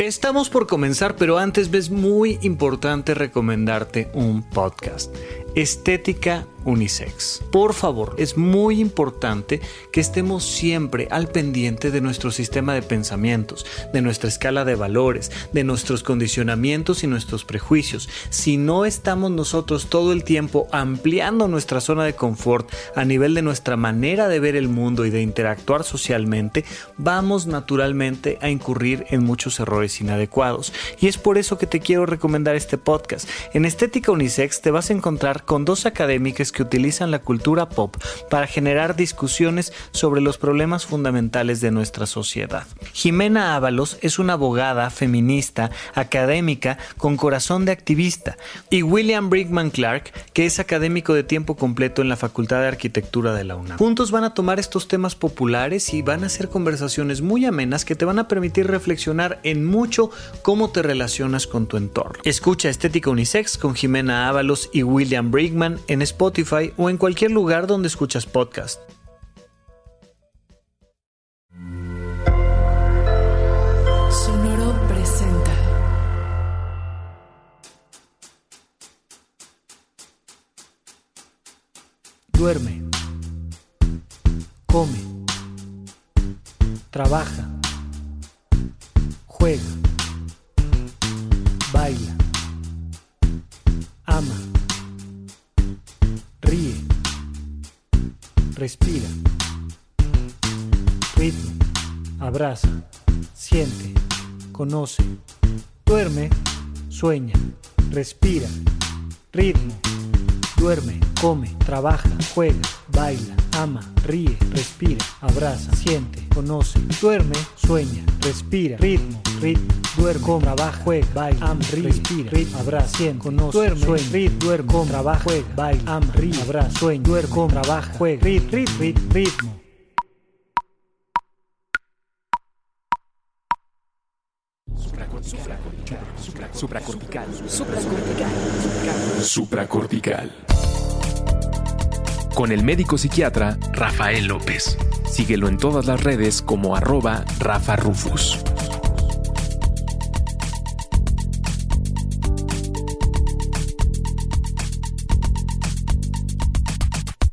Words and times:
Estamos 0.00 0.48
por 0.48 0.66
comenzar, 0.66 1.14
pero 1.14 1.36
antes 1.36 1.70
es 1.70 1.90
muy 1.90 2.38
importante 2.40 3.12
recomendarte 3.12 4.10
un 4.14 4.42
podcast. 4.42 5.14
Estética 5.54 6.46
Unisex. 6.64 7.42
Por 7.50 7.72
favor, 7.74 8.14
es 8.18 8.36
muy 8.36 8.80
importante 8.80 9.60
que 9.92 10.00
estemos 10.00 10.44
siempre 10.44 11.08
al 11.10 11.28
pendiente 11.28 11.90
de 11.90 12.00
nuestro 12.00 12.30
sistema 12.30 12.74
de 12.74 12.82
pensamientos, 12.82 13.66
de 13.92 14.02
nuestra 14.02 14.28
escala 14.28 14.64
de 14.64 14.74
valores, 14.74 15.30
de 15.52 15.64
nuestros 15.64 16.02
condicionamientos 16.02 17.02
y 17.02 17.06
nuestros 17.06 17.44
prejuicios. 17.44 18.08
Si 18.28 18.56
no 18.56 18.84
estamos 18.84 19.30
nosotros 19.30 19.88
todo 19.88 20.12
el 20.12 20.24
tiempo 20.24 20.68
ampliando 20.70 21.48
nuestra 21.48 21.80
zona 21.80 22.04
de 22.04 22.14
confort 22.14 22.70
a 22.94 23.04
nivel 23.04 23.34
de 23.34 23.42
nuestra 23.42 23.76
manera 23.76 24.28
de 24.28 24.40
ver 24.40 24.56
el 24.56 24.68
mundo 24.68 25.06
y 25.06 25.10
de 25.10 25.22
interactuar 25.22 25.84
socialmente, 25.84 26.64
vamos 26.96 27.46
naturalmente 27.46 28.38
a 28.42 28.50
incurrir 28.50 29.06
en 29.10 29.24
muchos 29.24 29.60
errores 29.60 30.00
inadecuados. 30.00 30.72
Y 31.00 31.08
es 31.08 31.16
por 31.16 31.38
eso 31.38 31.58
que 31.58 31.66
te 31.66 31.80
quiero 31.80 32.06
recomendar 32.06 32.54
este 32.54 32.76
podcast. 32.76 33.28
En 33.54 33.64
Estética 33.64 34.12
Unisex 34.12 34.60
te 34.60 34.70
vas 34.70 34.90
a 34.90 34.92
encontrar 34.92 35.39
con 35.44 35.64
dos 35.64 35.86
académicas 35.86 36.52
que 36.52 36.62
utilizan 36.62 37.10
la 37.10 37.20
cultura 37.20 37.68
pop 37.68 37.96
para 38.28 38.46
generar 38.46 38.96
discusiones 38.96 39.72
sobre 39.92 40.20
los 40.20 40.38
problemas 40.38 40.86
fundamentales 40.86 41.60
de 41.60 41.70
nuestra 41.70 42.06
sociedad. 42.06 42.66
Jimena 42.92 43.56
Ábalos 43.56 43.98
es 44.00 44.18
una 44.18 44.34
abogada, 44.34 44.90
feminista, 44.90 45.70
académica, 45.94 46.78
con 46.96 47.16
corazón 47.16 47.64
de 47.64 47.72
activista, 47.72 48.36
y 48.70 48.82
William 48.82 49.30
Brickman 49.30 49.70
Clark, 49.70 50.12
que 50.32 50.46
es 50.46 50.58
académico 50.58 51.14
de 51.14 51.24
tiempo 51.24 51.56
completo 51.56 52.02
en 52.02 52.08
la 52.08 52.16
Facultad 52.16 52.60
de 52.60 52.68
Arquitectura 52.68 53.34
de 53.34 53.44
la 53.44 53.56
UNAM. 53.56 53.78
Juntos 53.78 54.10
van 54.10 54.24
a 54.24 54.34
tomar 54.34 54.58
estos 54.58 54.88
temas 54.88 55.14
populares 55.14 55.92
y 55.94 56.02
van 56.02 56.24
a 56.24 56.26
hacer 56.26 56.48
conversaciones 56.48 57.20
muy 57.22 57.44
amenas 57.44 57.84
que 57.84 57.94
te 57.94 58.04
van 58.04 58.18
a 58.18 58.28
permitir 58.28 58.66
reflexionar 58.66 59.40
en 59.42 59.64
mucho 59.64 60.10
cómo 60.42 60.70
te 60.70 60.82
relacionas 60.82 61.46
con 61.46 61.66
tu 61.66 61.76
entorno. 61.76 62.20
Escucha 62.24 62.68
Estética 62.68 63.10
Unisex 63.10 63.58
con 63.58 63.74
Jimena 63.74 64.28
Ábalos 64.28 64.70
y 64.72 64.82
William 64.82 65.29
Brickman 65.30 65.78
en 65.88 66.02
Spotify 66.02 66.72
o 66.76 66.90
en 66.90 66.96
cualquier 66.96 67.30
lugar 67.30 67.66
donde 67.66 67.88
escuchas 67.88 68.26
podcast. 68.26 68.80
Sonoro 74.10 74.74
presenta. 74.88 75.52
Duerme. 82.32 82.82
Come. 84.66 84.98
Trabaja. 86.90 87.48
Juega. 89.26 89.62
Baila. 91.72 92.19
Respira, 98.60 99.08
ritmo, 101.16 101.50
abraza, 102.18 102.68
siente, 103.32 103.94
conoce, 104.52 105.02
duerme, 105.86 106.28
sueña, 106.90 107.32
respira, 107.90 108.46
ritmo, 109.32 109.72
duerme, 110.58 111.00
come, 111.22 111.48
trabaja, 111.64 112.10
juega, 112.34 112.60
baila, 112.88 113.34
ama, 113.56 113.80
ríe, 114.04 114.36
respira, 114.50 115.02
abraza, 115.22 115.74
siente, 115.74 116.28
conoce, 116.28 116.78
duerme, 117.00 117.36
sueña, 117.56 118.04
respira, 118.20 118.76
ritmo, 118.76 119.22
ritmo, 119.40 119.74
duerme, 119.96 120.22
come, 120.22 120.44
trabaja, 120.44 120.82
juega, 120.84 121.06
baila, 121.14 121.46
ama, 121.46 121.60
ríe, 121.72 121.92
respira, 122.30 122.86
siente, 122.86 123.18
conoce, 123.18 123.58
duerme, 123.58 123.80
sueña, 123.86 124.10
ritmo, 124.12 124.38
duerme, 124.38 124.72
come, 124.72 124.90
trabaja, 124.90 125.22
juega, 125.24 125.46
baila, 125.56 125.96
ama, 125.96 126.12
ríe, 126.14 126.42
abraza, 126.42 126.78
sueña, 126.78 127.02
duerme, 127.02 127.34
come, 127.34 127.52
trabaja, 127.52 127.92
juega, 127.98 128.24
rit, 128.24 128.52
rit, 128.52 128.70
rit, 128.78 128.98
ritmo. 129.12 129.60
Supracortical. 136.52 137.26
Supracortical. 139.22 140.30
Con 142.34 142.52
el 142.52 142.62
médico 142.64 142.98
psiquiatra 142.98 143.58
Rafael 143.72 144.26
López. 144.26 144.76
Síguelo 145.10 145.48
en 145.48 145.56
todas 145.56 145.86
las 145.86 146.02
redes 146.02 146.42
como 146.42 146.76
arroba 146.76 147.24
Rafa 147.38 147.76
Rufus. 147.76 148.38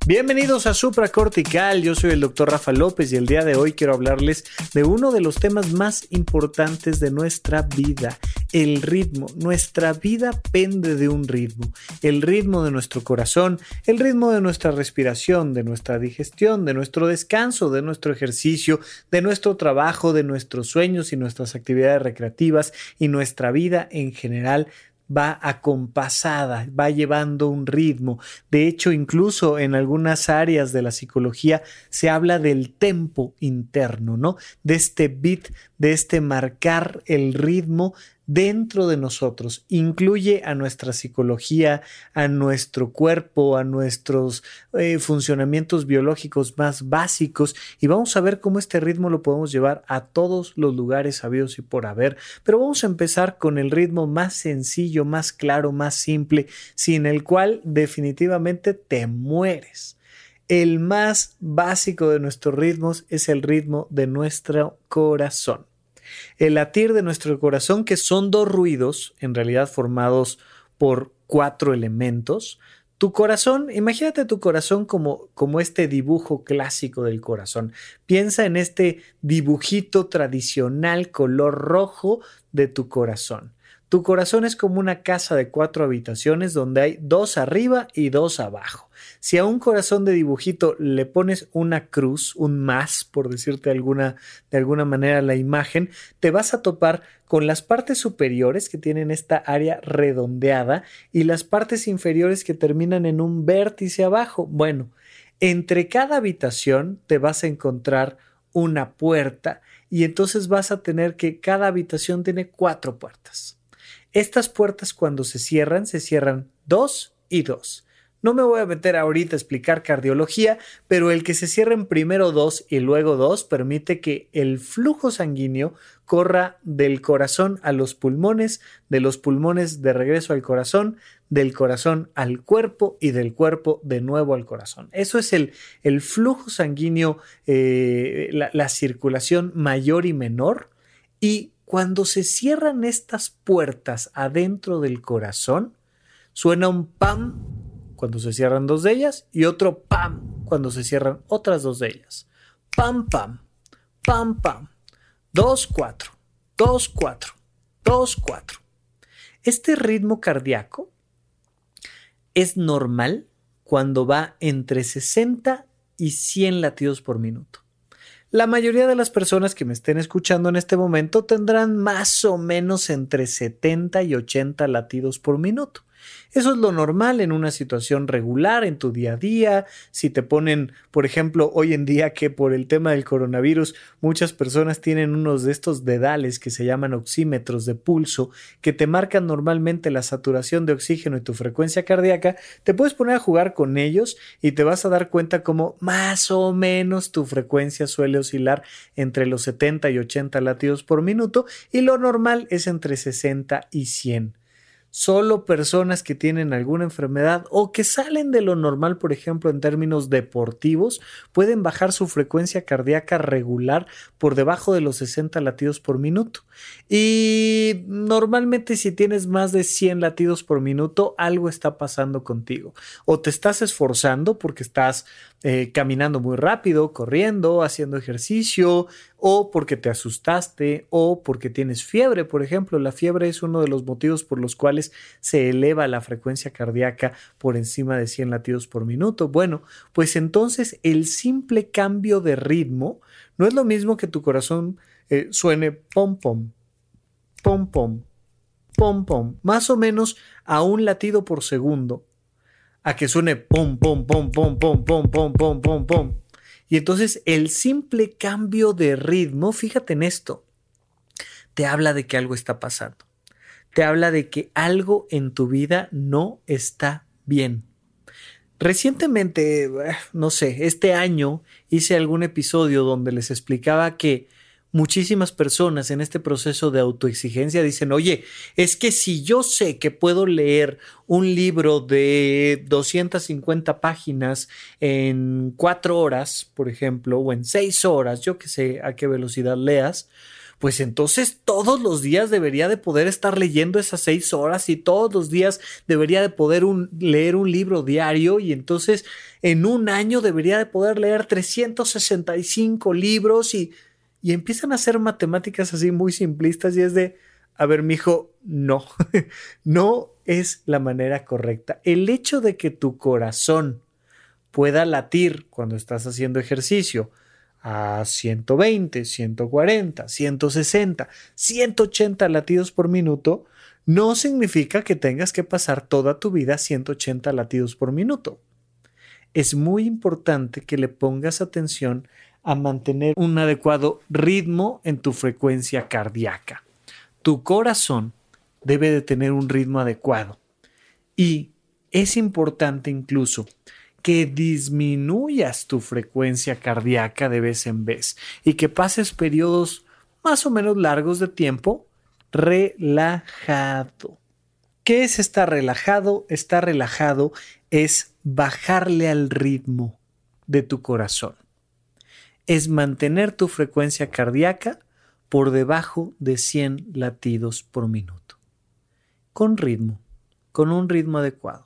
Bienvenidos 0.08 0.68
a 0.68 0.74
Supracortical, 0.74 1.82
yo 1.82 1.94
soy 1.94 2.12
el 2.12 2.22
doctor 2.22 2.50
Rafa 2.50 2.72
López 2.72 3.12
y 3.12 3.18
el 3.18 3.26
día 3.26 3.44
de 3.44 3.58
hoy 3.58 3.74
quiero 3.74 3.94
hablarles 3.94 4.46
de 4.74 4.86
uno 4.86 5.12
de 5.12 5.20
los 5.20 5.36
temas 5.36 5.74
más 5.74 6.08
importantes 6.12 7.02
de 7.02 7.12
nuestra 7.12 7.64
vida, 7.64 8.18
el 8.54 8.82
ritmo. 8.82 9.28
Nuestra 9.36 9.92
vida 9.92 10.32
pende 10.54 10.96
de 10.96 11.10
un 11.10 11.28
ritmo, 11.28 11.74
el 12.02 12.22
ritmo 12.22 12.64
de 12.64 12.72
nuestro 12.72 13.04
corazón, 13.04 13.60
el 13.86 14.00
ritmo 14.00 14.32
de 14.32 14.40
nuestra 14.40 14.72
respiración, 14.72 15.54
de 15.54 15.66
nuestra 15.66 16.00
digestión, 16.00 16.64
de 16.64 16.74
nuestro 16.74 17.08
descanso, 17.08 17.70
de 17.70 17.82
nuestro 17.82 18.14
ejercicio, 18.14 18.80
de 19.12 19.22
nuestro 19.22 19.58
trabajo, 19.58 20.14
de 20.14 20.24
nuestros 20.24 20.70
sueños 20.70 21.12
y 21.12 21.18
nuestras 21.18 21.54
actividades 21.54 22.02
recreativas 22.02 22.72
y 22.98 23.10
nuestra 23.10 23.52
vida 23.52 23.90
en 23.92 24.14
general 24.14 24.68
va 25.16 25.40
acompasada, 25.42 26.68
va 26.78 26.90
llevando 26.90 27.48
un 27.48 27.66
ritmo. 27.66 28.20
De 28.52 28.68
hecho, 28.68 28.92
incluso 28.92 29.60
en 29.60 29.76
algunas 29.76 30.30
áreas 30.30 30.72
de 30.72 30.82
la 30.82 30.92
psicología 30.92 31.64
se 31.90 32.10
habla 32.10 32.40
del 32.40 32.74
tempo 32.74 33.34
interno, 33.40 34.18
¿no? 34.18 34.38
De 34.64 34.76
este 34.76 35.08
beat, 35.08 35.50
de 35.78 35.94
este 35.94 36.22
marcar 36.22 37.02
el 37.06 37.34
ritmo 37.34 37.94
dentro 38.28 38.88
de 38.88 38.98
nosotros, 38.98 39.66
incluye 39.70 40.42
a 40.46 40.54
nuestra 40.54 40.92
psicología, 40.92 41.82
a 42.14 42.28
nuestro 42.28 42.92
cuerpo, 42.92 43.58
a 43.58 43.64
nuestros 43.64 44.44
eh, 44.74 45.00
funcionamientos 45.00 45.88
biológicos 45.88 46.58
más 46.58 46.90
básicos 46.90 47.56
y 47.80 47.88
vamos 47.88 48.16
a 48.18 48.22
ver 48.22 48.42
cómo 48.42 48.60
este 48.60 48.82
ritmo 48.82 49.10
lo 49.10 49.24
podemos 49.24 49.52
llevar 49.52 49.84
a 49.88 50.02
todos 50.02 50.54
los 50.58 50.76
lugares 50.76 51.18
sabidos 51.18 51.58
y 51.58 51.62
por 51.62 51.86
haber. 51.86 52.18
Pero 52.44 52.60
vamos 52.60 52.84
a 52.84 52.88
empezar 52.88 53.38
con 53.38 53.58
el 53.58 53.72
ritmo 53.72 54.06
más 54.08 54.34
sencillo, 54.34 55.06
más 55.06 55.32
claro, 55.32 55.72
más 55.72 55.96
simple, 55.96 56.48
sin 56.76 57.06
el 57.06 57.24
cual 57.24 57.62
definitivamente 57.64 58.74
te 58.74 59.08
mueres. 59.08 59.98
El 60.50 60.80
más 60.80 61.36
básico 61.40 62.10
de 62.10 62.20
nuestros 62.20 62.56
ritmos 62.56 63.06
es 63.10 63.30
el 63.30 63.42
ritmo 63.42 63.88
de 63.90 64.08
nuestro 64.08 64.80
corazón 64.88 65.66
el 66.38 66.56
latir 66.56 66.94
de 66.94 67.04
nuestro 67.04 67.40
corazón, 67.40 67.86
que 67.86 67.98
son 67.98 68.32
dos 68.32 68.48
ruidos, 68.48 69.16
en 69.20 69.34
realidad 69.34 69.70
formados 69.70 70.40
por 70.78 71.14
cuatro 71.28 71.74
elementos. 71.74 72.60
Tu 72.98 73.12
corazón, 73.12 73.68
imagínate 73.72 74.26
tu 74.26 74.40
corazón 74.40 74.86
como, 74.86 75.30
como 75.36 75.60
este 75.60 75.88
dibujo 75.88 76.44
clásico 76.44 77.04
del 77.04 77.22
corazón. 77.22 77.74
Piensa 78.06 78.46
en 78.46 78.58
este 78.58 79.02
dibujito 79.22 80.08
tradicional 80.08 81.12
color 81.12 81.54
rojo 81.56 82.22
de 82.52 82.68
tu 82.68 82.90
corazón. 82.90 83.54
Tu 83.90 84.04
corazón 84.04 84.44
es 84.44 84.58
como 84.58 84.82
una 84.82 85.02
casa 85.02 85.34
de 85.38 85.48
cuatro 85.50 85.86
habitaciones 85.86 86.54
donde 86.54 86.82
hay 86.82 87.00
dos 87.00 87.38
arriba 87.38 87.88
y 87.94 88.10
dos 88.10 88.42
abajo. 88.42 88.90
Si 89.22 89.38
a 89.38 89.46
un 89.46 89.60
corazón 89.60 90.04
de 90.04 90.12
dibujito 90.12 90.76
le 90.78 91.06
pones 91.06 91.48
una 91.54 91.88
cruz, 91.88 92.36
un 92.36 92.60
más, 92.60 93.06
por 93.06 93.30
decirte 93.30 93.72
alguna, 93.72 94.18
de 94.52 94.58
alguna 94.58 94.84
manera 94.84 95.22
la 95.22 95.36
imagen, 95.36 95.90
te 96.20 96.32
vas 96.32 96.54
a 96.54 96.62
topar 96.62 97.02
con 97.28 97.48
las 97.48 97.62
partes 97.62 97.98
superiores 97.98 98.68
que 98.68 98.78
tienen 98.78 99.10
esta 99.10 99.38
área 99.38 99.80
redondeada 99.82 100.84
y 101.14 101.24
las 101.24 101.46
partes 101.46 101.88
inferiores 101.88 102.44
que 102.44 102.54
terminan 102.54 103.06
en 103.06 103.22
un 103.22 103.46
vértice 103.46 104.04
abajo. 104.04 104.46
Bueno, 104.48 104.90
entre 105.40 105.88
cada 105.88 106.18
habitación 106.18 107.00
te 107.08 107.20
vas 107.20 107.46
a 107.46 107.48
encontrar 107.48 108.18
una 108.52 108.92
puerta 108.92 109.62
y 109.90 110.04
entonces 110.04 110.50
vas 110.50 110.72
a 110.72 110.84
tener 110.84 111.16
que 111.16 111.40
cada 111.40 111.68
habitación 111.68 112.24
tiene 112.26 112.50
cuatro 112.50 113.00
puertas. 113.00 113.57
Estas 114.14 114.50
puertas 114.50 114.94
cuando 114.94 115.24
se 115.24 115.40
cierran, 115.40 115.86
se 115.86 116.00
cierran 116.00 116.50
dos 116.66 117.14
y 117.30 117.44
dos. 117.44 117.88
No 118.24 118.34
me 118.34 118.42
voy 118.42 118.60
a 118.60 118.66
meter 118.66 118.96
ahorita 118.96 119.36
a 119.36 119.38
explicar 119.38 119.84
cardiología, 119.84 120.58
pero 120.88 121.12
el 121.12 121.24
que 121.24 121.36
se 121.36 121.46
cierren 121.48 121.86
primero 121.86 122.32
dos 122.32 122.66
y 122.68 122.80
luego 122.80 123.16
dos 123.16 123.44
permite 123.44 124.02
que 124.02 124.28
el 124.34 124.60
flujo 124.60 125.12
sanguíneo 125.12 125.76
corra 126.04 126.58
del 126.64 127.02
corazón 127.02 127.60
a 127.62 127.72
los 127.72 127.94
pulmones, 127.94 128.60
de 128.90 129.02
los 129.02 129.18
pulmones 129.18 129.82
de 129.84 129.94
regreso 129.94 130.34
al 130.34 130.42
corazón, 130.42 130.98
del 131.30 131.54
corazón 131.54 132.10
al 132.16 132.42
cuerpo 132.42 132.98
y 133.00 133.12
del 133.12 133.34
cuerpo 133.34 133.82
de 133.84 134.02
nuevo 134.02 134.34
al 134.34 134.46
corazón. 134.46 134.90
Eso 134.94 135.20
es 135.20 135.32
el, 135.32 135.54
el 135.84 136.02
flujo 136.02 136.50
sanguíneo, 136.50 137.20
eh, 137.46 138.30
la 138.32 138.70
circulación 138.70 139.52
mayor 139.54 140.06
y 140.08 140.14
menor 140.14 140.70
y 141.20 141.52
cuando 141.68 142.06
se 142.06 142.24
cierran 142.24 142.86
estas 142.86 143.30
puertas 143.30 144.10
adentro 144.14 144.80
del 144.80 145.02
corazón, 145.02 145.76
suena 146.32 146.70
un 146.70 146.88
pam 146.88 147.44
cuando 147.98 148.20
se 148.20 148.32
cierran 148.32 148.68
dos 148.68 148.84
de 148.84 148.94
ellas 148.94 149.28
y 149.34 149.44
otro 149.44 149.80
pam 149.80 150.46
cuando 150.46 150.72
se 150.72 150.86
cierran 150.86 151.24
otras 151.28 151.64
dos 151.64 151.80
de 151.80 151.90
ellas. 151.90 152.30
Pam, 152.74 153.10
pam, 153.10 153.42
pam, 154.02 154.40
pam. 154.40 154.70
Dos, 155.34 155.68
cuatro, 155.68 156.12
dos, 156.56 156.88
cuatro, 156.88 157.34
dos, 157.84 158.16
cuatro. 158.16 158.60
Este 159.44 159.76
ritmo 159.76 160.22
cardíaco 160.22 160.90
es 162.34 162.56
normal 162.56 163.28
cuando 163.66 164.06
va 164.06 164.38
entre 164.40 164.86
60 164.86 165.66
y 165.98 166.12
100 166.12 166.62
latidos 166.62 167.02
por 167.02 167.20
minuto. 167.20 167.67
La 168.30 168.46
mayoría 168.46 168.88
de 168.88 168.96
las 168.96 169.10
personas 169.10 169.56
que 169.56 169.64
me 169.64 169.72
estén 169.72 169.98
escuchando 169.98 170.50
en 170.50 170.58
este 170.58 170.76
momento 170.76 171.24
tendrán 171.24 171.78
más 171.78 172.26
o 172.26 172.38
menos 172.38 172.90
entre 172.90 173.26
70 173.26 174.04
y 174.04 174.16
80 174.16 174.68
latidos 174.68 175.18
por 175.18 175.38
minuto. 175.38 175.87
Eso 176.34 176.52
es 176.52 176.58
lo 176.58 176.72
normal 176.72 177.22
en 177.22 177.32
una 177.32 177.52
situación 177.52 178.08
regular 178.08 178.64
en 178.64 178.78
tu 178.78 178.92
día 178.92 179.14
a 179.14 179.18
día. 179.18 179.66
Si 179.92 180.10
te 180.10 180.24
ponen, 180.24 180.72
por 180.92 181.06
ejemplo, 181.06 181.52
hoy 181.54 181.74
en 181.74 181.86
día 181.86 182.14
que 182.14 182.30
por 182.30 182.54
el 182.54 182.68
tema 182.68 182.92
del 182.92 183.06
coronavirus 183.06 183.76
muchas 184.02 184.34
personas 184.34 184.82
tienen 184.82 185.16
unos 185.16 185.44
de 185.44 185.52
estos 185.52 185.86
dedales 185.86 186.40
que 186.40 186.50
se 186.50 186.66
llaman 186.66 186.94
oxímetros 186.94 187.66
de 187.66 187.76
pulso 187.76 188.32
que 188.62 188.74
te 188.74 188.88
marcan 188.88 189.28
normalmente 189.28 189.92
la 189.92 190.04
saturación 190.04 190.66
de 190.66 190.74
oxígeno 190.74 191.18
y 191.18 191.22
tu 191.22 191.34
frecuencia 191.34 191.86
cardíaca, 191.86 192.36
te 192.64 192.74
puedes 192.74 192.94
poner 192.94 193.16
a 193.16 193.20
jugar 193.20 193.54
con 193.54 193.78
ellos 193.78 194.18
y 194.42 194.54
te 194.54 194.64
vas 194.64 194.86
a 194.86 194.90
dar 194.90 195.10
cuenta 195.10 195.44
cómo 195.44 195.76
más 195.80 196.32
o 196.32 196.54
menos 196.54 197.12
tu 197.12 197.26
frecuencia 197.26 197.88
suele 197.88 198.18
oscilar 198.18 198.64
entre 198.96 199.26
los 199.26 199.44
70 199.44 199.90
y 199.90 200.00
80 200.00 200.42
latidos 200.42 200.84
por 200.84 201.02
minuto 201.02 201.46
y 201.72 201.82
lo 201.82 201.98
normal 201.98 202.48
es 202.50 202.68
entre 202.68 202.98
60 202.98 203.68
y 203.72 203.86
100 203.86 204.37
solo 204.98 205.46
personas 205.46 206.02
que 206.02 206.16
tienen 206.16 206.54
alguna 206.54 206.84
enfermedad 206.84 207.46
o 207.52 207.72
que 207.72 207.84
salen 207.84 208.32
de 208.32 208.42
lo 208.42 208.56
normal, 208.56 208.98
por 208.98 209.14
ejemplo, 209.14 209.52
en 209.52 209.62
términos 209.62 210.10
deportivos, 210.10 211.02
pueden 211.34 211.62
bajar 211.62 211.94
su 211.94 212.08
frecuencia 212.08 212.66
cardíaca 212.66 213.20
regular 213.20 213.86
por 214.18 214.34
debajo 214.34 214.74
de 214.74 214.82
los 214.82 214.96
60 214.96 215.40
latidos 215.42 215.80
por 215.80 216.00
minuto. 216.00 216.46
Y 216.90 217.84
normalmente 217.86 218.76
si 218.76 218.92
tienes 218.92 219.28
más 219.28 219.52
de 219.52 219.64
100 219.64 220.02
latidos 220.02 220.44
por 220.44 220.62
minuto, 220.62 221.14
algo 221.20 221.48
está 221.48 221.78
pasando 221.78 222.24
contigo. 222.24 222.74
O 223.06 223.20
te 223.20 223.30
estás 223.30 223.62
esforzando 223.62 224.40
porque 224.40 224.64
estás 224.64 225.06
eh, 225.44 225.72
caminando 225.72 226.20
muy 226.20 226.36
rápido, 226.36 226.94
corriendo, 226.94 227.62
haciendo 227.62 227.96
ejercicio, 227.96 228.88
o 229.18 229.52
porque 229.52 229.78
te 229.78 229.88
asustaste, 229.88 230.88
o 230.90 231.22
porque 231.22 231.52
tienes 231.52 231.84
fiebre, 231.84 232.26
por 232.26 232.42
ejemplo. 232.42 232.80
La 232.80 232.92
fiebre 232.92 233.30
es 233.30 233.44
uno 233.44 233.62
de 233.62 233.68
los 233.68 233.86
motivos 233.86 234.24
por 234.24 234.40
los 234.40 234.56
cuales 234.56 234.92
se 235.20 235.50
eleva 235.50 235.88
la 235.88 236.02
frecuencia 236.02 236.52
cardíaca 236.52 237.14
por 237.38 237.56
encima 237.56 237.98
de 237.98 238.08
100 238.08 238.32
latidos 238.32 238.66
por 238.66 238.86
minuto. 238.86 239.28
Bueno, 239.28 239.62
pues 239.94 240.16
entonces 240.16 240.80
el 240.82 241.06
simple 241.06 241.70
cambio 241.70 242.20
de 242.20 242.36
ritmo 242.36 243.00
no 243.38 243.46
es 243.46 243.54
lo 243.54 243.64
mismo 243.64 243.96
que 243.96 244.08
tu 244.08 244.24
corazón 244.24 244.80
eh, 245.10 245.28
suene 245.30 245.72
pom 245.72 246.20
pom, 246.20 246.52
pom 247.44 247.70
pom, 247.70 248.02
pom 248.76 249.06
pom, 249.06 249.36
más 249.44 249.70
o 249.70 249.78
menos 249.78 250.18
a 250.46 250.64
un 250.64 250.84
latido 250.84 251.24
por 251.24 251.44
segundo 251.44 252.07
a 252.88 252.96
que 252.96 253.10
suene 253.10 253.36
pom, 253.36 253.78
pom, 253.78 254.06
pom, 254.08 254.32
pom, 254.32 254.58
pom, 254.58 254.86
pom, 254.86 255.12
pom, 255.12 255.34
pom, 255.34 255.62
pom, 255.62 255.86
pom. 255.86 256.22
Y 256.70 256.78
entonces 256.78 257.22
el 257.26 257.50
simple 257.50 258.12
cambio 258.12 258.72
de 258.72 258.96
ritmo, 258.96 259.52
fíjate 259.52 259.92
en 259.92 260.04
esto, 260.04 260.46
te 261.54 261.66
habla 261.66 261.94
de 261.94 262.08
que 262.08 262.16
algo 262.16 262.34
está 262.34 262.62
pasando. 262.62 262.96
Te 263.74 263.84
habla 263.84 264.10
de 264.10 264.30
que 264.30 264.52
algo 264.54 265.06
en 265.12 265.34
tu 265.34 265.50
vida 265.50 265.90
no 265.92 266.40
está 266.48 267.06
bien. 267.26 267.64
Recientemente, 268.58 269.70
no 270.14 270.30
sé, 270.30 270.66
este 270.66 270.94
año 270.94 271.44
hice 271.68 271.98
algún 271.98 272.24
episodio 272.24 272.86
donde 272.86 273.12
les 273.12 273.32
explicaba 273.32 273.98
que 273.98 274.30
muchísimas 274.78 275.32
personas 275.32 275.90
en 275.90 276.02
este 276.02 276.20
proceso 276.20 276.70
de 276.70 276.80
autoexigencia 276.80 277.64
dicen, 277.64 277.92
oye, 277.92 278.24
es 278.56 278.76
que 278.76 278.92
si 278.92 279.24
yo 279.24 279.42
sé 279.42 279.80
que 279.80 279.90
puedo 279.90 280.28
leer 280.28 280.78
un 281.08 281.34
libro 281.34 281.80
de 281.80 282.64
250 282.68 283.82
páginas 283.82 284.50
en 284.80 285.52
cuatro 285.58 286.00
horas, 286.00 286.50
por 286.54 286.70
ejemplo, 286.70 287.18
o 287.18 287.34
en 287.34 287.44
seis 287.44 287.86
horas, 287.86 288.22
yo 288.22 288.38
que 288.38 288.48
sé 288.48 288.80
a 288.84 288.96
qué 288.96 289.08
velocidad 289.08 289.58
leas, 289.58 290.10
pues 290.60 290.80
entonces 290.80 291.40
todos 291.44 291.82
los 291.82 292.02
días 292.02 292.30
debería 292.30 292.68
de 292.68 292.78
poder 292.78 293.08
estar 293.08 293.38
leyendo 293.38 293.80
esas 293.80 294.02
seis 294.02 294.34
horas 294.34 294.70
y 294.70 294.76
todos 294.76 295.14
los 295.14 295.30
días 295.30 295.60
debería 295.88 296.22
de 296.22 296.30
poder 296.30 296.64
leer 297.00 297.36
un 297.36 297.52
libro 297.52 297.84
diario 297.84 298.40
y 298.40 298.54
entonces 298.54 299.06
en 299.44 299.66
un 299.66 299.88
año 299.88 300.22
debería 300.22 300.58
de 300.58 300.66
poder 300.66 300.98
leer 300.98 301.26
365 301.26 302.94
libros 302.94 303.54
y 303.54 303.72
y 304.28 304.34
empiezan 304.34 304.74
a 304.74 304.76
hacer 304.76 305.00
matemáticas 305.00 305.74
así 305.74 305.90
muy 305.90 306.12
simplistas 306.12 306.76
y 306.76 306.82
es 306.82 306.94
de, 306.94 307.16
a 307.56 307.66
ver, 307.66 307.82
mijo, 307.82 308.34
no, 308.44 308.86
no 309.64 310.10
es 310.26 310.64
la 310.66 310.80
manera 310.80 311.24
correcta. 311.24 311.80
El 311.86 312.10
hecho 312.10 312.42
de 312.42 312.58
que 312.58 312.70
tu 312.70 312.98
corazón 312.98 313.82
pueda 314.52 314.84
latir 314.84 315.48
cuando 315.50 315.78
estás 315.78 316.06
haciendo 316.08 316.42
ejercicio 316.42 317.10
a 317.62 318.04
120, 318.04 319.06
140, 319.06 320.10
160, 320.10 321.08
180 321.34 322.28
latidos 322.28 322.74
por 322.74 322.90
minuto, 322.90 323.46
no 323.86 324.14
significa 324.14 324.82
que 324.82 324.98
tengas 324.98 325.32
que 325.32 325.46
pasar 325.46 325.88
toda 325.88 326.20
tu 326.20 326.32
vida 326.32 326.56
a 326.56 326.58
180 326.58 327.32
latidos 327.32 327.78
por 327.78 327.94
minuto. 327.94 328.42
Es 329.34 329.56
muy 329.56 329.86
importante 329.86 330.60
que 330.60 330.78
le 330.78 330.90
pongas 330.90 331.40
atención 331.40 332.10
a 332.48 332.56
mantener 332.56 333.14
un 333.18 333.38
adecuado 333.38 334.00
ritmo 334.10 334.80
en 334.86 335.00
tu 335.00 335.12
frecuencia 335.12 335.90
cardíaca. 335.90 336.64
Tu 337.22 337.44
corazón 337.44 338.14
debe 338.64 338.90
de 338.90 339.02
tener 339.02 339.34
un 339.34 339.50
ritmo 339.50 339.82
adecuado 339.82 340.40
y 341.18 341.52
es 341.92 342.16
importante 342.16 342.90
incluso 342.90 343.46
que 344.02 344.26
disminuyas 344.26 345.68
tu 345.68 345.82
frecuencia 345.82 346.56
cardíaca 346.56 347.28
de 347.28 347.42
vez 347.42 347.68
en 347.68 347.84
vez 347.84 348.16
y 348.46 348.54
que 348.54 348.70
pases 348.70 349.12
periodos 349.12 349.86
más 350.24 350.46
o 350.46 350.50
menos 350.50 350.78
largos 350.78 351.20
de 351.20 351.28
tiempo 351.28 351.86
relajado. 352.32 354.20
¿Qué 354.86 355.04
es 355.04 355.20
estar 355.20 355.50
relajado? 355.50 356.26
Estar 356.30 356.64
relajado 356.64 357.34
es 357.72 358.14
bajarle 358.24 359.10
al 359.10 359.30
ritmo 359.30 360.00
de 360.46 360.64
tu 360.64 360.82
corazón 360.82 361.36
es 362.48 362.70
mantener 362.70 363.34
tu 363.34 363.48
frecuencia 363.48 364.10
cardíaca 364.10 364.80
por 365.30 365.52
debajo 365.52 366.14
de 366.20 366.38
100 366.38 366.88
latidos 366.94 367.64
por 367.64 367.88
minuto. 367.88 368.40
Con 369.34 369.58
ritmo, 369.58 370.00
con 370.52 370.72
un 370.72 370.90
ritmo 370.90 371.20
adecuado. 371.20 371.66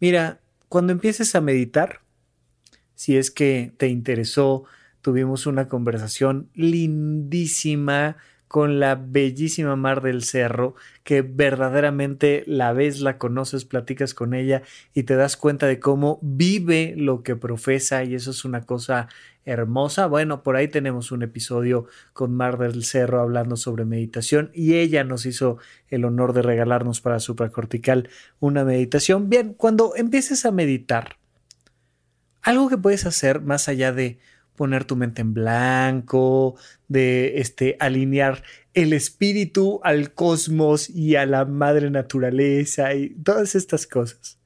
Mira, 0.00 0.40
cuando 0.68 0.92
empieces 0.92 1.34
a 1.34 1.40
meditar, 1.40 2.00
si 2.94 3.16
es 3.16 3.30
que 3.30 3.72
te 3.76 3.88
interesó, 3.88 4.64
tuvimos 5.02 5.46
una 5.46 5.68
conversación 5.68 6.48
lindísima 6.54 8.16
con 8.50 8.80
la 8.80 8.96
bellísima 8.96 9.76
Mar 9.76 10.02
del 10.02 10.24
Cerro, 10.24 10.74
que 11.04 11.22
verdaderamente 11.22 12.42
la 12.48 12.72
ves, 12.72 13.00
la 13.00 13.16
conoces, 13.16 13.64
platicas 13.64 14.12
con 14.12 14.34
ella 14.34 14.62
y 14.92 15.04
te 15.04 15.14
das 15.14 15.36
cuenta 15.36 15.68
de 15.68 15.78
cómo 15.78 16.18
vive 16.20 16.94
lo 16.96 17.22
que 17.22 17.36
profesa 17.36 18.02
y 18.02 18.16
eso 18.16 18.32
es 18.32 18.44
una 18.44 18.62
cosa 18.62 19.06
hermosa. 19.44 20.08
Bueno, 20.08 20.42
por 20.42 20.56
ahí 20.56 20.66
tenemos 20.66 21.12
un 21.12 21.22
episodio 21.22 21.86
con 22.12 22.34
Mar 22.34 22.58
del 22.58 22.82
Cerro 22.82 23.20
hablando 23.20 23.54
sobre 23.54 23.84
meditación 23.84 24.50
y 24.52 24.74
ella 24.74 25.04
nos 25.04 25.26
hizo 25.26 25.58
el 25.86 26.04
honor 26.04 26.32
de 26.32 26.42
regalarnos 26.42 27.00
para 27.00 27.20
supracortical 27.20 28.08
una 28.40 28.64
meditación. 28.64 29.30
Bien, 29.30 29.54
cuando 29.54 29.94
empieces 29.94 30.44
a 30.44 30.50
meditar, 30.50 31.18
algo 32.42 32.68
que 32.68 32.78
puedes 32.78 33.06
hacer 33.06 33.42
más 33.42 33.68
allá 33.68 33.92
de 33.92 34.18
poner 34.60 34.84
tu 34.84 34.94
mente 34.94 35.22
en 35.22 35.32
blanco, 35.32 36.54
de 36.86 37.38
este, 37.38 37.78
alinear 37.80 38.42
el 38.74 38.92
espíritu 38.92 39.80
al 39.84 40.12
cosmos 40.12 40.90
y 40.90 41.16
a 41.16 41.24
la 41.24 41.46
madre 41.46 41.88
naturaleza 41.88 42.92
y 42.94 43.08
todas 43.24 43.54
estas 43.54 43.86
cosas. 43.86 44.38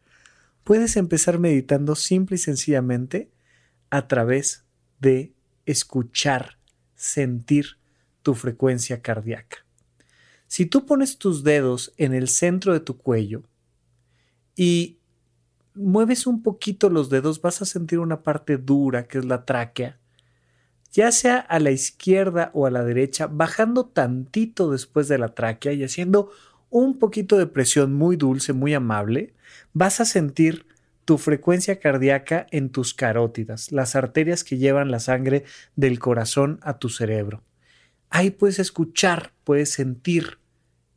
Puedes 0.62 0.96
empezar 0.96 1.40
meditando 1.40 1.96
simple 1.96 2.36
y 2.36 2.38
sencillamente 2.38 3.28
a 3.90 4.06
través 4.06 4.62
de 5.00 5.32
escuchar, 5.66 6.58
sentir 6.94 7.78
tu 8.22 8.34
frecuencia 8.34 9.02
cardíaca. 9.02 9.66
Si 10.46 10.64
tú 10.64 10.86
pones 10.86 11.18
tus 11.18 11.42
dedos 11.42 11.92
en 11.96 12.14
el 12.14 12.28
centro 12.28 12.72
de 12.72 12.78
tu 12.78 12.98
cuello 12.98 13.42
y 14.54 15.00
mueves 15.74 16.28
un 16.28 16.44
poquito 16.44 16.88
los 16.88 17.10
dedos, 17.10 17.42
vas 17.42 17.62
a 17.62 17.64
sentir 17.64 17.98
una 17.98 18.22
parte 18.22 18.58
dura 18.58 19.08
que 19.08 19.18
es 19.18 19.24
la 19.24 19.44
tráquea 19.44 19.98
ya 20.94 21.10
sea 21.10 21.38
a 21.38 21.58
la 21.58 21.72
izquierda 21.72 22.52
o 22.54 22.66
a 22.66 22.70
la 22.70 22.84
derecha, 22.84 23.26
bajando 23.26 23.84
tantito 23.84 24.70
después 24.70 25.08
de 25.08 25.18
la 25.18 25.34
tráquea 25.34 25.72
y 25.72 25.82
haciendo 25.82 26.30
un 26.70 27.00
poquito 27.00 27.36
de 27.36 27.48
presión 27.48 27.92
muy 27.92 28.16
dulce, 28.16 28.52
muy 28.52 28.74
amable, 28.74 29.34
vas 29.72 30.00
a 30.00 30.04
sentir 30.04 30.66
tu 31.04 31.18
frecuencia 31.18 31.80
cardíaca 31.80 32.46
en 32.52 32.70
tus 32.70 32.94
carótidas, 32.94 33.72
las 33.72 33.96
arterias 33.96 34.44
que 34.44 34.56
llevan 34.56 34.92
la 34.92 35.00
sangre 35.00 35.42
del 35.74 35.98
corazón 35.98 36.60
a 36.62 36.78
tu 36.78 36.88
cerebro. 36.88 37.42
Ahí 38.08 38.30
puedes 38.30 38.60
escuchar, 38.60 39.32
puedes 39.42 39.72
sentir 39.72 40.38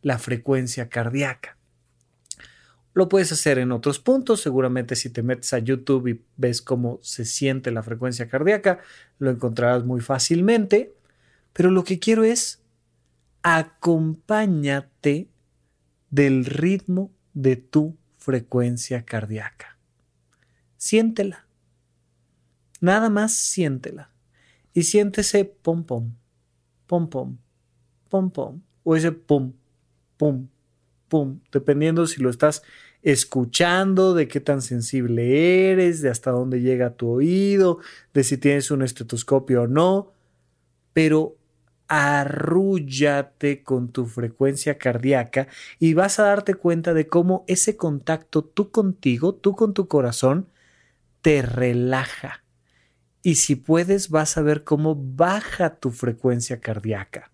la 0.04 0.20
frecuencia 0.20 0.90
cardíaca. 0.90 1.57
Lo 2.98 3.10
puedes 3.10 3.32
hacer 3.32 3.60
en 3.60 3.72
otros 3.72 4.00
puntos, 4.00 4.42
seguramente 4.42 4.96
si 4.96 5.12
te 5.12 5.22
metes 5.22 5.54
a 5.54 5.60
YouTube 5.60 6.08
y 6.08 6.26
ves 6.36 6.64
cómo 6.64 6.98
se 7.04 7.26
siente 7.26 7.70
la 7.70 7.84
frecuencia 7.84 8.28
cardíaca, 8.28 8.80
lo 9.20 9.30
encontrarás 9.30 9.86
muy 9.86 10.02
fácilmente, 10.02 10.96
pero 11.54 11.70
lo 11.70 11.84
que 11.84 12.00
quiero 12.00 12.24
es 12.24 12.64
acompáñate 13.44 15.30
del 16.10 16.44
ritmo 16.46 17.12
de 17.36 17.58
tu 17.58 17.96
frecuencia 18.18 19.06
cardíaca. 19.06 19.78
Siéntela. 20.78 21.46
Nada 22.82 23.12
más 23.12 23.34
siéntela. 23.34 24.10
Y 24.74 24.82
siéntese 24.82 25.46
pom 25.46 25.84
pom, 25.84 26.16
pom 26.88 27.08
pom, 27.08 27.38
pom 28.10 28.32
pom, 28.32 28.62
o 28.82 28.96
ese 28.96 29.12
pum, 29.12 29.54
pum, 30.18 30.48
dependiendo 31.52 32.08
si 32.08 32.22
lo 32.22 32.30
estás 32.30 32.64
escuchando, 33.04 34.14
de 34.14 34.28
qué 34.28 34.40
tan 34.40 34.62
sensible 34.62 35.72
eres, 35.72 36.02
de 36.02 36.10
hasta 36.10 36.32
dónde 36.32 36.62
llega 36.62 36.96
tu 36.96 37.10
oído, 37.10 37.80
de 38.14 38.24
si 38.24 38.38
tienes 38.38 38.72
un 38.72 38.82
estetoscopio 38.82 39.64
o 39.64 39.68
no, 39.68 40.12
pero 40.94 41.38
arrúllate 41.88 43.64
con 43.64 43.90
tu 43.90 44.06
frecuencia 44.08 44.78
cardíaca 44.78 45.48
y 45.80 45.94
vas 45.94 46.20
a 46.20 46.24
darte 46.24 46.54
cuenta 46.54 46.94
de 46.94 47.08
cómo 47.08 47.46
ese 47.48 47.78
contacto 47.78 48.44
tú 48.44 48.72
contigo, 48.72 49.34
tú 49.34 49.56
con 49.56 49.74
tu 49.74 49.88
corazón, 49.88 50.50
te 51.22 51.42
relaja. 51.42 52.44
Y 53.24 53.36
si 53.36 53.56
puedes, 53.56 54.10
vas 54.10 54.38
a 54.38 54.42
ver 54.42 54.64
cómo 54.64 54.96
baja 54.96 55.76
tu 55.76 55.92
frecuencia 55.92 56.60
cardíaca. 56.60 57.32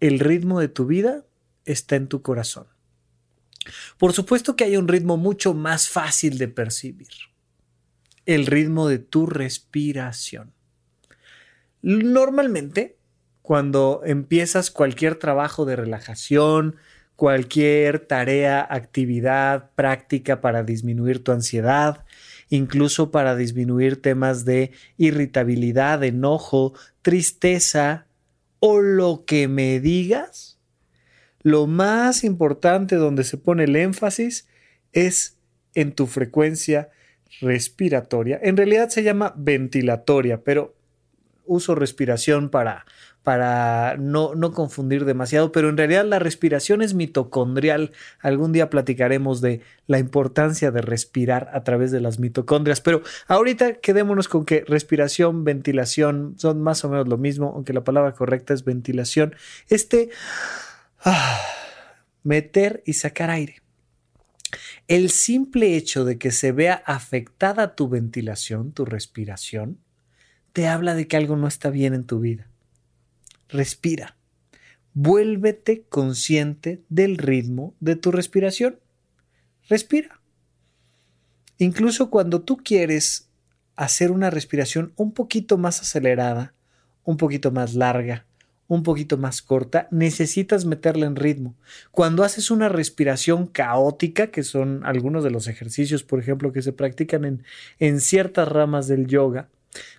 El 0.00 0.18
ritmo 0.20 0.60
de 0.60 0.68
tu 0.68 0.86
vida 0.86 1.24
está 1.66 1.96
en 1.96 2.08
tu 2.08 2.22
corazón. 2.22 2.66
Por 3.98 4.12
supuesto 4.12 4.56
que 4.56 4.64
hay 4.64 4.76
un 4.76 4.88
ritmo 4.88 5.16
mucho 5.16 5.52
más 5.54 5.88
fácil 5.88 6.38
de 6.38 6.48
percibir. 6.48 7.08
El 8.24 8.46
ritmo 8.46 8.88
de 8.88 8.98
tu 8.98 9.26
respiración. 9.26 10.52
Normalmente 11.82 12.96
cuando 13.42 14.02
empiezas 14.04 14.72
cualquier 14.72 15.14
trabajo 15.14 15.64
de 15.66 15.76
relajación, 15.76 16.74
cualquier 17.14 18.00
tarea, 18.00 18.66
actividad, 18.68 19.70
práctica 19.76 20.40
para 20.40 20.64
disminuir 20.64 21.22
tu 21.22 21.30
ansiedad, 21.30 22.04
incluso 22.50 23.12
para 23.12 23.36
disminuir 23.36 24.02
temas 24.02 24.44
de 24.44 24.72
irritabilidad, 24.96 26.02
enojo, 26.02 26.74
tristeza 27.02 28.06
o 28.58 28.80
lo 28.80 29.24
que 29.24 29.46
me 29.46 29.78
digas, 29.78 30.55
lo 31.46 31.68
más 31.68 32.24
importante 32.24 32.96
donde 32.96 33.22
se 33.22 33.36
pone 33.36 33.62
el 33.62 33.76
énfasis 33.76 34.48
es 34.90 35.38
en 35.76 35.92
tu 35.92 36.08
frecuencia 36.08 36.88
respiratoria. 37.40 38.40
En 38.42 38.56
realidad 38.56 38.88
se 38.88 39.04
llama 39.04 39.32
ventilatoria, 39.36 40.42
pero 40.42 40.74
uso 41.44 41.76
respiración 41.76 42.48
para, 42.48 42.84
para 43.22 43.94
no, 43.96 44.34
no, 44.34 44.50
confundir 44.50 45.04
demasiado, 45.04 45.52
pero 45.52 45.68
en 45.68 45.76
realidad 45.76 46.04
la 46.04 46.18
respiración 46.18 46.82
es 46.82 46.94
mitocondrial. 46.94 47.92
Algún 48.18 48.50
día 48.50 48.68
platicaremos 48.68 49.40
de 49.40 49.60
la 49.86 50.00
importancia 50.00 50.72
de 50.72 50.82
respirar 50.82 51.50
a 51.52 51.62
través 51.62 51.92
de 51.92 52.00
las 52.00 52.18
mitocondrias, 52.18 52.80
pero 52.80 53.02
ahorita 53.28 53.74
quedémonos 53.74 54.26
con 54.26 54.46
que 54.46 54.64
respiración, 54.66 55.44
ventilación 55.44 56.34
son 56.38 56.60
más 56.60 56.84
o 56.84 56.88
menos 56.88 57.06
lo 57.06 57.18
mismo, 57.18 57.52
aunque 57.54 57.72
la 57.72 57.84
palabra 57.84 58.14
correcta 58.14 58.52
es 58.52 58.64
ventilación. 58.64 59.36
Este 59.68 60.10
ah, 61.06 61.40
meter 62.22 62.82
y 62.84 62.92
sacar 62.92 63.30
aire. 63.30 63.62
El 64.88 65.10
simple 65.10 65.76
hecho 65.76 66.04
de 66.04 66.18
que 66.18 66.30
se 66.30 66.52
vea 66.52 66.82
afectada 66.86 67.74
tu 67.74 67.88
ventilación, 67.88 68.72
tu 68.72 68.84
respiración, 68.84 69.78
te 70.52 70.68
habla 70.68 70.94
de 70.94 71.08
que 71.08 71.16
algo 71.16 71.36
no 71.36 71.48
está 71.48 71.70
bien 71.70 71.94
en 71.94 72.04
tu 72.04 72.20
vida 72.20 72.48
respira. 73.48 74.16
Vuélvete 74.94 75.84
consciente 75.88 76.82
del 76.88 77.18
ritmo 77.18 77.74
de 77.80 77.96
tu 77.96 78.10
respiración. 78.10 78.80
Respira. 79.68 80.20
Incluso 81.58 82.10
cuando 82.10 82.42
tú 82.42 82.58
quieres 82.58 83.28
hacer 83.74 84.10
una 84.10 84.30
respiración 84.30 84.92
un 84.96 85.12
poquito 85.12 85.58
más 85.58 85.80
acelerada, 85.80 86.54
un 87.04 87.16
poquito 87.16 87.50
más 87.50 87.74
larga, 87.74 88.26
un 88.68 88.82
poquito 88.82 89.16
más 89.16 89.42
corta, 89.42 89.88
necesitas 89.90 90.64
meterla 90.64 91.06
en 91.06 91.16
ritmo. 91.16 91.54
Cuando 91.90 92.24
haces 92.24 92.50
una 92.50 92.68
respiración 92.68 93.46
caótica, 93.46 94.28
que 94.28 94.42
son 94.42 94.82
algunos 94.84 95.24
de 95.24 95.30
los 95.30 95.48
ejercicios, 95.48 96.02
por 96.02 96.18
ejemplo, 96.20 96.52
que 96.52 96.62
se 96.62 96.72
practican 96.72 97.24
en, 97.24 97.44
en 97.78 98.00
ciertas 98.00 98.48
ramas 98.48 98.88
del 98.88 99.06
yoga, 99.06 99.48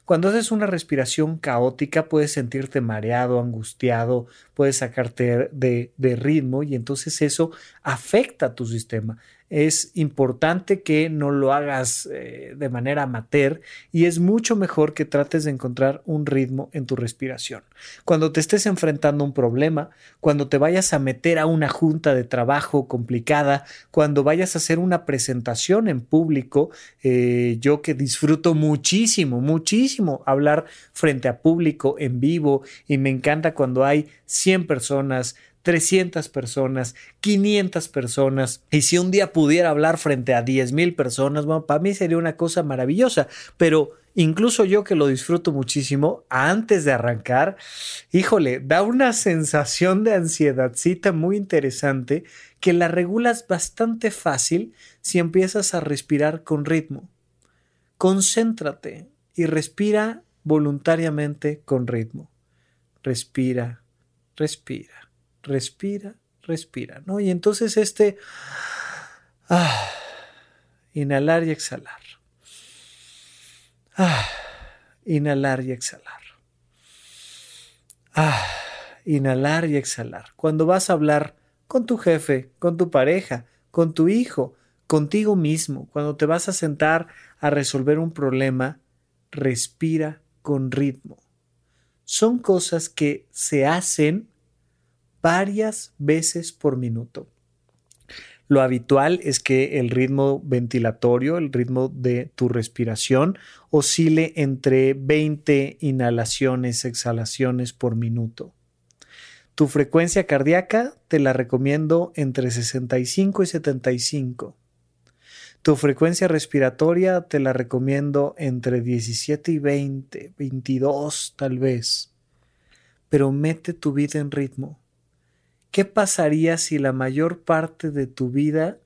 cuando 0.05 0.29
haces 0.29 0.51
una 0.51 0.65
respiración 0.65 1.37
caótica 1.37 2.09
puedes 2.09 2.31
sentirte 2.31 2.81
mareado, 2.81 3.39
angustiado, 3.39 4.25
puedes 4.53 4.77
sacarte 4.77 5.49
de, 5.51 5.91
de, 5.97 6.15
ritmo 6.15 6.63
y 6.63 6.75
entonces 6.75 7.21
eso 7.21 7.51
afecta 7.83 8.47
a 8.47 8.55
tu 8.55 8.65
sistema 8.65 9.17
es 9.49 9.91
importante 9.93 10.81
que 10.81 11.09
no 11.09 11.31
lo 11.31 11.53
hagas 11.53 12.07
eh, 12.11 12.53
de 12.57 12.69
manera 12.69 13.03
amateur 13.03 13.61
y 13.91 14.05
es 14.05 14.19
mucho 14.19 14.55
mejor 14.55 14.93
que 14.93 15.05
trates 15.05 15.45
de 15.45 15.51
encontrar 15.51 16.01
un 16.05 16.25
ritmo 16.25 16.69
en 16.73 16.85
tu 16.85 16.95
respiración. 16.95 17.63
Cuando 18.03 18.31
te 18.31 18.39
estés 18.39 18.65
enfrentando 18.65 19.23
a 19.23 19.27
un 19.27 19.33
problema, 19.33 19.89
cuando 20.19 20.49
te 20.49 20.57
vayas 20.57 20.93
a 20.93 20.99
meter 20.99 21.39
a 21.39 21.45
una 21.45 21.69
junta 21.69 22.13
de 22.13 22.23
trabajo 22.23 22.87
complicada, 22.87 23.65
cuando 23.91 24.23
vayas 24.23 24.55
a 24.55 24.59
hacer 24.59 24.79
una 24.79 25.05
presentación 25.05 25.87
en 25.87 26.01
público, 26.01 26.69
eh, 27.03 27.57
yo 27.61 27.81
que 27.81 27.93
disfruto 27.93 28.53
muchísimo, 28.53 29.39
muchísimo 29.39 30.23
hablar 30.25 30.65
frente 30.91 31.27
a 31.29 31.41
público 31.41 31.95
en 31.99 32.19
vivo 32.19 32.63
y 32.87 32.97
me 32.97 33.09
encanta 33.09 33.53
cuando 33.53 33.85
hay 33.85 34.07
100 34.25 34.67
personas, 34.67 35.35
300 35.67 36.29
personas, 36.29 36.95
500 37.19 37.89
personas. 37.89 38.63
Y 38.71 38.83
si 38.83 38.97
un 38.99 39.11
día 39.11 39.33
pudiera 39.33 39.69
hablar 39.69 39.97
frente 39.97 40.33
a 40.33 40.41
10 40.41 40.71
mil 40.71 40.95
personas, 40.95 41.45
bueno, 41.45 41.65
para 41.65 41.81
mí 41.81 41.93
sería 41.93 42.17
una 42.17 42.37
cosa 42.37 42.63
maravillosa. 42.63 43.27
Pero 43.57 43.91
incluso 44.15 44.63
yo 44.63 44.85
que 44.85 44.95
lo 44.95 45.07
disfruto 45.07 45.51
muchísimo, 45.51 46.23
antes 46.29 46.85
de 46.85 46.93
arrancar, 46.93 47.57
híjole, 48.13 48.61
da 48.61 48.81
una 48.81 49.11
sensación 49.11 50.05
de 50.05 50.13
ansiedadcita 50.13 51.11
muy 51.11 51.35
interesante 51.35 52.23
que 52.61 52.71
la 52.71 52.87
regulas 52.87 53.45
bastante 53.45 54.09
fácil 54.09 54.71
si 55.01 55.19
empiezas 55.19 55.73
a 55.73 55.81
respirar 55.81 56.43
con 56.43 56.63
ritmo. 56.63 57.09
Concéntrate 57.97 59.09
y 59.35 59.47
respira 59.47 60.23
voluntariamente 60.45 61.59
con 61.65 61.87
ritmo. 61.87 62.31
Respira, 63.03 63.81
respira 64.37 65.06
respira, 65.47 66.15
respira, 66.43 67.01
¿no? 67.05 67.19
Y 67.19 67.29
entonces 67.29 67.77
este, 67.77 68.17
ah, 69.49 69.89
inhalar 70.93 71.43
y 71.43 71.51
exhalar. 71.51 72.01
Ah, 73.95 74.27
inhalar 75.05 75.63
y 75.63 75.71
exhalar. 75.71 76.21
Ah, 78.13 78.45
inhalar 79.05 79.65
y 79.65 79.77
exhalar. 79.77 80.33
Cuando 80.35 80.65
vas 80.65 80.89
a 80.89 80.93
hablar 80.93 81.35
con 81.67 81.85
tu 81.85 81.97
jefe, 81.97 82.51
con 82.59 82.77
tu 82.77 82.91
pareja, 82.91 83.45
con 83.71 83.93
tu 83.93 84.07
hijo, 84.07 84.55
contigo 84.87 85.35
mismo, 85.35 85.87
cuando 85.91 86.15
te 86.15 86.25
vas 86.25 86.47
a 86.49 86.53
sentar 86.53 87.07
a 87.39 87.49
resolver 87.49 87.99
un 87.99 88.11
problema, 88.11 88.79
respira 89.31 90.21
con 90.41 90.71
ritmo. 90.71 91.17
Son 92.05 92.39
cosas 92.39 92.87
que 92.89 93.27
se 93.31 93.65
hacen 93.65 94.29
varias 95.21 95.93
veces 95.97 96.51
por 96.51 96.77
minuto. 96.77 97.27
Lo 98.49 98.61
habitual 98.61 99.19
es 99.23 99.39
que 99.39 99.79
el 99.79 99.89
ritmo 99.89 100.41
ventilatorio, 100.43 101.37
el 101.37 101.51
ritmo 101.51 101.89
de 101.89 102.31
tu 102.35 102.47
respiración, 102.47 103.37
oscile 103.69 104.33
entre 104.37 104.93
20 104.93 105.77
inhalaciones, 105.81 106.85
exhalaciones 106.85 107.73
por 107.73 107.95
minuto. 107.95 108.53
Tu 109.55 109.67
frecuencia 109.67 110.27
cardíaca 110.27 110.93
te 111.07 111.19
la 111.19 111.33
recomiendo 111.33 112.13
entre 112.15 112.51
65 112.51 113.43
y 113.43 113.45
75. 113.47 114.55
Tu 115.61 115.75
frecuencia 115.75 116.29
respiratoria 116.29 117.21
te 117.21 117.39
la 117.39 117.51
recomiendo 117.51 118.35
entre 118.37 118.79
17 118.81 119.51
y 119.51 119.59
20, 119.59 120.33
22 120.37 121.33
tal 121.35 121.59
vez. 121.59 122.13
Pero 123.09 123.31
mete 123.31 123.73
tu 123.73 123.91
vida 123.91 124.19
en 124.19 124.31
ritmo. 124.31 124.79
¿Qué 125.71 125.85
pasaría 125.85 126.57
si 126.57 126.79
la 126.79 126.93
mayor 126.93 127.41
parte 127.41 127.91
de 127.91 128.07
tu 128.07 128.29
vida 128.29 128.79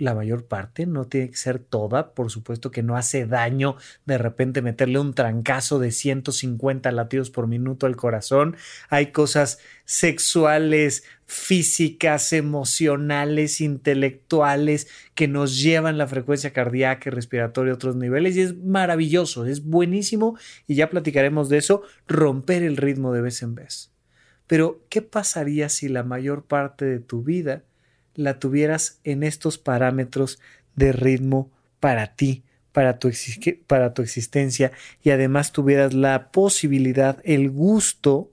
la 0.00 0.14
mayor 0.14 0.46
parte, 0.46 0.86
no 0.86 1.04
tiene 1.06 1.30
que 1.30 1.36
ser 1.36 1.58
toda, 1.58 2.14
por 2.14 2.30
supuesto 2.30 2.70
que 2.70 2.82
no 2.82 2.96
hace 2.96 3.26
daño 3.26 3.76
de 4.06 4.18
repente 4.18 4.62
meterle 4.62 4.98
un 4.98 5.14
trancazo 5.14 5.78
de 5.78 5.92
150 5.92 6.90
latidos 6.92 7.30
por 7.30 7.46
minuto 7.46 7.86
al 7.86 7.96
corazón. 7.96 8.56
Hay 8.88 9.12
cosas 9.12 9.58
sexuales, 9.84 11.04
físicas, 11.26 12.32
emocionales, 12.32 13.60
intelectuales 13.60 14.88
que 15.14 15.28
nos 15.28 15.60
llevan 15.60 15.98
la 15.98 16.08
frecuencia 16.08 16.52
cardíaca 16.52 17.10
y 17.10 17.12
respiratoria 17.12 17.72
a 17.72 17.76
otros 17.76 17.96
niveles 17.96 18.36
y 18.36 18.42
es 18.42 18.56
maravilloso, 18.56 19.46
es 19.46 19.64
buenísimo 19.64 20.38
y 20.66 20.76
ya 20.76 20.88
platicaremos 20.90 21.48
de 21.48 21.58
eso, 21.58 21.82
romper 22.08 22.62
el 22.62 22.76
ritmo 22.76 23.12
de 23.12 23.20
vez 23.20 23.42
en 23.42 23.54
vez. 23.54 23.92
Pero, 24.50 24.82
¿qué 24.88 25.00
pasaría 25.00 25.68
si 25.68 25.88
la 25.88 26.02
mayor 26.02 26.42
parte 26.42 26.84
de 26.84 26.98
tu 26.98 27.22
vida 27.22 27.62
la 28.16 28.40
tuvieras 28.40 28.98
en 29.04 29.22
estos 29.22 29.58
parámetros 29.58 30.40
de 30.74 30.90
ritmo 30.90 31.52
para 31.78 32.16
ti, 32.16 32.42
para 32.72 32.98
tu, 32.98 33.06
existencia 33.06 34.72
y 35.04 35.10
además 35.10 35.52
tuvieras 35.52 35.94
la 35.94 36.32
posibilidad, 36.32 37.20
el 37.22 37.48
gusto 37.48 38.32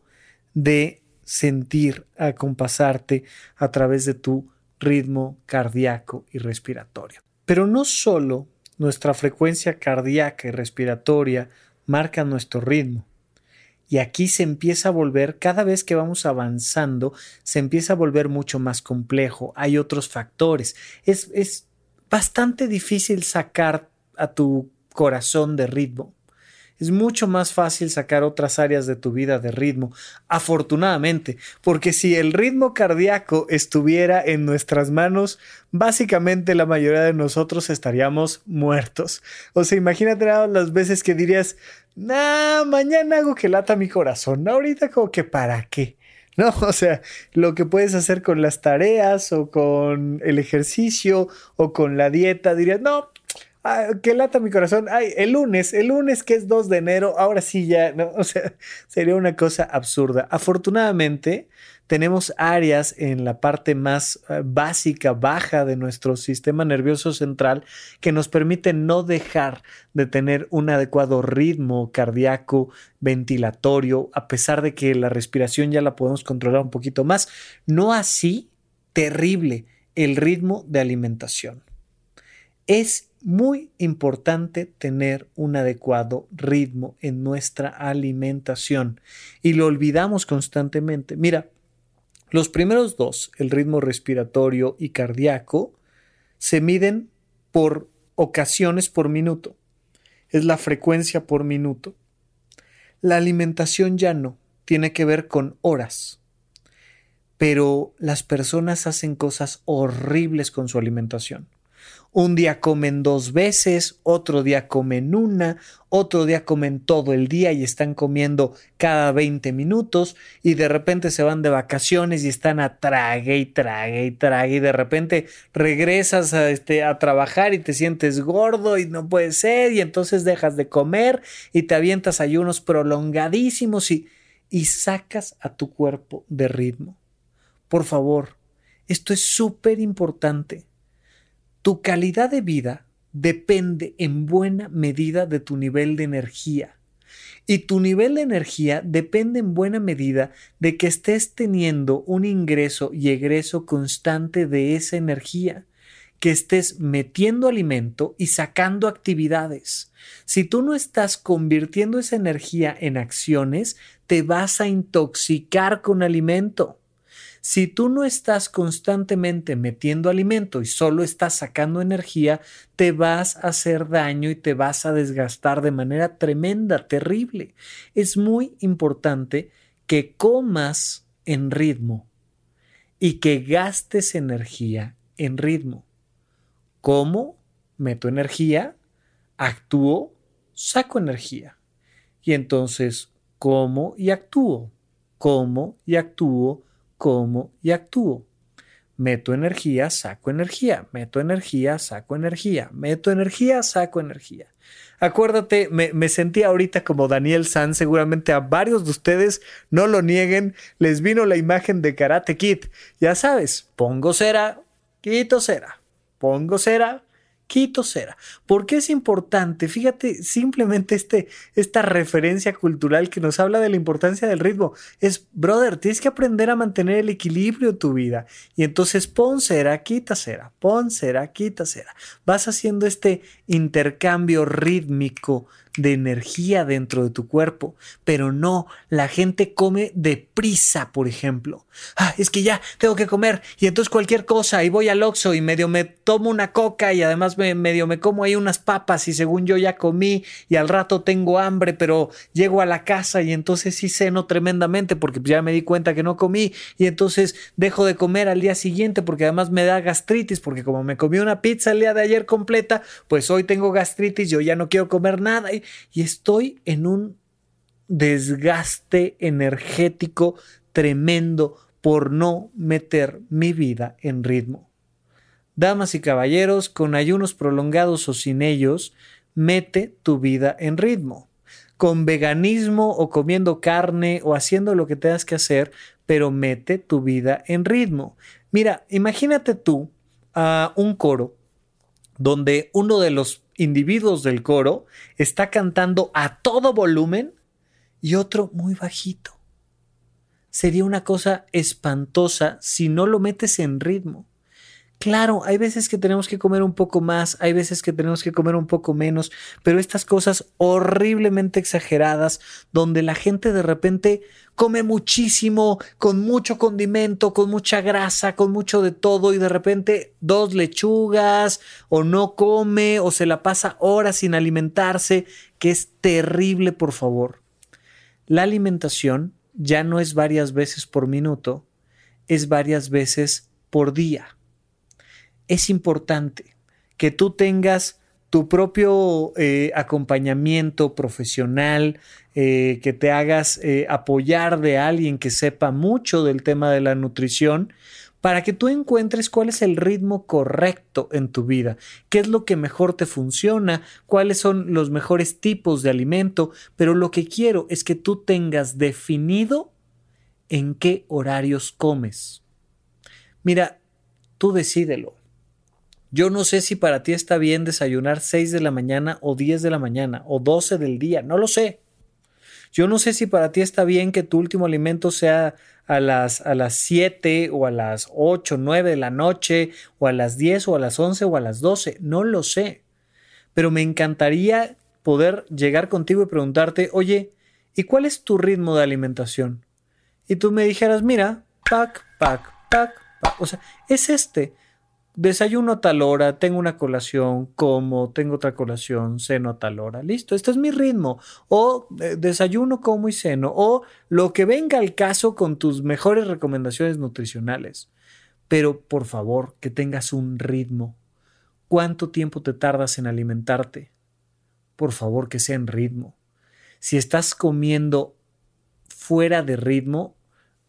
de 0.55 1.03
sentir, 1.23 2.07
acompasarte 2.17 3.23
a 3.55 3.69
través 3.69 4.05
de 4.05 4.15
tu 4.15 4.49
ritmo 4.79 5.37
cardíaco 5.45 6.25
y 6.31 6.39
respiratorio. 6.39 7.21
Pero 7.45 7.67
no 7.67 7.85
solo 7.85 8.47
nuestra 8.79 9.13
frecuencia 9.13 9.77
cardíaca 9.77 10.47
y 10.47 10.51
respiratoria 10.51 11.51
marca 11.85 12.23
nuestro 12.23 12.59
ritmo, 12.59 13.05
y 13.89 13.99
aquí 13.99 14.27
se 14.27 14.43
empieza 14.43 14.89
a 14.89 14.91
volver, 14.91 15.39
cada 15.39 15.63
vez 15.63 15.83
que 15.83 15.95
vamos 15.95 16.25
avanzando, 16.25 17.13
se 17.43 17.59
empieza 17.59 17.93
a 17.93 17.95
volver 17.95 18.27
mucho 18.27 18.59
más 18.59 18.81
complejo. 18.81 19.53
Hay 19.55 19.77
otros 19.77 20.09
factores. 20.09 20.75
Es, 21.05 21.31
es 21.33 21.67
bastante 22.09 22.67
difícil 22.67 23.23
sacar 23.23 23.89
a 24.17 24.33
tu 24.33 24.69
corazón 24.93 25.55
de 25.55 25.67
ritmo. 25.67 26.13
Es 26.79 26.91
mucho 26.91 27.27
más 27.27 27.53
fácil 27.53 27.89
sacar 27.89 28.23
otras 28.23 28.59
áreas 28.59 28.85
de 28.85 28.95
tu 28.95 29.11
vida 29.11 29.39
de 29.39 29.51
ritmo, 29.51 29.91
afortunadamente, 30.27 31.37
porque 31.61 31.91
si 31.91 32.15
el 32.15 32.33
ritmo 32.33 32.73
cardíaco 32.73 33.47
estuviera 33.49 34.23
en 34.23 34.45
nuestras 34.45 34.91
manos, 34.91 35.39
básicamente 35.71 36.53
la 36.55 36.65
mayoría 36.65 37.01
de 37.01 37.13
nosotros 37.13 37.69
estaríamos 37.69 38.41
muertos. 38.45 39.23
O 39.53 39.63
sea, 39.63 39.77
imagínate 39.77 40.25
las 40.25 40.71
veces 40.71 41.03
que 41.03 41.15
dirías, 41.15 41.57
nah, 41.95 42.63
mañana 42.63 43.17
hago 43.17 43.33
que 43.33 43.49
lata 43.49 43.75
mi 43.75 43.89
corazón, 43.89 44.47
ahorita 44.47 44.89
como 44.89 45.11
que 45.11 45.23
para 45.23 45.63
qué. 45.63 45.97
No, 46.37 46.49
o 46.61 46.71
sea, 46.71 47.01
lo 47.33 47.55
que 47.55 47.65
puedes 47.65 47.95
hacer 47.95 48.21
con 48.21 48.41
las 48.41 48.61
tareas 48.61 49.33
o 49.33 49.49
con 49.49 50.21
el 50.23 50.39
ejercicio 50.39 51.27
o 51.55 51.73
con 51.73 51.97
la 51.97 52.09
dieta, 52.09 52.55
dirías, 52.55 52.79
no, 52.79 53.09
ah, 53.67 53.87
que 54.01 54.13
lata 54.13 54.39
mi 54.39 54.49
corazón. 54.49 54.87
Ay, 54.89 55.13
el 55.17 55.31
lunes, 55.31 55.73
el 55.73 55.87
lunes 55.87 56.23
que 56.23 56.35
es 56.35 56.47
2 56.47 56.69
de 56.69 56.77
enero, 56.77 57.19
ahora 57.19 57.41
sí 57.41 57.67
ya, 57.67 57.91
no, 57.91 58.09
o 58.15 58.23
sea, 58.23 58.53
sería 58.87 59.15
una 59.15 59.35
cosa 59.35 59.63
absurda. 59.63 60.27
Afortunadamente, 60.31 61.49
tenemos 61.87 62.33
áreas 62.37 62.93
en 62.97 63.23
la 63.23 63.39
parte 63.39 63.73
más 63.73 64.19
eh, 64.29 64.41
básica, 64.43 65.13
baja 65.13 65.65
de 65.65 65.77
nuestro 65.77 66.17
sistema 66.17 66.65
nervioso 66.65 67.13
central 67.13 67.63
que 68.01 68.11
nos 68.11 68.27
permiten 68.27 68.85
no 68.85 69.03
dejar 69.03 69.63
de 69.93 70.05
tener 70.05 70.47
un 70.51 70.69
adecuado 70.69 71.21
ritmo 71.21 71.91
cardíaco, 71.91 72.69
ventilatorio, 72.99 74.09
a 74.13 74.27
pesar 74.27 74.61
de 74.61 74.75
que 74.75 74.93
la 74.95 75.09
respiración 75.09 75.71
ya 75.71 75.81
la 75.81 75.95
podemos 75.95 76.23
controlar 76.23 76.61
un 76.61 76.71
poquito 76.71 77.05
más. 77.05 77.29
No 77.65 77.93
así 77.93 78.49
terrible 78.91 79.65
el 79.95 80.15
ritmo 80.15 80.65
de 80.67 80.81
alimentación. 80.81 81.63
Es 82.67 83.06
muy 83.21 83.71
importante 83.77 84.65
tener 84.65 85.27
un 85.35 85.55
adecuado 85.55 86.27
ritmo 86.31 86.95
en 87.01 87.23
nuestra 87.23 87.69
alimentación 87.69 89.01
y 89.41 89.53
lo 89.53 89.65
olvidamos 89.65 90.25
constantemente. 90.25 91.15
Mira, 91.15 91.49
los 92.29 92.49
primeros 92.49 92.97
dos, 92.97 93.31
el 93.37 93.49
ritmo 93.49 93.79
respiratorio 93.79 94.75
y 94.79 94.89
cardíaco, 94.89 95.73
se 96.37 96.61
miden 96.61 97.09
por 97.51 97.89
ocasiones 98.15 98.89
por 98.89 99.09
minuto. 99.09 99.55
Es 100.29 100.43
la 100.43 100.57
frecuencia 100.57 101.25
por 101.25 101.43
minuto. 101.43 101.95
La 103.01 103.17
alimentación 103.17 103.97
ya 103.97 104.13
no, 104.13 104.37
tiene 104.65 104.91
que 104.91 105.05
ver 105.05 105.27
con 105.27 105.57
horas. 105.61 106.19
Pero 107.37 107.93
las 107.97 108.23
personas 108.23 108.87
hacen 108.87 109.15
cosas 109.15 109.61
horribles 109.65 110.51
con 110.51 110.67
su 110.67 110.79
alimentación. 110.79 111.47
Un 112.11 112.35
día 112.35 112.59
comen 112.59 113.03
dos 113.03 113.31
veces, 113.31 113.99
otro 114.01 114.41
día 114.41 114.67
comen 114.67 115.13
una, 115.13 115.57
otro 115.89 116.25
día 116.25 116.45
comen 116.45 116.79
todo 116.79 117.13
el 117.13 117.27
día 117.27 117.51
y 117.51 117.63
están 117.63 117.93
comiendo 117.93 118.55
cada 118.77 119.11
20 119.11 119.51
minutos 119.53 120.15
y 120.41 120.55
de 120.55 120.67
repente 120.67 121.11
se 121.11 121.23
van 121.23 121.41
de 121.41 121.49
vacaciones 121.49 122.23
y 122.23 122.29
están 122.29 122.59
a 122.59 122.79
trague 122.79 123.37
y 123.37 123.45
trague 123.45 124.05
y 124.05 124.11
trague 124.11 124.55
y 124.55 124.59
de 124.59 124.71
repente 124.71 125.27
regresas 125.53 126.33
a, 126.33 126.49
este, 126.49 126.83
a 126.83 126.97
trabajar 126.97 127.53
y 127.53 127.59
te 127.59 127.73
sientes 127.73 128.21
gordo 128.21 128.77
y 128.77 128.87
no 128.87 129.07
puede 129.07 129.31
ser 129.31 129.71
y 129.73 129.81
entonces 129.81 130.23
dejas 130.23 130.55
de 130.55 130.69
comer 130.69 131.21
y 131.53 131.63
te 131.63 131.75
avientas 131.75 132.19
ayunos 132.19 132.61
prolongadísimos 132.61 133.91
y, 133.91 134.07
y 134.49 134.65
sacas 134.65 135.35
a 135.39 135.55
tu 135.55 135.71
cuerpo 135.71 136.25
de 136.29 136.47
ritmo. 136.47 136.97
Por 137.67 137.83
favor, 137.83 138.37
esto 138.87 139.13
es 139.13 139.25
súper 139.25 139.79
importante. 139.79 140.63
Tu 141.67 141.81
calidad 141.81 142.29
de 142.29 142.39
vida 142.39 142.85
depende 143.11 143.93
en 143.97 144.25
buena 144.25 144.69
medida 144.69 145.25
de 145.25 145.41
tu 145.41 145.57
nivel 145.57 145.97
de 145.97 146.05
energía. 146.05 146.77
Y 147.45 147.57
tu 147.57 147.81
nivel 147.81 148.15
de 148.15 148.21
energía 148.21 148.81
depende 148.85 149.39
en 149.39 149.53
buena 149.53 149.81
medida 149.81 150.31
de 150.59 150.77
que 150.77 150.87
estés 150.87 151.35
teniendo 151.35 152.03
un 152.03 152.23
ingreso 152.23 152.91
y 152.93 153.09
egreso 153.09 153.65
constante 153.65 154.47
de 154.47 154.77
esa 154.77 154.95
energía, 154.95 155.65
que 156.21 156.31
estés 156.31 156.79
metiendo 156.79 157.49
alimento 157.49 158.15
y 158.17 158.27
sacando 158.27 158.87
actividades. 158.87 159.91
Si 160.23 160.45
tú 160.45 160.61
no 160.61 160.73
estás 160.73 161.17
convirtiendo 161.17 161.99
esa 161.99 162.15
energía 162.15 162.73
en 162.79 162.95
acciones, 162.95 163.75
te 164.05 164.21
vas 164.21 164.61
a 164.61 164.69
intoxicar 164.69 165.81
con 165.81 166.01
alimento. 166.01 166.79
Si 167.49 167.67
tú 167.67 167.87
no 167.87 168.03
estás 168.03 168.49
constantemente 168.49 169.55
metiendo 169.55 170.09
alimento 170.09 170.61
y 170.61 170.65
solo 170.65 171.01
estás 171.01 171.35
sacando 171.35 171.79
energía, 171.79 172.41
te 172.75 172.91
vas 172.91 173.37
a 173.37 173.47
hacer 173.47 173.87
daño 173.87 174.29
y 174.29 174.35
te 174.35 174.53
vas 174.53 174.85
a 174.85 174.91
desgastar 174.91 175.61
de 175.61 175.71
manera 175.71 176.17
tremenda, 176.17 176.89
terrible. 176.89 177.55
Es 177.95 178.17
muy 178.17 178.57
importante 178.59 179.49
que 179.85 180.13
comas 180.17 181.07
en 181.23 181.49
ritmo 181.49 182.09
y 182.99 183.19
que 183.19 183.39
gastes 183.39 184.15
energía 184.15 184.97
en 185.15 185.37
ritmo. 185.37 185.85
¿Cómo? 186.81 187.37
Meto 187.77 188.09
energía, 188.09 188.75
actúo, 189.37 190.13
saco 190.53 190.99
energía. 190.99 191.57
Y 192.21 192.33
entonces, 192.33 193.13
¿cómo 193.39 193.95
y 193.97 194.09
actúo? 194.09 194.69
¿Cómo 195.17 195.77
y 195.85 195.95
actúo? 195.95 196.66
Como 196.97 197.51
y 197.61 197.71
actúo. 197.71 198.25
Meto 198.97 199.33
energía, 199.33 199.91
saco 199.91 200.31
energía, 200.31 200.87
meto 200.91 201.19
energía, 201.19 201.77
saco 201.77 202.15
energía, 202.15 202.69
meto 202.71 203.11
energía, 203.11 203.61
saco 203.61 203.99
energía. 203.99 204.47
Acuérdate, 204.99 205.69
me, 205.69 205.93
me 205.93 206.09
sentí 206.09 206.41
ahorita 206.41 206.83
como 206.83 207.07
Daniel 207.07 207.45
San, 207.45 207.75
seguramente 207.75 208.31
a 208.31 208.39
varios 208.39 208.83
de 208.85 208.89
ustedes, 208.89 209.41
no 209.69 209.85
lo 209.85 210.01
nieguen, 210.01 210.55
les 210.79 211.01
vino 211.01 211.25
la 211.27 211.37
imagen 211.37 211.83
de 211.83 211.93
Karate 211.93 212.37
Kid. 212.37 212.65
Ya 212.99 213.13
sabes, 213.13 213.69
pongo 213.75 214.13
cera, 214.13 214.61
quito 215.01 215.39
cera, 215.39 215.79
pongo 216.17 216.57
cera, 216.57 217.03
quito 217.47 217.83
cera. 217.83 218.17
¿Por 218.45 218.65
qué 218.65 218.77
es 218.77 218.89
importante? 218.89 219.67
Fíjate, 219.67 220.21
simplemente 220.23 220.95
este, 220.95 221.27
esta 221.55 221.81
referencia 221.81 222.53
cultural 222.53 223.09
que 223.09 223.21
nos 223.21 223.39
habla 223.39 223.59
de 223.59 223.69
la 223.69 223.75
importancia 223.77 224.27
del 224.27 224.39
ritmo. 224.39 224.73
Es, 224.99 225.27
brother, 225.31 225.77
tienes 225.77 226.01
que 226.01 226.09
aprender 226.09 226.49
a 226.49 226.55
mantener 226.55 226.97
el 226.97 227.09
equilibrio 227.09 227.69
en 227.69 227.79
tu 227.79 227.93
vida. 227.93 228.25
Y 228.55 228.63
entonces 228.63 229.07
pon 229.07 229.41
cera, 229.41 229.81
quita 229.83 230.15
cera, 230.15 230.51
pon 230.59 230.91
cera, 230.91 231.31
quita 231.31 231.65
cera. 231.65 231.95
Vas 232.25 232.47
haciendo 232.47 232.85
este 232.85 233.21
intercambio 233.47 234.45
rítmico 234.45 235.47
de 235.77 235.93
energía 235.93 236.65
dentro 236.65 237.03
de 237.03 237.09
tu 237.09 237.27
cuerpo. 237.27 237.75
Pero 238.03 238.31
no, 238.31 238.67
la 238.89 239.07
gente 239.07 239.53
come 239.53 239.91
deprisa, 239.95 240.91
por 240.91 241.07
ejemplo. 241.07 241.65
Ah, 241.95 242.13
es 242.17 242.29
que 242.29 242.43
ya 242.43 242.61
tengo 242.77 242.95
que 242.95 243.07
comer 243.07 243.41
y 243.59 243.67
entonces 243.67 243.89
cualquier 243.89 244.25
cosa 244.25 244.63
y 244.63 244.69
voy 244.69 244.89
al 244.89 245.03
Oxxo 245.03 245.33
y 245.33 245.41
medio 245.41 245.67
me 245.67 245.83
tomo 245.83 246.29
una 246.29 246.51
coca 246.51 246.93
y 246.93 247.03
además 247.03 247.37
me, 247.37 247.53
medio 247.55 247.87
me 247.87 247.99
como 247.99 248.23
ahí 248.23 248.35
unas 248.35 248.59
papas 248.59 249.07
y 249.07 249.13
según 249.13 249.45
yo 249.45 249.57
ya 249.57 249.75
comí 249.75 250.23
y 250.49 250.55
al 250.55 250.69
rato 250.69 251.01
tengo 251.01 251.39
hambre, 251.39 251.73
pero 251.73 252.09
llego 252.33 252.61
a 252.61 252.65
la 252.65 252.83
casa 252.83 253.21
y 253.21 253.31
entonces 253.31 253.75
sí 253.75 253.89
ceno 253.89 254.25
tremendamente 254.25 254.95
porque 254.95 255.19
ya 255.23 255.41
me 255.41 255.51
di 255.51 255.61
cuenta 255.61 255.93
que 255.93 256.03
no 256.03 256.17
comí 256.17 256.53
y 256.77 256.87
entonces 256.87 257.35
dejo 257.55 257.85
de 257.85 257.95
comer 257.95 258.27
al 258.27 258.41
día 258.41 258.55
siguiente 258.55 259.01
porque 259.01 259.25
además 259.25 259.51
me 259.51 259.63
da 259.63 259.79
gastritis 259.81 260.39
porque 260.39 260.63
como 260.63 260.83
me 260.83 260.97
comí 260.97 261.19
una 261.19 261.41
pizza 261.41 261.71
el 261.71 261.79
día 261.79 261.93
de 261.93 262.01
ayer 262.01 262.25
completa, 262.25 262.81
pues 263.07 263.29
hoy 263.29 263.43
tengo 263.43 263.71
gastritis, 263.71 264.29
yo 264.29 264.41
ya 264.41 264.55
no 264.55 264.69
quiero 264.69 264.89
comer 264.89 265.21
nada 265.21 265.53
y, 265.53 265.63
y 265.91 266.01
estoy 266.01 266.61
en 266.65 266.87
un 266.87 267.17
desgaste 267.87 269.15
energético 269.19 270.35
tremendo 270.73 271.57
por 271.81 272.11
no 272.11 272.51
meter 272.55 273.21
mi 273.29 273.53
vida 273.53 273.95
en 274.01 274.23
ritmo. 274.23 274.69
Damas 275.55 275.95
y 275.95 276.01
caballeros, 276.01 276.69
con 276.69 276.93
ayunos 276.93 277.33
prolongados 277.33 278.07
o 278.09 278.13
sin 278.13 278.41
ellos, 278.41 278.93
mete 279.33 279.95
tu 280.03 280.19
vida 280.19 280.55
en 280.59 280.77
ritmo. 280.77 281.29
Con 281.77 282.05
veganismo 282.05 282.91
o 282.91 283.09
comiendo 283.09 283.61
carne 283.61 284.21
o 284.23 284.35
haciendo 284.35 284.75
lo 284.75 284.85
que 284.85 284.95
tengas 284.95 285.25
que 285.25 285.35
hacer, 285.35 285.71
pero 286.05 286.31
mete 286.31 286.77
tu 286.77 287.01
vida 287.01 287.43
en 287.47 287.65
ritmo. 287.65 288.17
Mira, 288.51 288.85
imagínate 288.89 289.55
tú 289.55 289.89
a 290.33 290.73
un 290.75 290.95
coro 290.95 291.35
donde 292.17 292.69
uno 292.73 292.99
de 292.99 293.11
los 293.11 293.43
individuos 293.57 294.23
del 294.23 294.43
coro 294.43 294.85
está 295.17 295.49
cantando 295.49 296.11
a 296.13 296.37
todo 296.41 296.73
volumen 296.73 297.33
y 298.01 298.15
otro 298.15 298.49
muy 298.53 298.75
bajito. 298.75 299.33
Sería 300.49 300.85
una 300.85 301.03
cosa 301.03 301.45
espantosa 301.51 302.57
si 302.61 302.89
no 302.89 303.05
lo 303.05 303.19
metes 303.19 303.59
en 303.59 303.79
ritmo. 303.79 304.25
Claro, 304.99 305.43
hay 305.45 305.59
veces 305.59 305.89
que 305.89 305.99
tenemos 305.99 306.27
que 306.27 306.39
comer 306.39 306.63
un 306.63 306.73
poco 306.73 307.01
más, 307.01 307.37
hay 307.39 307.53
veces 307.53 307.83
que 307.83 307.93
tenemos 307.93 308.23
que 308.23 308.31
comer 308.31 308.55
un 308.55 308.65
poco 308.65 308.95
menos, 308.95 309.31
pero 309.61 309.79
estas 309.79 310.05
cosas 310.05 310.45
horriblemente 310.57 311.59
exageradas, 311.59 312.39
donde 312.71 313.03
la 313.03 313.13
gente 313.13 313.53
de 313.53 313.61
repente 313.61 314.21
come 314.55 314.81
muchísimo, 314.81 315.77
con 315.99 316.21
mucho 316.21 316.57
condimento, 316.57 317.31
con 317.35 317.51
mucha 317.51 317.81
grasa, 317.81 318.35
con 318.35 318.51
mucho 318.51 318.81
de 318.81 318.91
todo, 318.91 319.35
y 319.35 319.37
de 319.37 319.49
repente 319.49 320.15
dos 320.19 320.55
lechugas, 320.55 321.59
o 321.89 322.03
no 322.03 322.33
come, 322.33 322.99
o 322.99 323.11
se 323.11 323.27
la 323.27 323.43
pasa 323.43 323.77
horas 323.79 324.15
sin 324.15 324.33
alimentarse, 324.33 325.25
que 325.59 325.69
es 325.69 325.89
terrible, 326.01 326.71
por 326.71 326.91
favor. 326.91 327.43
La 328.25 328.41
alimentación 328.41 329.33
ya 329.53 329.83
no 329.83 329.99
es 329.99 330.15
varias 330.15 330.53
veces 330.53 330.87
por 330.87 331.05
minuto, 331.05 331.67
es 332.27 332.49
varias 332.49 332.89
veces 332.89 333.51
por 333.69 333.93
día 333.93 334.36
es 335.47 335.69
importante 335.69 336.55
que 336.97 337.11
tú 337.11 337.31
tengas 337.31 337.99
tu 338.29 338.49
propio 338.49 339.31
eh, 339.37 339.71
acompañamiento 339.75 340.95
profesional, 340.95 341.99
eh, 342.35 342.79
que 342.83 342.93
te 342.93 343.11
hagas 343.11 343.59
eh, 343.63 343.85
apoyar 343.89 344.59
de 344.59 344.77
alguien 344.77 345.17
que 345.17 345.29
sepa 345.29 345.71
mucho 345.71 346.23
del 346.23 346.43
tema 346.43 346.71
de 346.71 346.81
la 346.81 346.95
nutrición, 346.95 347.71
para 348.19 348.43
que 348.43 348.51
tú 348.51 348.67
encuentres 348.67 349.29
cuál 349.29 349.49
es 349.49 349.61
el 349.61 349.77
ritmo 349.77 350.25
correcto 350.25 351.07
en 351.11 351.29
tu 351.29 351.45
vida, 351.45 351.77
qué 352.09 352.19
es 352.19 352.27
lo 352.27 352.45
que 352.45 352.55
mejor 352.55 352.93
te 352.93 353.05
funciona, 353.05 353.83
cuáles 354.05 354.39
son 354.39 354.73
los 354.73 354.89
mejores 354.89 355.39
tipos 355.39 355.81
de 355.81 355.91
alimento, 355.91 356.51
pero 356.75 356.95
lo 356.95 357.11
que 357.11 357.27
quiero 357.27 357.67
es 357.69 357.83
que 357.83 357.95
tú 357.95 358.23
tengas 358.23 358.77
definido 358.77 359.71
en 360.49 360.75
qué 360.75 361.05
horarios 361.07 361.71
comes. 361.71 362.43
Mira, 363.43 363.79
tú 364.37 364.51
decídelo. 364.51 365.16
Yo 366.17 366.31
no 366.31 366.45
sé 366.45 366.61
si 366.61 366.75
para 366.75 367.03
ti 367.03 367.13
está 367.13 367.37
bien 367.37 367.63
desayunar 367.63 368.21
6 368.21 368.51
de 368.51 368.59
la 368.59 368.71
mañana 368.71 369.19
o 369.21 369.35
10 369.35 369.61
de 369.61 369.69
la 369.69 369.77
mañana 369.77 370.23
o 370.25 370.39
12 370.39 370.79
del 370.79 370.97
día, 370.97 371.21
no 371.21 371.37
lo 371.37 371.47
sé. 371.47 371.79
Yo 372.73 372.87
no 372.87 372.97
sé 372.97 373.13
si 373.13 373.27
para 373.27 373.51
ti 373.51 373.61
está 373.61 373.83
bien 373.83 374.11
que 374.11 374.23
tu 374.23 374.39
último 374.39 374.65
alimento 374.65 375.11
sea 375.11 375.53
a 375.85 375.99
las, 375.99 376.41
a 376.41 376.55
las 376.55 376.73
7 376.73 377.51
o 377.53 377.67
a 377.67 377.71
las 377.71 378.09
8, 378.15 378.57
9 378.57 378.89
de 378.89 378.97
la 378.97 379.11
noche 379.11 379.73
o 379.99 380.07
a 380.07 380.11
las 380.11 380.39
10 380.39 380.69
o 380.69 380.75
a 380.75 380.79
las 380.79 380.99
11 380.99 381.23
o 381.25 381.37
a 381.37 381.39
las 381.39 381.59
12, 381.59 381.97
no 382.01 382.23
lo 382.23 382.41
sé. 382.41 382.81
Pero 383.53 383.69
me 383.69 383.83
encantaría 383.83 384.75
poder 385.03 385.45
llegar 385.55 385.87
contigo 385.87 386.23
y 386.23 386.25
preguntarte, 386.25 386.89
oye, 386.93 387.31
¿y 387.75 387.83
cuál 387.83 388.05
es 388.05 388.23
tu 388.23 388.39
ritmo 388.39 388.75
de 388.75 388.81
alimentación? 388.81 389.67
Y 390.27 390.37
tú 390.37 390.51
me 390.51 390.63
dijeras, 390.63 391.03
mira, 391.03 391.43
pac, 391.69 392.03
pac, 392.17 392.51
pac, 392.71 392.95
pac. 393.21 393.39
O 393.39 393.45
sea, 393.45 393.59
es 393.87 394.09
este 394.09 394.55
desayuno 395.17 395.79
tal 395.79 396.03
hora, 396.03 396.37
tengo 396.37 396.59
una 396.59 396.77
colación, 396.77 397.47
como, 397.47 398.11
tengo 398.11 398.35
otra 398.35 398.55
colación, 398.55 399.19
ceno 399.19 399.49
a 399.49 399.59
tal 399.59 399.79
hora. 399.79 400.03
Listo, 400.03 400.35
este 400.35 400.51
es 400.51 400.57
mi 400.57 400.71
ritmo. 400.71 401.19
O 401.49 401.87
eh, 401.99 402.15
desayuno, 402.17 402.79
como 402.79 403.09
y 403.09 403.11
ceno. 403.11 403.51
O 403.53 403.81
lo 404.07 404.31
que 404.31 404.45
venga 404.45 404.77
al 404.77 404.95
caso 404.95 405.35
con 405.35 405.57
tus 405.57 405.83
mejores 405.83 406.27
recomendaciones 406.27 406.97
nutricionales. 406.97 407.89
Pero 408.47 408.79
por 408.79 409.05
favor, 409.05 409.55
que 409.59 409.71
tengas 409.71 410.13
un 410.13 410.39
ritmo. 410.39 410.95
¿Cuánto 411.67 412.11
tiempo 412.11 412.41
te 412.41 412.53
tardas 412.53 412.97
en 412.97 413.07
alimentarte? 413.07 413.91
Por 414.77 414.91
favor, 414.91 415.27
que 415.27 415.39
sea 415.39 415.55
en 415.55 415.67
ritmo. 415.67 416.15
Si 416.79 416.95
estás 416.95 417.33
comiendo 417.33 418.15
fuera 418.87 419.41
de 419.41 419.57
ritmo, 419.57 420.16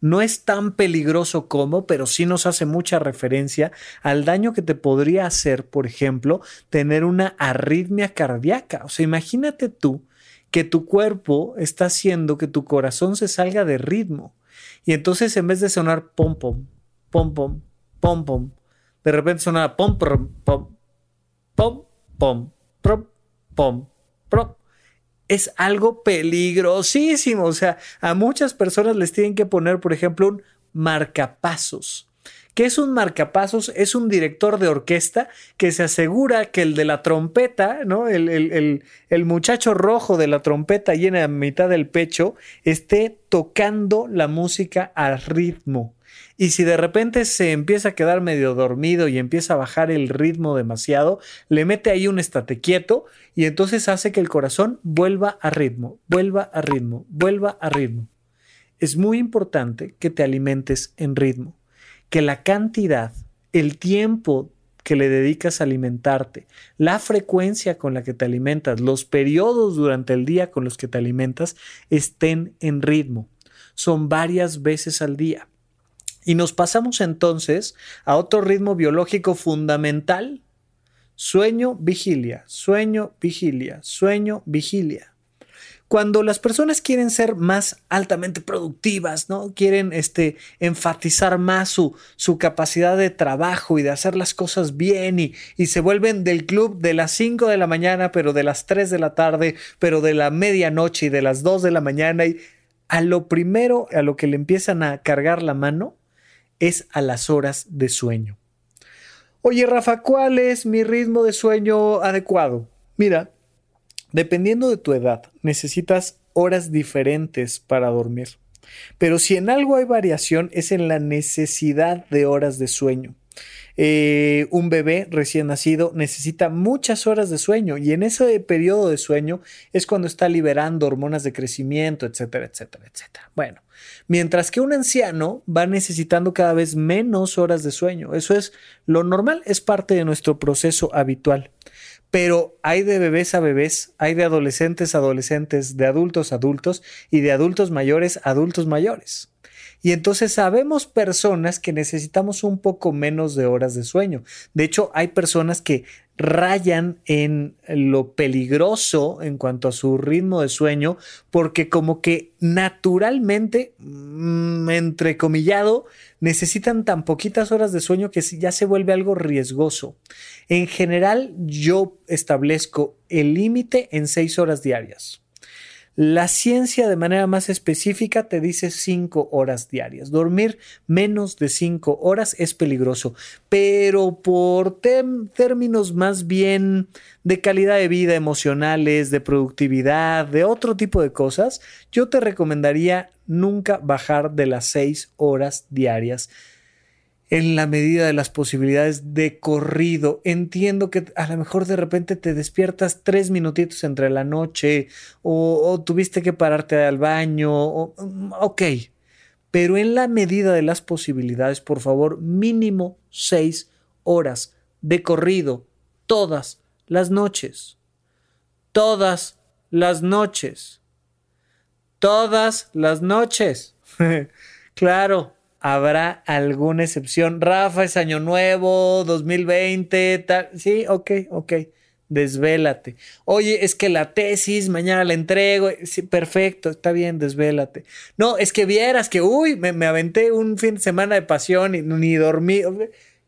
no 0.00 0.20
es 0.20 0.44
tan 0.44 0.72
peligroso 0.72 1.48
como, 1.48 1.86
pero 1.86 2.06
sí 2.06 2.26
nos 2.26 2.46
hace 2.46 2.66
mucha 2.66 2.98
referencia 2.98 3.72
al 4.02 4.24
daño 4.24 4.52
que 4.52 4.62
te 4.62 4.74
podría 4.74 5.26
hacer, 5.26 5.66
por 5.66 5.86
ejemplo, 5.86 6.40
tener 6.70 7.04
una 7.04 7.34
arritmia 7.38 8.14
cardíaca. 8.14 8.82
O 8.84 8.88
sea, 8.88 9.04
imagínate 9.04 9.68
tú 9.68 10.02
que 10.50 10.64
tu 10.64 10.86
cuerpo 10.86 11.54
está 11.58 11.86
haciendo 11.86 12.38
que 12.38 12.46
tu 12.46 12.64
corazón 12.64 13.16
se 13.16 13.28
salga 13.28 13.64
de 13.64 13.78
ritmo. 13.78 14.34
Y 14.84 14.92
entonces 14.92 15.36
en 15.36 15.46
vez 15.46 15.60
de 15.60 15.68
sonar 15.68 16.12
pom 16.12 16.38
pom, 16.38 16.66
pom 17.10 17.34
pom, 17.34 17.60
pom 18.00 18.24
pom, 18.24 18.50
de 19.04 19.12
repente 19.12 19.42
sonaba 19.42 19.76
pom 19.76 19.98
pom, 19.98 20.28
pom, 20.44 20.76
pom, 21.54 21.84
pom, 22.18 22.50
pom, 22.82 23.06
pom, 23.54 23.88
pom, 24.28 24.54
es 25.28 25.52
algo 25.56 26.02
peligrosísimo. 26.02 27.44
O 27.44 27.52
sea, 27.52 27.78
a 28.00 28.14
muchas 28.14 28.54
personas 28.54 28.96
les 28.96 29.12
tienen 29.12 29.34
que 29.34 29.46
poner, 29.46 29.80
por 29.80 29.92
ejemplo, 29.92 30.28
un 30.28 30.42
marcapasos. 30.72 32.07
¿Qué 32.58 32.64
es 32.64 32.76
un 32.76 32.92
marcapasos? 32.92 33.70
Es 33.76 33.94
un 33.94 34.08
director 34.08 34.58
de 34.58 34.66
orquesta 34.66 35.28
que 35.56 35.70
se 35.70 35.84
asegura 35.84 36.46
que 36.46 36.62
el 36.62 36.74
de 36.74 36.84
la 36.84 37.02
trompeta, 37.02 37.84
¿no? 37.86 38.08
El, 38.08 38.82
muchacho 39.26 39.74
rojo 39.74 40.16
de 40.16 40.26
la 40.26 40.42
trompeta 40.42 40.96
llena 40.96 41.22
a 41.22 41.28
mitad 41.28 41.68
del 41.68 41.86
pecho, 41.86 42.34
esté 42.64 43.16
tocando 43.28 44.08
la 44.10 44.26
música 44.26 44.90
al 44.96 45.20
ritmo. 45.20 45.94
Y 46.36 46.50
si 46.50 46.64
de 46.64 46.76
repente 46.76 47.26
se 47.26 47.52
empieza 47.52 47.90
a 47.90 47.94
quedar 47.94 48.22
medio 48.22 48.56
dormido 48.56 49.06
y 49.06 49.18
empieza 49.18 49.54
a 49.54 49.58
bajar 49.58 49.92
el 49.92 50.08
ritmo 50.08 50.56
demasiado, 50.56 51.20
le 51.48 51.64
mete 51.64 51.90
ahí 51.90 52.08
un 52.08 52.18
estate 52.18 52.58
quieto 52.58 53.04
y 53.36 53.44
entonces 53.44 53.88
hace 53.88 54.10
que 54.10 54.18
el 54.18 54.28
corazón 54.28 54.80
vuelva 54.82 55.38
a 55.40 55.50
ritmo, 55.50 56.00
vuelva 56.08 56.50
a 56.52 56.60
ritmo, 56.60 57.06
vuelva 57.08 57.56
a 57.60 57.70
ritmo. 57.70 58.08
Es 58.80 58.96
muy 58.96 59.18
importante 59.18 59.94
que 60.00 60.10
te 60.10 60.24
alimentes 60.24 60.92
en 60.96 61.14
ritmo, 61.14 61.57
que 62.10 62.22
la 62.22 62.42
cantidad, 62.42 63.12
el 63.52 63.78
tiempo 63.78 64.50
que 64.82 64.96
le 64.96 65.08
dedicas 65.08 65.60
a 65.60 65.64
alimentarte, 65.64 66.46
la 66.78 66.98
frecuencia 66.98 67.76
con 67.76 67.92
la 67.92 68.02
que 68.02 68.14
te 68.14 68.24
alimentas, 68.24 68.80
los 68.80 69.04
periodos 69.04 69.76
durante 69.76 70.14
el 70.14 70.24
día 70.24 70.50
con 70.50 70.64
los 70.64 70.76
que 70.76 70.88
te 70.88 70.98
alimentas 70.98 71.56
estén 71.90 72.54
en 72.60 72.80
ritmo. 72.80 73.28
Son 73.74 74.08
varias 74.08 74.62
veces 74.62 75.02
al 75.02 75.16
día. 75.16 75.48
Y 76.24 76.34
nos 76.34 76.52
pasamos 76.52 77.00
entonces 77.00 77.74
a 78.04 78.16
otro 78.16 78.40
ritmo 78.40 78.74
biológico 78.74 79.34
fundamental. 79.34 80.42
Sueño, 81.14 81.74
vigilia, 81.74 82.44
sueño, 82.46 83.12
vigilia, 83.20 83.80
sueño, 83.82 84.42
vigilia. 84.46 85.12
Cuando 85.88 86.22
las 86.22 86.38
personas 86.38 86.82
quieren 86.82 87.10
ser 87.10 87.34
más 87.34 87.78
altamente 87.88 88.42
productivas, 88.42 89.30
¿no? 89.30 89.52
Quieren 89.54 89.92
este, 89.92 90.36
enfatizar 90.60 91.38
más 91.38 91.70
su, 91.70 91.96
su 92.16 92.36
capacidad 92.36 92.96
de 92.96 93.08
trabajo 93.08 93.78
y 93.78 93.82
de 93.82 93.90
hacer 93.90 94.14
las 94.14 94.34
cosas 94.34 94.76
bien 94.76 95.18
y, 95.18 95.34
y 95.56 95.66
se 95.66 95.80
vuelven 95.80 96.24
del 96.24 96.44
club 96.44 96.78
de 96.80 96.92
las 96.92 97.12
5 97.12 97.46
de 97.46 97.56
la 97.56 97.66
mañana, 97.66 98.12
pero 98.12 98.34
de 98.34 98.42
las 98.42 98.66
3 98.66 98.90
de 98.90 98.98
la 98.98 99.14
tarde, 99.14 99.54
pero 99.78 100.02
de 100.02 100.12
la 100.12 100.30
medianoche 100.30 101.06
y 101.06 101.08
de 101.08 101.22
las 101.22 101.42
2 101.42 101.62
de 101.62 101.70
la 101.70 101.80
mañana 101.80 102.26
y 102.26 102.36
a 102.88 103.00
lo 103.02 103.28
primero 103.28 103.86
a 103.92 104.02
lo 104.02 104.16
que 104.16 104.26
le 104.26 104.36
empiezan 104.36 104.82
a 104.82 104.98
cargar 104.98 105.42
la 105.42 105.54
mano 105.54 105.94
es 106.58 106.86
a 106.92 107.00
las 107.00 107.30
horas 107.30 107.66
de 107.70 107.88
sueño. 107.88 108.36
Oye, 109.42 109.66
Rafa, 109.66 110.02
¿cuál 110.02 110.38
es 110.38 110.66
mi 110.66 110.82
ritmo 110.82 111.22
de 111.22 111.32
sueño 111.32 112.02
adecuado? 112.02 112.66
Mira, 112.96 113.30
Dependiendo 114.12 114.70
de 114.70 114.76
tu 114.76 114.92
edad, 114.92 115.22
necesitas 115.42 116.18
horas 116.32 116.72
diferentes 116.72 117.60
para 117.60 117.88
dormir. 117.88 118.38
Pero 118.98 119.18
si 119.18 119.36
en 119.36 119.50
algo 119.50 119.76
hay 119.76 119.84
variación 119.84 120.50
es 120.52 120.72
en 120.72 120.88
la 120.88 120.98
necesidad 120.98 122.06
de 122.08 122.26
horas 122.26 122.58
de 122.58 122.68
sueño. 122.68 123.14
Eh, 123.80 124.48
un 124.50 124.70
bebé 124.70 125.06
recién 125.08 125.46
nacido 125.46 125.92
necesita 125.94 126.48
muchas 126.48 127.06
horas 127.06 127.30
de 127.30 127.38
sueño 127.38 127.78
y 127.78 127.92
en 127.92 128.02
ese 128.02 128.40
periodo 128.40 128.90
de 128.90 128.98
sueño 128.98 129.40
es 129.72 129.86
cuando 129.86 130.08
está 130.08 130.28
liberando 130.28 130.88
hormonas 130.88 131.22
de 131.22 131.32
crecimiento, 131.32 132.04
etcétera, 132.04 132.46
etcétera, 132.46 132.86
etcétera. 132.92 133.30
Bueno, 133.36 133.62
mientras 134.08 134.50
que 134.50 134.60
un 134.60 134.72
anciano 134.72 135.44
va 135.48 135.66
necesitando 135.66 136.34
cada 136.34 136.54
vez 136.54 136.74
menos 136.74 137.38
horas 137.38 137.62
de 137.62 137.70
sueño. 137.70 138.14
Eso 138.14 138.34
es 138.34 138.52
lo 138.84 139.04
normal, 139.04 139.42
es 139.44 139.60
parte 139.60 139.94
de 139.94 140.04
nuestro 140.04 140.40
proceso 140.40 140.92
habitual. 140.92 141.52
Pero 142.10 142.56
hay 142.62 142.82
de 142.82 142.98
bebés 142.98 143.34
a 143.34 143.40
bebés, 143.40 143.92
hay 143.98 144.14
de 144.14 144.24
adolescentes 144.24 144.94
a 144.94 144.98
adolescentes, 144.98 145.76
de 145.76 145.86
adultos 145.86 146.32
a 146.32 146.36
adultos 146.36 146.82
y 147.10 147.20
de 147.20 147.32
adultos 147.32 147.70
mayores 147.70 148.18
a 148.24 148.30
adultos 148.30 148.66
mayores. 148.66 149.30
Y 149.82 149.92
entonces 149.92 150.32
sabemos 150.32 150.86
personas 150.86 151.60
que 151.60 151.72
necesitamos 151.72 152.42
un 152.42 152.58
poco 152.58 152.92
menos 152.92 153.34
de 153.34 153.46
horas 153.46 153.74
de 153.74 153.84
sueño. 153.84 154.24
De 154.54 154.64
hecho, 154.64 154.90
hay 154.94 155.08
personas 155.08 155.62
que 155.62 155.84
rayan 156.18 156.98
en 157.06 157.56
lo 157.68 158.14
peligroso 158.14 159.22
en 159.22 159.38
cuanto 159.38 159.68
a 159.68 159.72
su 159.72 159.98
ritmo 159.98 160.42
de 160.42 160.48
sueño, 160.48 160.98
porque 161.30 161.68
como 161.68 162.00
que 162.00 162.32
naturalmente, 162.40 163.74
mm, 163.78 164.68
entrecomillado, 164.68 165.86
necesitan 166.18 166.84
tan 166.84 167.04
poquitas 167.04 167.52
horas 167.52 167.72
de 167.72 167.80
sueño 167.80 168.10
que 168.10 168.20
ya 168.20 168.50
se 168.50 168.64
vuelve 168.64 168.92
algo 168.92 169.14
riesgoso. 169.14 169.96
En 170.48 170.66
general, 170.66 171.34
yo 171.38 171.96
establezco 172.08 172.96
el 173.08 173.34
límite 173.34 173.88
en 173.92 174.08
seis 174.08 174.40
horas 174.40 174.62
diarias. 174.62 175.22
La 176.00 176.28
ciencia 176.28 176.88
de 176.88 176.94
manera 176.94 177.26
más 177.26 177.48
específica 177.48 178.28
te 178.28 178.40
dice 178.40 178.70
cinco 178.70 179.28
horas 179.32 179.68
diarias. 179.68 180.12
Dormir 180.12 180.60
menos 180.86 181.36
de 181.38 181.48
cinco 181.48 181.98
horas 182.00 182.36
es 182.38 182.54
peligroso, 182.54 183.14
pero 183.48 184.20
por 184.22 184.78
términos 184.80 185.94
más 185.94 186.28
bien 186.28 186.86
de 187.24 187.40
calidad 187.40 187.78
de 187.78 187.88
vida 187.88 188.14
emocionales, 188.14 189.10
de 189.10 189.20
productividad, 189.20 190.24
de 190.28 190.44
otro 190.44 190.76
tipo 190.76 191.02
de 191.02 191.10
cosas, 191.10 191.60
yo 191.90 192.08
te 192.08 192.20
recomendaría 192.20 193.10
nunca 193.26 193.80
bajar 193.82 194.30
de 194.30 194.46
las 194.46 194.66
seis 194.66 195.10
horas 195.16 195.66
diarias 195.68 196.30
en 197.30 197.56
la 197.56 197.66
medida 197.66 198.06
de 198.06 198.12
las 198.12 198.30
posibilidades 198.30 199.14
de 199.14 199.38
corrido. 199.38 200.20
Entiendo 200.24 200.90
que 200.90 201.12
a 201.14 201.28
lo 201.28 201.36
mejor 201.36 201.66
de 201.66 201.76
repente 201.76 202.16
te 202.16 202.34
despiertas 202.34 203.02
tres 203.02 203.30
minutitos 203.30 203.84
entre 203.84 204.08
la 204.10 204.24
noche 204.24 204.88
o, 205.22 205.82
tuviste 205.84 206.22
que 206.22 206.32
pararte 206.32 206.84
al 206.84 206.98
baño. 206.98 207.52
O, 207.52 207.94
mm, 207.98 208.32
ok, 208.40 208.62
pero 209.50 209.76
en 209.76 209.94
la 209.94 210.08
medida 210.08 210.52
de 210.52 210.62
las 210.62 210.80
posibilidades, 210.80 211.60
por 211.60 211.80
favor, 211.80 212.20
mínimo 212.20 212.98
seis 213.10 213.70
horas 214.04 214.54
de 214.80 215.02
corrido 215.02 215.66
todas 216.06 216.60
las 216.86 217.10
noches. 217.10 217.76
Todas 218.72 219.38
las 219.70 220.02
noches. 220.02 220.80
Todas 221.98 222.70
las 222.72 223.02
noches. 223.02 223.74
claro, 224.74 225.34
habrá 225.60 226.10
alguna 226.26 226.84
excepción. 226.84 227.40
Rafa, 227.40 227.84
es 227.84 227.96
año 227.96 228.20
nuevo, 228.20 229.04
2020, 229.04 230.18
tal. 230.26 230.50
Sí, 230.54 230.84
ok, 230.88 231.10
ok. 231.30 231.52
Desvélate. 232.08 232.96
Oye, 233.26 233.64
es 233.66 233.74
que 233.74 233.90
la 233.90 234.14
tesis 234.14 234.70
mañana 234.70 235.04
la 235.04 235.12
entrego. 235.12 235.68
Sí, 235.84 236.02
perfecto, 236.02 236.70
está 236.70 236.92
bien, 236.92 237.18
desvélate. 237.18 237.84
No, 238.16 238.38
es 238.38 238.52
que 238.52 238.64
vieras 238.64 239.10
que, 239.10 239.20
uy, 239.20 239.56
me, 239.56 239.86
aventé 239.86 240.32
un 240.32 240.56
fin 240.56 240.76
de 240.76 240.80
semana 240.80 241.16
de 241.16 241.22
pasión 241.22 241.74
y 241.74 241.82
ni 241.82 242.14
dormí. 242.14 242.62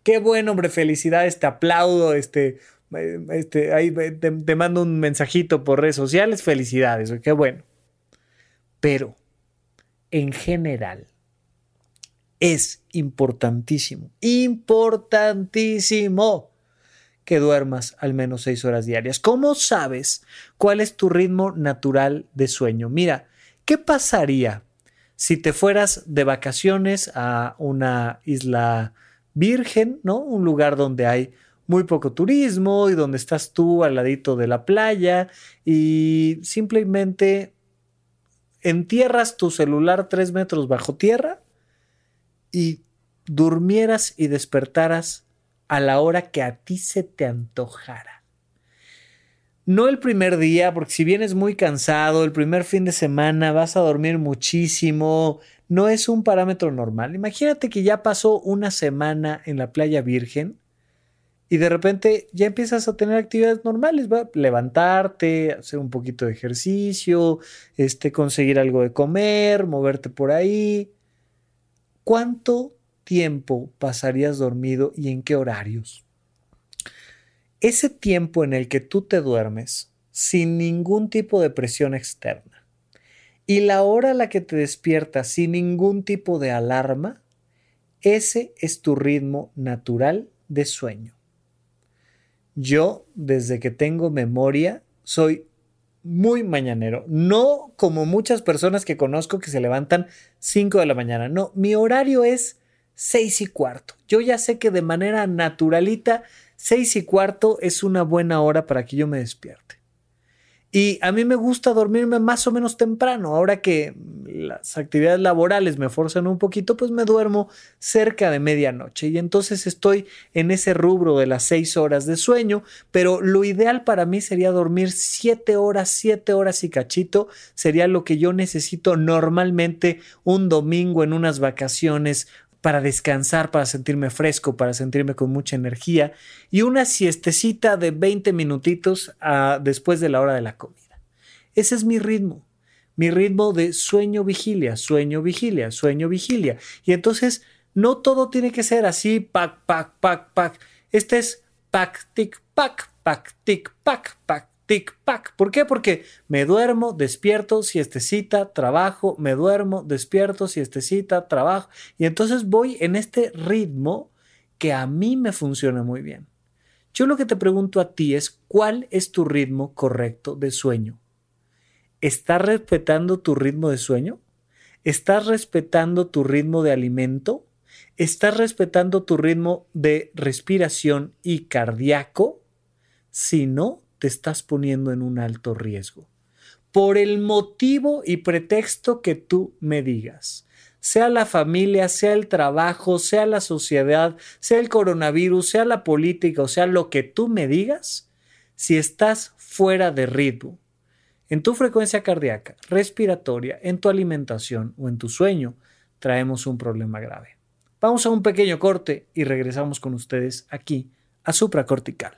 Qué 0.02 0.18
bueno, 0.18 0.52
hombre, 0.52 0.70
felicidades, 0.70 1.38
te 1.38 1.46
aplaudo. 1.46 2.14
Este, 2.14 2.58
este, 3.30 3.74
ahí 3.74 3.90
te, 3.90 4.30
te 4.30 4.54
mando 4.56 4.80
un 4.82 4.98
mensajito 4.98 5.62
por 5.62 5.80
redes 5.82 5.96
sociales. 5.96 6.42
Felicidades, 6.42 7.12
qué 7.22 7.32
bueno. 7.32 7.62
Pero, 8.80 9.14
en 10.10 10.32
general, 10.32 11.06
es 12.40 12.82
importantísimo, 12.92 14.10
importantísimo 14.20 16.50
que 17.24 17.38
duermas 17.38 17.96
al 17.98 18.12
menos 18.14 18.42
seis 18.42 18.64
horas 18.64 18.86
diarias. 18.86 19.20
¿Cómo 19.20 19.54
sabes 19.54 20.24
cuál 20.56 20.80
es 20.80 20.96
tu 20.96 21.10
ritmo 21.10 21.52
natural 21.52 22.26
de 22.34 22.48
sueño? 22.48 22.88
Mira, 22.88 23.28
¿qué 23.64 23.78
pasaría 23.78 24.64
si 25.14 25.36
te 25.36 25.52
fueras 25.52 26.02
de 26.06 26.24
vacaciones 26.24 27.12
a 27.14 27.54
una 27.58 28.20
isla 28.24 28.94
virgen, 29.34 30.00
¿no? 30.02 30.18
Un 30.18 30.44
lugar 30.44 30.74
donde 30.76 31.06
hay 31.06 31.32
muy 31.66 31.84
poco 31.84 32.12
turismo 32.12 32.90
y 32.90 32.94
donde 32.94 33.18
estás 33.18 33.52
tú 33.52 33.84
al 33.84 33.94
ladito 33.94 34.34
de 34.34 34.48
la 34.48 34.64
playa 34.64 35.28
y 35.64 36.40
simplemente 36.42 37.54
entierras 38.62 39.36
tu 39.36 39.50
celular 39.50 40.08
tres 40.08 40.32
metros 40.32 40.66
bajo 40.66 40.96
tierra 40.96 41.39
y 42.52 42.82
durmieras 43.26 44.14
y 44.16 44.26
despertaras 44.26 45.26
a 45.68 45.80
la 45.80 46.00
hora 46.00 46.30
que 46.30 46.42
a 46.42 46.56
ti 46.56 46.78
se 46.78 47.02
te 47.02 47.26
antojara. 47.26 48.24
No 49.66 49.88
el 49.88 50.00
primer 50.00 50.36
día, 50.36 50.74
porque 50.74 50.90
si 50.90 51.04
vienes 51.04 51.34
muy 51.34 51.54
cansado, 51.54 52.24
el 52.24 52.32
primer 52.32 52.64
fin 52.64 52.84
de 52.84 52.92
semana 52.92 53.52
vas 53.52 53.76
a 53.76 53.80
dormir 53.80 54.18
muchísimo, 54.18 55.38
no 55.68 55.88
es 55.88 56.08
un 56.08 56.24
parámetro 56.24 56.72
normal. 56.72 57.14
Imagínate 57.14 57.70
que 57.70 57.84
ya 57.84 58.02
pasó 58.02 58.40
una 58.40 58.72
semana 58.72 59.40
en 59.44 59.58
la 59.58 59.72
playa 59.72 60.02
virgen 60.02 60.58
y 61.48 61.58
de 61.58 61.68
repente 61.68 62.26
ya 62.32 62.46
empiezas 62.46 62.88
a 62.88 62.96
tener 62.96 63.16
actividades 63.16 63.64
normales, 63.64 64.10
¿va? 64.10 64.28
levantarte, 64.34 65.52
hacer 65.52 65.78
un 65.78 65.90
poquito 65.90 66.26
de 66.26 66.32
ejercicio, 66.32 67.38
este, 67.76 68.10
conseguir 68.10 68.58
algo 68.58 68.82
de 68.82 68.92
comer, 68.92 69.66
moverte 69.66 70.10
por 70.10 70.32
ahí. 70.32 70.90
¿Cuánto 72.04 72.74
tiempo 73.04 73.72
pasarías 73.78 74.38
dormido 74.38 74.92
y 74.96 75.08
en 75.10 75.22
qué 75.22 75.36
horarios? 75.36 76.04
Ese 77.60 77.90
tiempo 77.90 78.42
en 78.44 78.54
el 78.54 78.68
que 78.68 78.80
tú 78.80 79.02
te 79.02 79.20
duermes 79.20 79.92
sin 80.10 80.58
ningún 80.58 81.10
tipo 81.10 81.40
de 81.40 81.50
presión 81.50 81.94
externa 81.94 82.66
y 83.46 83.60
la 83.60 83.82
hora 83.82 84.12
a 84.12 84.14
la 84.14 84.28
que 84.28 84.40
te 84.40 84.56
despiertas 84.56 85.28
sin 85.28 85.52
ningún 85.52 86.04
tipo 86.04 86.38
de 86.38 86.52
alarma, 86.52 87.20
ese 88.00 88.54
es 88.58 88.80
tu 88.80 88.94
ritmo 88.94 89.52
natural 89.56 90.30
de 90.48 90.64
sueño. 90.64 91.16
Yo, 92.54 93.06
desde 93.14 93.58
que 93.58 93.72
tengo 93.72 94.08
memoria, 94.08 94.84
soy 95.02 95.48
muy 96.02 96.42
mañanero. 96.42 97.04
No 97.08 97.72
como 97.76 98.06
muchas 98.06 98.42
personas 98.42 98.84
que 98.84 98.96
conozco 98.96 99.38
que 99.38 99.50
se 99.50 99.60
levantan 99.60 100.06
5 100.38 100.78
de 100.78 100.86
la 100.86 100.94
mañana. 100.94 101.28
No, 101.28 101.52
mi 101.54 101.74
horario 101.74 102.24
es 102.24 102.58
6 102.94 103.40
y 103.42 103.46
cuarto. 103.46 103.94
Yo 104.08 104.20
ya 104.20 104.38
sé 104.38 104.58
que 104.58 104.70
de 104.70 104.82
manera 104.82 105.26
naturalita, 105.26 106.22
6 106.56 106.96
y 106.96 107.04
cuarto 107.04 107.58
es 107.60 107.82
una 107.82 108.02
buena 108.02 108.40
hora 108.42 108.66
para 108.66 108.84
que 108.84 108.96
yo 108.96 109.06
me 109.06 109.18
despierte. 109.18 109.79
Y 110.72 111.00
a 111.02 111.10
mí 111.10 111.24
me 111.24 111.34
gusta 111.34 111.72
dormirme 111.72 112.20
más 112.20 112.46
o 112.46 112.52
menos 112.52 112.76
temprano. 112.76 113.34
Ahora 113.34 113.60
que 113.60 113.94
las 114.26 114.78
actividades 114.78 115.18
laborales 115.18 115.78
me 115.78 115.88
forzan 115.88 116.28
un 116.28 116.38
poquito, 116.38 116.76
pues 116.76 116.92
me 116.92 117.04
duermo 117.04 117.48
cerca 117.80 118.30
de 118.30 118.38
medianoche. 118.38 119.08
Y 119.08 119.18
entonces 119.18 119.66
estoy 119.66 120.06
en 120.32 120.52
ese 120.52 120.72
rubro 120.72 121.18
de 121.18 121.26
las 121.26 121.42
seis 121.42 121.76
horas 121.76 122.06
de 122.06 122.16
sueño. 122.16 122.62
Pero 122.92 123.20
lo 123.20 123.42
ideal 123.42 123.82
para 123.82 124.06
mí 124.06 124.20
sería 124.20 124.52
dormir 124.52 124.92
siete 124.92 125.56
horas, 125.56 125.88
siete 125.90 126.34
horas 126.34 126.62
y 126.62 126.70
cachito. 126.70 127.26
Sería 127.54 127.88
lo 127.88 128.04
que 128.04 128.18
yo 128.18 128.32
necesito 128.32 128.96
normalmente 128.96 130.00
un 130.22 130.48
domingo 130.48 131.02
en 131.02 131.12
unas 131.12 131.40
vacaciones 131.40 132.28
para 132.60 132.80
descansar, 132.80 133.50
para 133.50 133.66
sentirme 133.66 134.10
fresco, 134.10 134.56
para 134.56 134.74
sentirme 134.74 135.14
con 135.14 135.30
mucha 135.30 135.56
energía 135.56 136.12
y 136.50 136.62
una 136.62 136.84
siestecita 136.84 137.76
de 137.76 137.90
20 137.90 138.32
minutitos 138.32 139.12
ah, 139.20 139.58
después 139.62 140.00
de 140.00 140.10
la 140.10 140.20
hora 140.20 140.34
de 140.34 140.42
la 140.42 140.56
comida. 140.56 141.00
Ese 141.54 141.74
es 141.74 141.84
mi 141.84 141.98
ritmo, 141.98 142.46
mi 142.96 143.10
ritmo 143.10 143.52
de 143.52 143.72
sueño 143.72 144.24
vigilia, 144.24 144.76
sueño 144.76 145.22
vigilia, 145.22 145.70
sueño 145.70 146.08
vigilia. 146.08 146.58
Y 146.84 146.92
entonces 146.92 147.42
no 147.72 147.98
todo 147.98 148.28
tiene 148.28 148.52
que 148.52 148.62
ser 148.62 148.84
así, 148.84 149.20
pac, 149.20 149.64
pac, 149.64 149.94
pac, 150.00 150.32
pac. 150.34 150.60
Este 150.92 151.18
es 151.18 151.42
pac, 151.70 152.08
tic, 152.12 152.42
pac, 152.54 152.90
pac, 153.02 153.34
tic, 153.44 153.72
pac, 153.82 154.18
pac, 154.26 154.49
tic-pac. 154.70 155.34
¿Por 155.34 155.50
qué? 155.50 155.64
Porque 155.64 156.04
me 156.28 156.44
duermo, 156.44 156.92
despierto, 156.92 157.64
siestecita, 157.64 158.52
trabajo, 158.52 159.16
me 159.18 159.32
duermo, 159.32 159.82
despierto, 159.82 160.46
siestecita, 160.46 161.26
trabajo. 161.26 161.68
Y 161.98 162.04
entonces 162.04 162.48
voy 162.48 162.76
en 162.78 162.94
este 162.94 163.32
ritmo 163.34 164.12
que 164.58 164.72
a 164.72 164.86
mí 164.86 165.16
me 165.16 165.32
funciona 165.32 165.82
muy 165.82 166.02
bien. 166.02 166.28
Yo 166.94 167.06
lo 167.06 167.16
que 167.16 167.26
te 167.26 167.34
pregunto 167.34 167.80
a 167.80 167.94
ti 167.94 168.14
es, 168.14 168.38
¿cuál 168.46 168.86
es 168.92 169.10
tu 169.10 169.24
ritmo 169.24 169.74
correcto 169.74 170.36
de 170.36 170.52
sueño? 170.52 171.00
¿Estás 172.00 172.40
respetando 172.40 173.18
tu 173.18 173.34
ritmo 173.34 173.70
de 173.70 173.78
sueño? 173.78 174.20
¿Estás 174.84 175.26
respetando 175.26 176.06
tu 176.06 176.22
ritmo 176.22 176.62
de 176.62 176.70
alimento? 176.70 177.44
¿Estás 177.96 178.36
respetando 178.36 179.02
tu 179.02 179.16
ritmo 179.16 179.66
de 179.72 180.12
respiración 180.14 181.12
y 181.24 181.46
cardíaco? 181.46 182.44
Si 183.10 183.48
no, 183.48 183.82
te 184.00 184.08
estás 184.08 184.42
poniendo 184.42 184.90
en 184.90 185.02
un 185.02 185.20
alto 185.20 185.54
riesgo. 185.54 186.08
Por 186.72 186.98
el 186.98 187.20
motivo 187.20 188.02
y 188.04 188.18
pretexto 188.18 189.02
que 189.02 189.14
tú 189.14 189.54
me 189.60 189.82
digas 189.82 190.48
sea 190.80 191.10
la 191.10 191.26
familia, 191.26 191.88
sea 191.88 192.14
el 192.14 192.26
trabajo, 192.26 192.98
sea 192.98 193.26
la 193.26 193.40
sociedad, 193.40 194.16
sea 194.40 194.58
el 194.58 194.68
coronavirus, 194.68 195.50
sea 195.50 195.64
la 195.64 195.84
política, 195.84 196.42
o 196.42 196.48
sea 196.48 196.66
lo 196.66 196.90
que 196.90 197.02
tú 197.02 197.28
me 197.28 197.46
digas, 197.46 198.10
si 198.56 198.76
estás 198.76 199.34
fuera 199.36 199.90
de 199.90 200.06
ritmo, 200.06 200.58
en 201.28 201.42
tu 201.42 201.54
frecuencia 201.54 202.02
cardíaca, 202.02 202.56
respiratoria, 202.68 203.58
en 203.62 203.78
tu 203.78 203.88
alimentación 203.88 204.74
o 204.76 204.88
en 204.88 204.98
tu 204.98 205.08
sueño, 205.08 205.54
traemos 205.98 206.46
un 206.46 206.58
problema 206.58 206.98
grave. 206.98 207.36
Vamos 207.80 208.04
a 208.04 208.10
un 208.10 208.22
pequeño 208.22 208.58
corte 208.58 209.06
y 209.14 209.24
regresamos 209.24 209.80
con 209.80 209.94
ustedes 209.94 210.46
aquí 210.50 210.90
a 211.22 211.32
supracortical. 211.32 212.16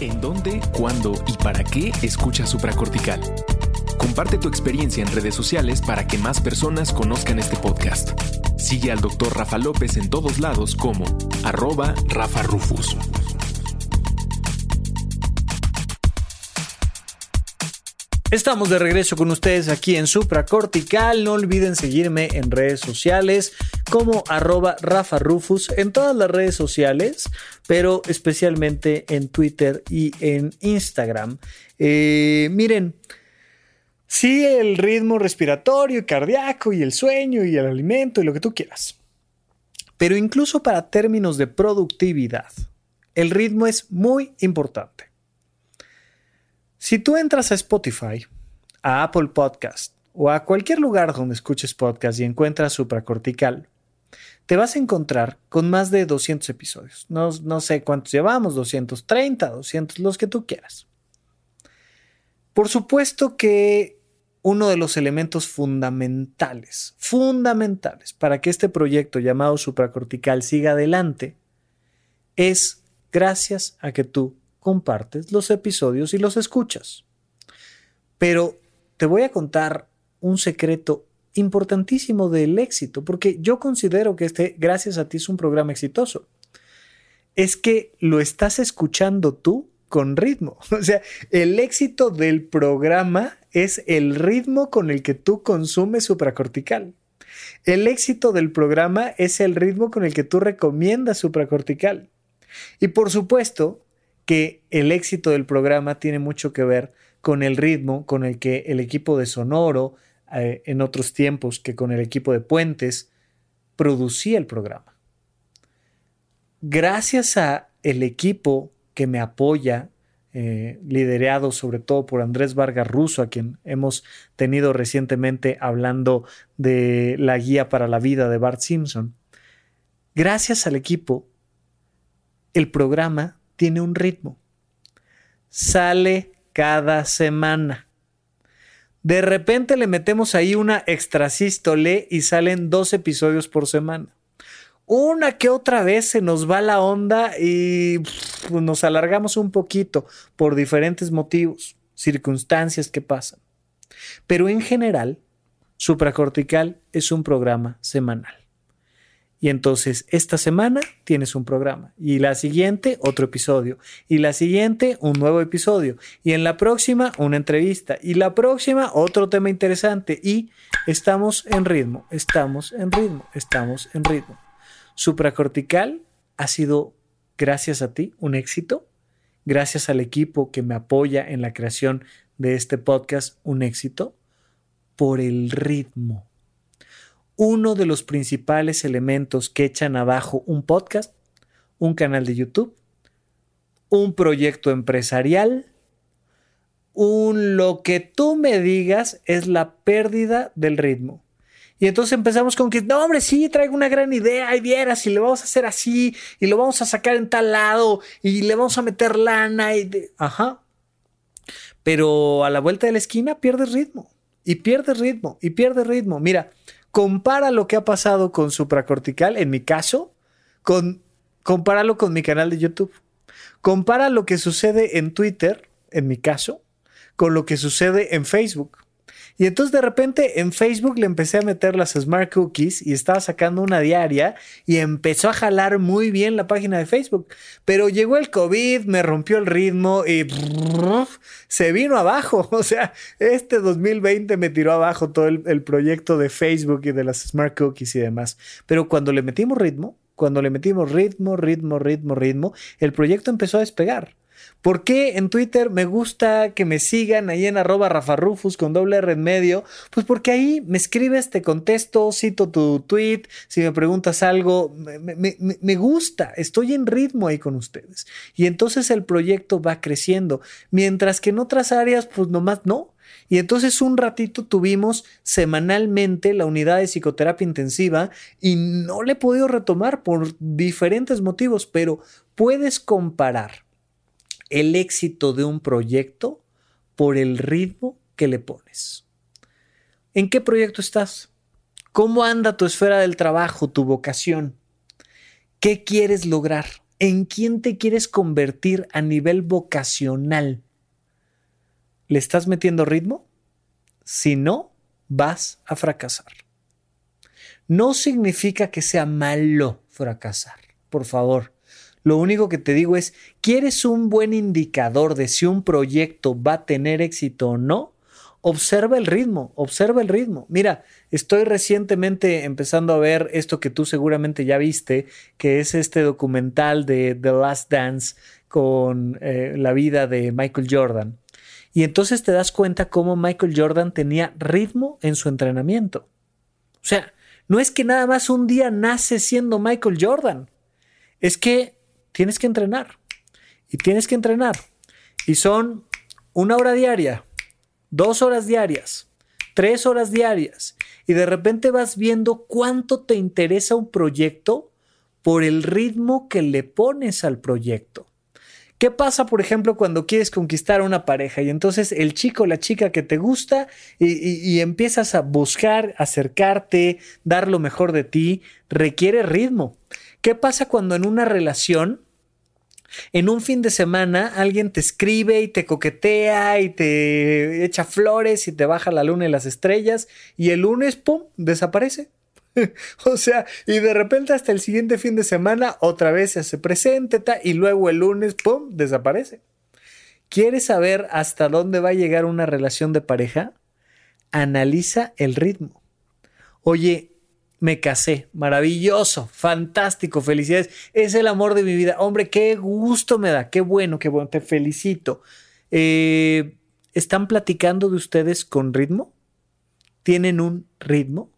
¿En 0.00 0.20
dónde, 0.20 0.60
cuándo 0.72 1.14
y 1.26 1.32
para 1.42 1.64
qué 1.64 1.90
escucha 2.02 2.46
supracortical? 2.46 3.20
Comparte 3.96 4.36
tu 4.36 4.46
experiencia 4.46 5.02
en 5.02 5.10
redes 5.10 5.34
sociales 5.34 5.80
para 5.80 6.06
que 6.06 6.18
más 6.18 6.40
personas 6.40 6.92
conozcan 6.92 7.38
este 7.38 7.56
podcast. 7.56 8.10
Sigue 8.58 8.92
al 8.92 9.00
Dr. 9.00 9.34
Rafa 9.34 9.56
López 9.56 9.96
en 9.96 10.10
todos 10.10 10.38
lados 10.38 10.76
como 10.76 11.06
arroba 11.44 11.94
Rafa 12.08 12.42
Rufus. 12.42 12.94
Estamos 18.32 18.70
de 18.70 18.80
regreso 18.80 19.14
con 19.14 19.30
ustedes 19.30 19.68
aquí 19.68 19.94
en 19.94 20.08
Supracortical. 20.08 21.22
No 21.22 21.34
olviden 21.34 21.76
seguirme 21.76 22.28
en 22.32 22.50
redes 22.50 22.80
sociales 22.80 23.52
como 23.88 24.24
arroba 24.28 24.74
Rafa 24.82 25.20
Rufus 25.20 25.70
en 25.76 25.92
todas 25.92 26.16
las 26.16 26.28
redes 26.28 26.56
sociales, 26.56 27.30
pero 27.68 28.02
especialmente 28.08 29.04
en 29.14 29.28
Twitter 29.28 29.84
y 29.88 30.12
en 30.18 30.52
Instagram. 30.60 31.38
Eh, 31.78 32.48
miren, 32.50 32.96
sí, 34.08 34.44
el 34.44 34.76
ritmo 34.76 35.20
respiratorio 35.20 36.00
y 36.00 36.04
cardíaco 36.04 36.72
y 36.72 36.82
el 36.82 36.90
sueño 36.90 37.44
y 37.44 37.56
el 37.56 37.66
alimento 37.66 38.20
y 38.20 38.24
lo 38.24 38.32
que 38.32 38.40
tú 38.40 38.52
quieras. 38.52 38.98
Pero 39.96 40.16
incluso 40.16 40.64
para 40.64 40.90
términos 40.90 41.38
de 41.38 41.46
productividad, 41.46 42.50
el 43.14 43.30
ritmo 43.30 43.68
es 43.68 43.88
muy 43.92 44.34
importante. 44.40 45.05
Si 46.78 46.98
tú 46.98 47.16
entras 47.16 47.52
a 47.52 47.54
Spotify, 47.54 48.26
a 48.82 49.02
Apple 49.02 49.28
Podcast 49.28 49.94
o 50.12 50.30
a 50.30 50.44
cualquier 50.44 50.78
lugar 50.78 51.14
donde 51.14 51.34
escuches 51.34 51.74
podcast 51.74 52.20
y 52.20 52.24
encuentras 52.24 52.74
supracortical, 52.74 53.68
te 54.46 54.56
vas 54.56 54.76
a 54.76 54.78
encontrar 54.78 55.38
con 55.48 55.68
más 55.68 55.90
de 55.90 56.06
200 56.06 56.48
episodios. 56.48 57.06
No, 57.08 57.30
no 57.42 57.60
sé 57.60 57.82
cuántos 57.82 58.12
llevamos, 58.12 58.54
230, 58.54 59.50
200, 59.50 59.98
los 59.98 60.18
que 60.18 60.26
tú 60.26 60.46
quieras. 60.46 60.86
Por 62.52 62.68
supuesto 62.68 63.36
que 63.36 63.98
uno 64.42 64.68
de 64.68 64.76
los 64.76 64.96
elementos 64.96 65.48
fundamentales, 65.48 66.94
fundamentales 66.98 68.12
para 68.12 68.40
que 68.40 68.50
este 68.50 68.68
proyecto 68.68 69.18
llamado 69.18 69.58
supracortical 69.58 70.42
siga 70.42 70.70
adelante 70.70 71.36
es 72.36 72.84
gracias 73.10 73.76
a 73.80 73.90
que 73.90 74.04
tú 74.04 74.36
compartes 74.66 75.30
los 75.30 75.52
episodios 75.52 76.12
y 76.12 76.18
los 76.18 76.36
escuchas. 76.36 77.04
Pero 78.18 78.58
te 78.96 79.06
voy 79.06 79.22
a 79.22 79.28
contar 79.28 79.88
un 80.18 80.38
secreto 80.38 81.06
importantísimo 81.34 82.30
del 82.30 82.58
éxito, 82.58 83.04
porque 83.04 83.38
yo 83.40 83.60
considero 83.60 84.16
que 84.16 84.24
este, 84.24 84.56
gracias 84.58 84.98
a 84.98 85.08
ti, 85.08 85.18
es 85.18 85.28
un 85.28 85.36
programa 85.36 85.70
exitoso. 85.70 86.26
Es 87.36 87.56
que 87.56 87.92
lo 88.00 88.18
estás 88.18 88.58
escuchando 88.58 89.34
tú 89.34 89.70
con 89.88 90.16
ritmo. 90.16 90.58
O 90.72 90.82
sea, 90.82 91.00
el 91.30 91.60
éxito 91.60 92.10
del 92.10 92.42
programa 92.42 93.38
es 93.52 93.84
el 93.86 94.16
ritmo 94.16 94.68
con 94.68 94.90
el 94.90 95.04
que 95.04 95.14
tú 95.14 95.44
consumes 95.44 96.06
supracortical. 96.06 96.92
El 97.62 97.86
éxito 97.86 98.32
del 98.32 98.50
programa 98.50 99.10
es 99.16 99.38
el 99.38 99.54
ritmo 99.54 99.92
con 99.92 100.04
el 100.04 100.12
que 100.12 100.24
tú 100.24 100.40
recomiendas 100.40 101.18
supracortical. 101.18 102.10
Y 102.80 102.88
por 102.88 103.12
supuesto, 103.12 103.85
que 104.26 104.62
el 104.70 104.92
éxito 104.92 105.30
del 105.30 105.46
programa 105.46 105.98
tiene 105.98 106.18
mucho 106.18 106.52
que 106.52 106.64
ver 106.64 106.92
con 107.26 107.42
el 107.42 107.56
ritmo 107.56 108.06
con 108.06 108.24
el 108.24 108.38
que 108.38 108.64
el 108.68 108.78
equipo 108.78 109.18
de 109.18 109.26
Sonoro, 109.26 109.96
eh, 110.32 110.62
en 110.64 110.80
otros 110.80 111.12
tiempos 111.12 111.58
que 111.58 111.74
con 111.74 111.90
el 111.90 111.98
equipo 111.98 112.32
de 112.32 112.38
Puentes, 112.38 113.10
producía 113.74 114.38
el 114.38 114.46
programa. 114.46 114.96
Gracias 116.60 117.36
a 117.36 117.70
el 117.82 118.04
equipo 118.04 118.72
que 118.94 119.08
me 119.08 119.18
apoya, 119.18 119.90
eh, 120.32 120.78
liderado 120.86 121.50
sobre 121.50 121.80
todo 121.80 122.06
por 122.06 122.22
Andrés 122.22 122.54
Vargas 122.54 122.86
Russo, 122.86 123.22
a 123.22 123.28
quien 123.28 123.58
hemos 123.64 124.04
tenido 124.36 124.72
recientemente 124.72 125.58
hablando 125.60 126.24
de 126.56 127.16
la 127.18 127.38
guía 127.38 127.68
para 127.68 127.88
la 127.88 127.98
vida 127.98 128.28
de 128.28 128.38
Bart 128.38 128.60
Simpson. 128.60 129.14
Gracias 130.14 130.66
al 130.68 130.76
equipo, 130.76 131.26
el 132.54 132.70
programa 132.70 133.40
tiene 133.56 133.80
un 133.80 133.94
ritmo. 133.94 134.38
Sale 135.48 136.32
cada 136.52 137.04
semana. 137.04 137.88
De 139.02 139.22
repente 139.22 139.76
le 139.76 139.86
metemos 139.86 140.34
ahí 140.34 140.54
una 140.54 140.82
extrasístole 140.86 142.08
y 142.10 142.22
salen 142.22 142.70
dos 142.70 142.92
episodios 142.92 143.48
por 143.48 143.66
semana. 143.66 144.14
Una 144.84 145.38
que 145.38 145.48
otra 145.48 145.82
vez 145.82 146.08
se 146.08 146.22
nos 146.22 146.48
va 146.50 146.60
la 146.60 146.80
onda 146.80 147.38
y 147.38 147.98
nos 148.50 148.84
alargamos 148.84 149.36
un 149.36 149.50
poquito 149.50 150.06
por 150.36 150.54
diferentes 150.54 151.10
motivos, 151.10 151.76
circunstancias 151.94 152.88
que 152.88 153.00
pasan. 153.00 153.40
Pero 154.26 154.48
en 154.48 154.60
general, 154.60 155.18
Supracortical 155.76 156.80
es 156.92 157.12
un 157.12 157.22
programa 157.22 157.78
semanal. 157.80 158.45
Y 159.46 159.48
entonces 159.48 160.06
esta 160.08 160.38
semana 160.38 160.80
tienes 161.04 161.36
un 161.36 161.44
programa 161.44 161.92
y 161.96 162.18
la 162.18 162.34
siguiente 162.34 162.98
otro 163.00 163.26
episodio 163.26 163.78
y 164.08 164.18
la 164.18 164.32
siguiente 164.32 164.98
un 165.00 165.12
nuevo 165.12 165.40
episodio 165.40 165.98
y 166.24 166.32
en 166.32 166.42
la 166.42 166.56
próxima 166.56 167.12
una 167.16 167.36
entrevista 167.36 167.96
y 168.02 168.14
la 168.14 168.34
próxima 168.34 168.90
otro 168.92 169.28
tema 169.28 169.48
interesante 169.48 170.18
y 170.20 170.50
estamos 170.88 171.46
en 171.46 171.64
ritmo, 171.64 172.08
estamos 172.10 172.72
en 172.72 172.90
ritmo, 172.90 173.24
estamos 173.34 173.88
en 173.94 174.02
ritmo. 174.02 174.36
Supracortical 174.96 176.02
ha 176.36 176.48
sido 176.48 176.92
gracias 177.38 177.82
a 177.82 177.94
ti 177.94 178.14
un 178.18 178.34
éxito, 178.34 178.88
gracias 179.44 179.88
al 179.88 180.00
equipo 180.00 180.50
que 180.50 180.62
me 180.62 180.74
apoya 180.74 181.24
en 181.24 181.40
la 181.40 181.52
creación 181.52 182.04
de 182.36 182.56
este 182.56 182.78
podcast 182.78 183.38
un 183.44 183.62
éxito 183.62 184.16
por 184.96 185.20
el 185.20 185.52
ritmo 185.52 186.26
uno 187.36 187.74
de 187.74 187.86
los 187.86 188.02
principales 188.02 188.84
elementos 188.84 189.50
que 189.50 189.64
echan 189.64 189.96
abajo 189.96 190.42
un 190.46 190.62
podcast, 190.62 191.14
un 191.78 191.94
canal 191.94 192.24
de 192.24 192.34
YouTube, 192.34 192.74
un 193.88 194.14
proyecto 194.14 194.70
empresarial, 194.70 195.66
un 196.94 197.56
lo 197.56 197.82
que 197.82 198.00
tú 198.00 198.36
me 198.36 198.60
digas 198.60 199.20
es 199.26 199.46
la 199.46 199.74
pérdida 199.76 200.50
del 200.54 200.78
ritmo. 200.78 201.22
Y 201.78 201.86
entonces 201.86 202.14
empezamos 202.14 202.56
con 202.56 202.70
que, 202.70 202.80
no, 202.80 203.04
hombre, 203.04 203.20
sí, 203.20 203.50
traigo 203.50 203.74
una 203.74 203.90
gran 203.90 204.10
idea, 204.12 204.56
y 204.56 204.60
vieras, 204.60 205.06
y 205.06 205.10
le 205.10 205.20
vamos 205.20 205.42
a 205.42 205.44
hacer 205.44 205.66
así, 205.66 206.16
y 206.40 206.46
lo 206.46 206.56
vamos 206.56 206.80
a 206.80 206.86
sacar 206.86 207.16
en 207.16 207.28
tal 207.28 207.52
lado, 207.52 208.00
y 208.22 208.42
le 208.42 208.54
vamos 208.54 208.78
a 208.78 208.82
meter 208.82 209.16
lana, 209.16 209.76
y 209.76 209.90
ajá. 210.16 210.62
Pero 211.82 212.44
a 212.44 212.50
la 212.50 212.60
vuelta 212.60 212.86
de 212.86 212.92
la 212.92 212.98
esquina 212.98 213.40
pierdes 213.40 213.72
ritmo, 213.72 214.10
y 214.42 214.54
pierdes 214.56 214.98
ritmo, 214.98 215.38
y 215.42 215.50
pierdes 215.50 215.86
ritmo. 215.86 216.18
Mira, 216.18 216.50
compara 216.96 217.50
lo 217.50 217.68
que 217.68 217.76
ha 217.76 217.84
pasado 217.84 218.32
con 218.32 218.50
supracortical, 218.50 219.36
en 219.36 219.50
mi 219.50 219.60
caso, 219.60 220.14
con, 220.62 221.02
compáralo 221.42 221.98
con 221.98 222.14
mi 222.14 222.22
canal 222.22 222.48
de 222.48 222.56
YouTube. 222.56 222.90
Compara 223.60 224.08
lo 224.08 224.24
que 224.24 224.38
sucede 224.38 224.96
en 224.96 225.12
Twitter, 225.12 225.68
en 225.90 226.08
mi 226.08 226.16
caso, 226.16 226.62
con 227.14 227.34
lo 227.34 227.44
que 227.44 227.58
sucede 227.58 228.14
en 228.14 228.24
Facebook. 228.24 228.78
Y 229.38 229.46
entonces 229.46 229.72
de 229.72 229.80
repente 229.80 230.40
en 230.40 230.52
Facebook 230.52 230.98
le 230.98 231.06
empecé 231.06 231.38
a 231.38 231.42
meter 231.42 231.76
las 231.76 231.92
Smart 231.92 232.32
Cookies 232.32 232.86
y 232.86 232.92
estaba 232.92 233.20
sacando 233.20 233.62
una 233.62 233.80
diaria 233.80 234.34
y 234.64 234.78
empezó 234.78 235.28
a 235.28 235.32
jalar 235.32 235.78
muy 235.78 236.10
bien 236.10 236.36
la 236.36 236.46
página 236.46 236.78
de 236.78 236.86
Facebook. 236.86 237.28
Pero 237.64 237.88
llegó 237.88 238.16
el 238.16 238.30
COVID, 238.30 238.84
me 238.86 239.02
rompió 239.02 239.38
el 239.38 239.46
ritmo 239.46 240.04
y 240.06 240.26
se 241.48 241.72
vino 241.72 241.96
abajo. 241.96 242.48
O 242.56 242.62
sea, 242.62 242.94
este 243.18 243.60
2020 243.60 244.36
me 244.38 244.48
tiró 244.48 244.72
abajo 244.72 245.10
todo 245.10 245.28
el, 245.28 245.42
el 245.46 245.62
proyecto 245.62 246.16
de 246.16 246.30
Facebook 246.30 246.80
y 246.84 246.92
de 246.92 247.04
las 247.04 247.18
Smart 247.18 247.56
Cookies 247.56 247.94
y 247.96 248.00
demás. 248.00 248.38
Pero 248.64 248.88
cuando 248.88 249.12
le 249.12 249.22
metimos 249.22 249.58
ritmo, 249.58 249.98
cuando 250.14 250.40
le 250.42 250.50
metimos 250.50 250.90
ritmo, 250.90 251.36
ritmo, 251.36 251.78
ritmo, 251.78 252.14
ritmo, 252.14 252.54
el 252.78 252.92
proyecto 252.92 253.30
empezó 253.30 253.58
a 253.58 253.60
despegar. 253.60 254.16
¿Por 254.66 254.82
qué 254.82 255.16
en 255.16 255.30
Twitter 255.30 255.70
me 255.70 255.84
gusta 255.84 256.52
que 256.52 256.64
me 256.64 256.80
sigan 256.80 257.30
ahí 257.30 257.46
en 257.46 257.56
arroba 257.56 257.88
rafarufus 257.88 258.56
con 258.56 258.72
doble 258.72 258.96
R 258.96 259.14
medio? 259.14 259.62
Pues 259.90 260.04
porque 260.04 260.32
ahí 260.32 260.60
me 260.60 260.76
escribes, 260.76 261.30
te 261.30 261.40
contesto, 261.40 262.10
cito 262.10 262.48
tu 262.48 262.80
tweet, 262.80 263.28
si 263.46 263.60
me 263.60 263.70
preguntas 263.70 264.24
algo, 264.24 264.74
me, 264.74 265.36
me, 265.38 265.74
gusta, 265.76 266.32
estoy 266.36 266.74
en 266.74 266.86
ritmo 266.86 267.28
ahí 267.28 267.38
con 267.38 267.54
ustedes. 267.54 268.08
Y 268.34 268.46
entonces 268.46 268.90
el 268.90 269.04
proyecto 269.04 269.62
va 269.62 269.80
creciendo, 269.80 270.40
mientras 270.72 271.20
que 271.20 271.30
en 271.30 271.38
otras 271.38 271.70
áreas 271.70 272.06
pues 272.06 272.26
nomás 272.26 272.62
no. 272.64 272.92
Y 273.28 273.38
entonces 273.38 273.80
un 273.80 273.96
ratito 273.96 274.46
tuvimos 274.46 275.04
semanalmente 275.22 276.34
la 276.34 276.44
unidad 276.44 276.78
de 276.78 276.88
psicoterapia 276.88 277.44
intensiva 277.44 278.10
y 278.40 278.56
no 278.56 279.04
le 279.04 279.12
he 279.12 279.14
podido 279.14 279.46
retomar 279.46 280.02
por 280.02 280.34
diferentes 280.40 281.20
motivos, 281.20 281.66
pero 281.66 282.00
puedes 282.34 282.80
comparar 282.80 283.65
el 284.50 284.76
éxito 284.76 285.32
de 285.32 285.44
un 285.44 285.60
proyecto 285.60 286.44
por 286.94 287.16
el 287.16 287.38
ritmo 287.38 287.98
que 288.16 288.28
le 288.28 288.38
pones. 288.38 289.06
¿En 290.14 290.30
qué 290.30 290.40
proyecto 290.40 290.80
estás? 290.80 291.30
¿Cómo 291.92 292.24
anda 292.24 292.56
tu 292.56 292.64
esfera 292.64 292.98
del 292.98 293.16
trabajo, 293.16 293.68
tu 293.70 293.84
vocación? 293.84 294.56
¿Qué 295.60 295.84
quieres 295.84 296.26
lograr? 296.26 296.66
¿En 296.98 297.24
quién 297.24 297.60
te 297.60 297.76
quieres 297.76 298.08
convertir 298.08 298.86
a 298.92 299.02
nivel 299.02 299.42
vocacional? 299.42 300.62
¿Le 302.08 302.18
estás 302.18 302.46
metiendo 302.46 302.84
ritmo? 302.84 303.28
Si 304.04 304.36
no, 304.36 304.72
vas 305.08 305.60
a 305.66 305.76
fracasar. 305.76 306.32
No 307.68 307.94
significa 307.94 308.70
que 308.70 308.80
sea 308.80 309.06
malo 309.06 309.82
fracasar. 309.88 310.60
Por 310.88 311.04
favor, 311.04 311.52
lo 312.06 312.18
único 312.18 312.48
que 312.48 312.58
te 312.58 312.72
digo 312.72 312.96
es, 312.96 313.14
¿quieres 313.40 313.84
un 313.84 314.10
buen 314.10 314.32
indicador 314.32 315.16
de 315.16 315.26
si 315.26 315.44
un 315.44 315.64
proyecto 315.64 316.40
va 316.40 316.52
a 316.52 316.64
tener 316.64 317.02
éxito 317.02 317.48
o 317.48 317.58
no? 317.58 317.94
Observa 318.42 318.96
el 318.96 319.06
ritmo, 319.06 319.50
observa 319.56 320.02
el 320.02 320.06
ritmo. 320.06 320.46
Mira, 320.48 320.84
estoy 321.10 321.42
recientemente 321.42 322.44
empezando 322.44 322.94
a 322.94 322.98
ver 322.98 323.28
esto 323.32 323.58
que 323.58 323.70
tú 323.70 323.84
seguramente 323.84 324.44
ya 324.44 324.56
viste, 324.56 325.06
que 325.36 325.58
es 325.58 325.74
este 325.74 326.02
documental 326.02 326.86
de 326.86 327.16
The 327.16 327.32
Last 327.32 327.72
Dance 327.72 328.14
con 328.46 329.18
eh, 329.20 329.54
la 329.56 329.72
vida 329.72 330.06
de 330.06 330.30
Michael 330.30 330.68
Jordan. 330.70 331.18
Y 331.72 331.82
entonces 331.82 332.22
te 332.22 332.30
das 332.30 332.52
cuenta 332.52 332.88
cómo 332.88 333.16
Michael 333.16 333.52
Jordan 333.56 333.92
tenía 333.92 334.32
ritmo 334.38 335.00
en 335.02 335.16
su 335.16 335.28
entrenamiento. 335.28 336.06
O 336.76 336.84
sea, 336.88 337.12
no 337.48 337.58
es 337.58 337.72
que 337.72 337.82
nada 337.82 338.06
más 338.06 338.30
un 338.30 338.46
día 338.46 338.70
nace 338.70 339.18
siendo 339.18 339.58
Michael 339.58 339.98
Jordan. 340.00 340.48
Es 341.20 341.36
que 341.36 341.75
tienes 342.16 342.38
que 342.38 342.46
entrenar. 342.46 342.98
Y 343.68 343.76
tienes 343.76 344.06
que 344.06 344.14
entrenar. 344.14 344.56
Y 345.26 345.34
son 345.34 345.84
una 346.32 346.56
hora 346.56 346.72
diaria, 346.72 347.24
dos 347.90 348.22
horas 348.22 348.46
diarias, 348.46 349.08
tres 349.54 349.84
horas 349.84 350.10
diarias. 350.10 350.76
Y 351.06 351.12
de 351.12 351.26
repente 351.26 351.70
vas 351.70 351.98
viendo 351.98 352.46
cuánto 352.48 353.00
te 353.00 353.16
interesa 353.16 353.74
un 353.74 353.90
proyecto 353.90 354.72
por 355.20 355.44
el 355.44 355.62
ritmo 355.62 356.28
que 356.30 356.40
le 356.40 356.62
pones 356.62 357.22
al 357.22 357.38
proyecto. 357.38 358.06
¿Qué 358.78 358.90
pasa, 358.90 359.26
por 359.26 359.42
ejemplo, 359.42 359.76
cuando 359.76 360.06
quieres 360.06 360.30
conquistar 360.30 360.80
a 360.80 360.84
una 360.84 361.04
pareja 361.04 361.42
y 361.42 361.50
entonces 361.50 361.92
el 361.92 362.14
chico 362.14 362.44
o 362.44 362.46
la 362.46 362.58
chica 362.58 362.92
que 362.92 363.02
te 363.02 363.18
gusta 363.18 363.68
y, 363.98 364.12
y, 364.50 364.60
empiezas 364.60 365.14
a 365.14 365.20
buscar, 365.20 365.94
acercarte, 365.98 366.98
dar 367.24 367.48
lo 367.48 367.58
mejor 367.58 367.92
de 367.92 368.04
ti, 368.04 368.42
requiere 368.68 369.22
ritmo? 369.22 369.76
¿Qué 370.20 370.34
pasa 370.34 370.68
cuando 370.68 370.94
en 370.94 371.06
una 371.06 371.24
relación 371.24 372.05
en 373.12 373.28
un 373.28 373.40
fin 373.40 373.62
de 373.62 373.70
semana 373.70 374.32
alguien 374.34 374.70
te 374.70 374.80
escribe 374.80 375.40
y 375.40 375.48
te 375.48 375.64
coquetea 375.64 376.60
y 376.60 376.70
te 376.70 377.64
echa 377.64 377.84
flores 377.84 378.48
y 378.48 378.52
te 378.52 378.66
baja 378.66 378.90
la 378.90 379.04
luna 379.04 379.26
y 379.26 379.30
las 379.30 379.46
estrellas 379.46 380.08
y 380.36 380.50
el 380.50 380.60
lunes, 380.60 380.96
¡pum!, 380.96 381.24
desaparece. 381.36 382.08
o 383.04 383.16
sea, 383.16 383.46
y 383.66 383.78
de 383.78 383.94
repente 383.94 384.32
hasta 384.32 384.52
el 384.52 384.60
siguiente 384.60 384.98
fin 384.98 385.16
de 385.16 385.24
semana 385.24 385.76
otra 385.80 386.10
vez 386.10 386.32
se 386.32 386.40
hace 386.40 386.58
presente 386.58 387.22
y 387.42 387.52
luego 387.52 387.90
el 387.90 387.98
lunes, 387.98 388.34
¡pum!, 388.34 388.76
desaparece. 388.76 389.40
¿Quieres 390.28 390.66
saber 390.66 391.06
hasta 391.10 391.48
dónde 391.48 391.80
va 391.80 391.90
a 391.90 391.94
llegar 391.94 392.24
una 392.24 392.46
relación 392.46 392.92
de 392.92 393.00
pareja? 393.00 393.52
Analiza 394.32 395.12
el 395.16 395.34
ritmo. 395.34 395.82
Oye, 396.62 397.12
me 397.60 397.80
casé. 397.80 398.28
Maravilloso, 398.32 399.28
fantástico, 399.32 400.20
felicidades. 400.20 400.70
Es 400.92 401.14
el 401.14 401.26
amor 401.26 401.54
de 401.54 401.62
mi 401.62 401.74
vida. 401.74 401.96
Hombre, 401.98 402.28
qué 402.28 402.56
gusto 402.56 403.18
me 403.18 403.30
da, 403.30 403.50
qué 403.50 403.60
bueno, 403.60 403.98
qué 403.98 404.08
bueno, 404.08 404.28
te 404.28 404.40
felicito. 404.40 405.22
Eh, 405.70 406.56
¿Están 406.92 407.28
platicando 407.28 407.90
de 407.90 407.96
ustedes 407.96 408.44
con 408.44 408.72
ritmo? 408.72 409.12
¿Tienen 410.02 410.40
un 410.40 410.66
ritmo? 410.78 411.30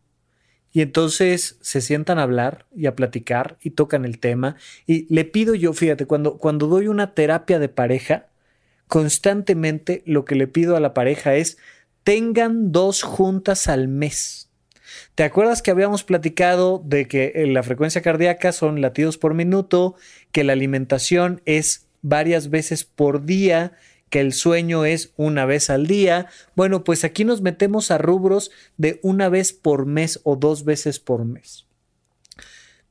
Y 0.71 0.83
entonces 0.83 1.59
se 1.61 1.81
sientan 1.81 2.19
a 2.19 2.25
hablar 2.25 2.67
y 2.77 2.87
a 2.87 2.95
platicar 2.95 3.57
y 3.63 3.71
tocan 3.71 4.05
el 4.05 4.19
tema. 4.19 4.57
Y 4.87 5.13
le 5.13 5.25
pido 5.25 5.55
yo, 5.55 5.73
fíjate, 5.73 6.07
cuando, 6.07 6.37
cuando 6.37 6.67
doy 6.67 6.89
una 6.89 7.15
terapia 7.15 7.59
de 7.59 7.69
pareja, 7.69 8.29
constantemente 8.87 10.03
lo 10.07 10.25
que 10.25 10.35
le 10.35 10.47
pido 10.47 10.77
a 10.77 10.81
la 10.81 10.95
pareja 10.95 11.35
es 11.35 11.59
tengan 12.05 12.71
dos 12.71 13.03
juntas 13.03 13.67
al 13.69 13.89
mes 13.89 14.48
¿Te 15.19 15.25
acuerdas 15.25 15.63
que 15.63 15.73
habíamos 15.73 16.05
platicado 16.05 16.81
de 16.85 17.09
que 17.09 17.33
eh, 17.35 17.49
la 17.49 17.65
frecuencia 17.65 18.03
cardíaca 18.03 18.53
son 18.53 18.81
latidos 18.81 19.19
por 19.19 19.35
minuto, 19.35 19.97
que 20.31 20.45
la 20.45 20.53
alimentación 20.53 21.43
es 21.45 21.89
varias 22.03 22.51
veces 22.51 22.85
por 22.85 23.25
día, 23.25 23.73
que 24.11 24.21
el 24.21 24.33
sueño 24.33 24.85
es 24.85 25.13
una 25.17 25.45
vez 25.45 25.71
al 25.71 25.89
día? 25.89 26.29
Bueno, 26.55 26.85
pues 26.85 27.03
aquí 27.03 27.25
nos 27.25 27.43
metemos 27.43 27.91
a 27.91 27.99
rubros 27.99 28.53
de 28.77 29.01
una 29.03 29.29
vez 29.29 29.53
por 29.53 29.87
mes 29.87 30.21
o 30.23 30.37
dos 30.37 30.65
veces 30.65 31.01
por 31.01 31.25
mes. 31.25 31.67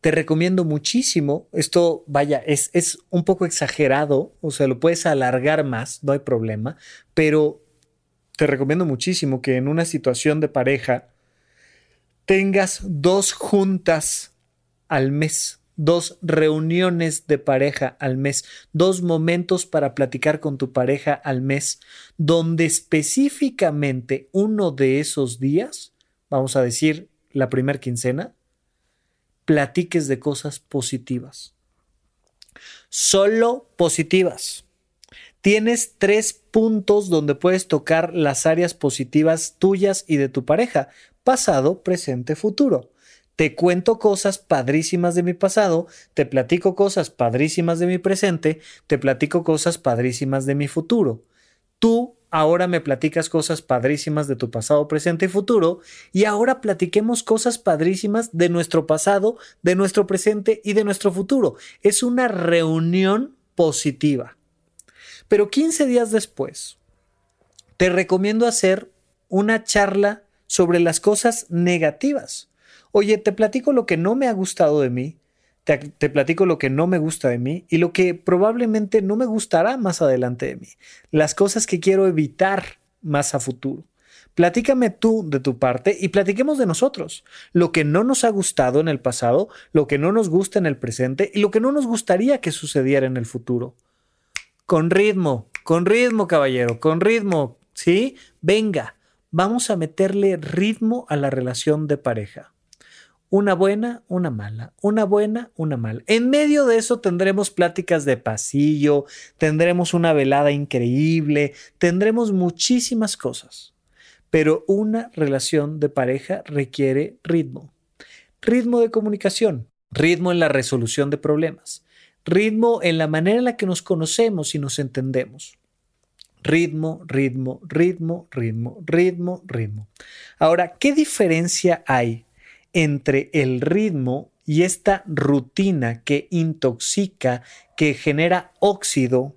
Te 0.01 0.11
recomiendo 0.11 0.65
muchísimo, 0.65 1.47
esto 1.53 2.03
vaya, 2.07 2.43
es, 2.45 2.71
es 2.73 2.97
un 3.09 3.23
poco 3.23 3.45
exagerado, 3.45 4.33
o 4.41 4.51
sea, 4.51 4.67
lo 4.67 4.81
puedes 4.81 5.05
alargar 5.05 5.63
más, 5.63 6.03
no 6.03 6.11
hay 6.11 6.19
problema, 6.19 6.75
pero 7.13 7.61
te 8.35 8.47
recomiendo 8.47 8.83
muchísimo 8.83 9.41
que 9.41 9.55
en 9.55 9.69
una 9.69 9.85
situación 9.85 10.41
de 10.41 10.49
pareja, 10.49 11.07
tengas 12.27 12.81
dos 12.83 13.31
juntas 13.31 14.33
al 14.89 15.11
mes, 15.11 15.61
dos 15.77 16.19
reuniones 16.21 17.25
de 17.25 17.37
pareja 17.39 17.95
al 18.01 18.17
mes, 18.17 18.43
dos 18.73 19.01
momentos 19.01 19.65
para 19.65 19.95
platicar 19.95 20.41
con 20.41 20.57
tu 20.57 20.73
pareja 20.73 21.13
al 21.13 21.41
mes, 21.41 21.79
donde 22.17 22.65
específicamente 22.65 24.27
uno 24.33 24.71
de 24.71 24.99
esos 24.99 25.39
días, 25.39 25.93
vamos 26.29 26.57
a 26.57 26.61
decir 26.61 27.07
la 27.31 27.49
primera 27.49 27.79
quincena, 27.79 28.35
platiques 29.45 30.09
de 30.09 30.19
cosas 30.19 30.59
positivas. 30.59 31.55
Solo 32.89 33.69
positivas. 33.77 34.65
Tienes 35.39 35.93
tres 35.97 36.33
puntos 36.33 37.07
donde 37.07 37.35
puedes 37.35 37.69
tocar 37.69 38.13
las 38.13 38.45
áreas 38.45 38.73
positivas 38.73 39.55
tuyas 39.59 40.03
y 40.09 40.17
de 40.17 40.27
tu 40.27 40.43
pareja 40.43 40.89
pasado, 41.27 41.83
presente, 41.83 42.37
futuro. 42.37 42.89
Te 43.35 43.53
cuento 43.53 43.99
cosas 43.99 44.37
padrísimas 44.37 45.13
de 45.13 45.23
mi 45.23 45.33
pasado, 45.33 45.87
te 46.13 46.25
platico 46.25 46.73
cosas 46.73 47.09
padrísimas 47.09 47.79
de 47.79 47.85
mi 47.85 47.97
presente, 47.97 48.61
te 48.87 48.97
platico 48.97 49.43
cosas 49.43 49.77
padrísimas 49.77 50.45
de 50.45 50.55
mi 50.55 50.69
futuro. 50.69 51.25
Tú 51.79 52.15
ahora 52.31 52.67
me 52.67 52.79
platicas 52.79 53.27
cosas 53.27 53.61
padrísimas 53.61 54.29
de 54.29 54.37
tu 54.37 54.49
pasado, 54.49 54.87
presente 54.87 55.25
y 55.25 55.27
futuro, 55.27 55.81
y 56.13 56.23
ahora 56.23 56.61
platiquemos 56.61 57.23
cosas 57.23 57.57
padrísimas 57.57 58.29
de 58.31 58.47
nuestro 58.47 58.87
pasado, 58.87 59.37
de 59.63 59.75
nuestro 59.75 60.07
presente 60.07 60.61
y 60.63 60.71
de 60.71 60.85
nuestro 60.85 61.11
futuro. 61.11 61.57
Es 61.81 62.03
una 62.03 62.29
reunión 62.29 63.35
positiva. 63.53 64.37
Pero 65.27 65.49
15 65.49 65.87
días 65.87 66.11
después, 66.11 66.77
te 67.75 67.89
recomiendo 67.89 68.47
hacer 68.47 68.89
una 69.27 69.65
charla 69.65 70.23
sobre 70.47 70.79
las 70.79 70.99
cosas 70.99 71.45
negativas. 71.49 72.49
Oye, 72.91 73.17
te 73.17 73.31
platico 73.31 73.73
lo 73.73 73.85
que 73.85 73.97
no 73.97 74.15
me 74.15 74.27
ha 74.27 74.33
gustado 74.33 74.81
de 74.81 74.89
mí, 74.89 75.17
te, 75.63 76.09
platico 76.09 76.45
lo 76.45 76.57
que 76.57 76.69
no 76.69 76.87
me 76.87 76.97
gusta 76.97 77.27
de 77.27 77.39
mí 77.39 77.65
y 77.67 77.77
lo 77.77 77.91
que 77.91 78.15
probablemente 78.15 79.01
no 79.01 79.17
me 79.17 79.25
gustará 79.25 79.75
más 79.77 80.01
adelante 80.01 80.45
de 80.45 80.55
mí, 80.55 80.67
las 81.11 81.35
cosas 81.35 81.67
que 81.67 81.81
quiero 81.81 82.07
evitar 82.07 82.79
más 83.01 83.35
a 83.35 83.39
futuro. 83.39 83.83
Platícame 84.33 84.91
tú 84.91 85.25
de 85.27 85.39
tu 85.39 85.57
parte 85.57 85.97
y 85.99 86.09
platiquemos 86.09 86.57
de 86.57 86.67
nosotros, 86.67 87.25
lo 87.53 87.71
que 87.71 87.83
no 87.83 88.03
nos 88.03 88.23
ha 88.23 88.29
gustado 88.29 88.79
en 88.79 88.87
el 88.87 88.99
pasado, 88.99 89.49
lo 89.73 89.87
que 89.87 89.97
no 89.97 90.11
nos 90.11 90.29
gusta 90.29 90.59
en 90.59 90.67
el 90.67 90.77
presente 90.77 91.31
y 91.33 91.41
lo 91.41 91.51
que 91.51 91.59
no 91.59 91.71
nos 91.71 91.87
gustaría 91.87 92.39
que 92.39 92.51
sucediera 92.51 93.07
en 93.07 93.17
el 93.17 93.25
futuro. 93.25 93.73
Con 94.65 94.89
ritmo, 94.89 95.47
con 95.63 95.85
ritmo, 95.85 96.27
caballero, 96.27 96.79
con 96.79 97.01
ritmo, 97.01 97.57
¿sí? 97.73 98.15
Venga, 98.41 98.96
vamos 99.31 99.69
a 99.69 99.77
meterle 99.77 100.37
ritmo 100.37 101.05
a 101.09 101.15
la 101.15 101.29
relación 101.29 101.87
de 101.87 101.97
pareja. 101.97 102.53
Una 103.29 103.55
buena, 103.55 104.03
una 104.07 104.29
mala, 104.29 104.73
una 104.81 105.03
buena, 105.03 105.51
una 105.55 105.75
mala. 105.75 106.01
En 106.07 106.29
medio 106.29 106.65
de 106.65 106.77
eso 106.77 107.01
tendremos 107.01 107.49
pláticas 107.49 108.05
de 108.05 108.15
pasillo, 108.15 109.05
tendremos 109.37 109.93
una 109.93 110.13
velada 110.13 110.51
increíble, 110.51 111.53
tendremos 111.77 112.31
muchísimas 112.31 113.17
cosas. 113.17 113.73
Pero 114.29 114.63
una 114.67 115.11
relación 115.13 115.79
de 115.81 115.89
pareja 115.89 116.41
requiere 116.45 117.17
ritmo. 117.23 117.73
Ritmo 118.41 118.79
de 118.79 118.91
comunicación, 118.91 119.67
ritmo 119.91 120.31
en 120.31 120.39
la 120.39 120.47
resolución 120.47 121.09
de 121.09 121.17
problemas, 121.17 121.85
ritmo 122.23 122.79
en 122.81 122.97
la 122.97 123.07
manera 123.07 123.39
en 123.39 123.45
la 123.45 123.57
que 123.57 123.65
nos 123.65 123.81
conocemos 123.81 124.55
y 124.55 124.59
nos 124.59 124.79
entendemos. 124.79 125.56
Ritmo, 126.47 127.01
ritmo, 127.05 127.59
ritmo, 127.67 128.27
ritmo, 128.31 128.77
ritmo, 128.85 129.43
ritmo. 129.45 129.87
Ahora, 130.39 130.77
¿qué 130.79 130.93
diferencia 130.93 131.83
hay 131.85 132.25
entre 132.71 133.29
el 133.33 133.59
ritmo 133.59 134.31
y 134.45 134.63
esta 134.63 135.03
rutina 135.05 136.03
que 136.03 136.27
intoxica, 136.31 137.43
que 137.75 137.93
genera 137.93 138.53
óxido 138.59 139.35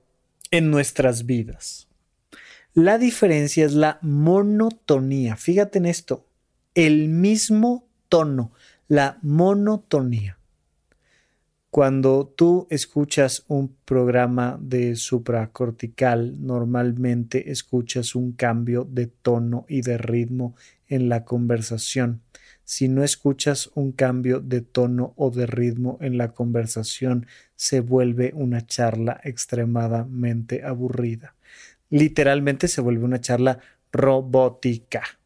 en 0.52 0.70
nuestras 0.70 1.26
vidas? 1.26 1.88
La 2.74 2.96
diferencia 2.96 3.66
es 3.66 3.72
la 3.72 3.98
monotonía. 4.02 5.34
Fíjate 5.34 5.78
en 5.78 5.86
esto, 5.86 6.26
el 6.74 7.08
mismo 7.08 7.88
tono, 8.08 8.52
la 8.86 9.18
monotonía. 9.22 10.39
Cuando 11.70 12.26
tú 12.26 12.66
escuchas 12.68 13.44
un 13.46 13.76
programa 13.84 14.58
de 14.60 14.96
supracortical, 14.96 16.44
normalmente 16.44 17.52
escuchas 17.52 18.16
un 18.16 18.32
cambio 18.32 18.84
de 18.90 19.06
tono 19.06 19.66
y 19.68 19.82
de 19.82 19.96
ritmo 19.96 20.56
en 20.88 21.08
la 21.08 21.24
conversación. 21.24 22.22
Si 22.64 22.88
no 22.88 23.04
escuchas 23.04 23.70
un 23.76 23.92
cambio 23.92 24.40
de 24.40 24.62
tono 24.62 25.14
o 25.16 25.30
de 25.30 25.46
ritmo 25.46 25.96
en 26.00 26.18
la 26.18 26.32
conversación, 26.32 27.28
se 27.54 27.78
vuelve 27.78 28.32
una 28.34 28.66
charla 28.66 29.20
extremadamente 29.22 30.64
aburrida. 30.64 31.36
Literalmente 31.88 32.66
se 32.66 32.80
vuelve 32.80 33.04
una 33.04 33.20
charla 33.20 33.60
robótica. 33.92 35.19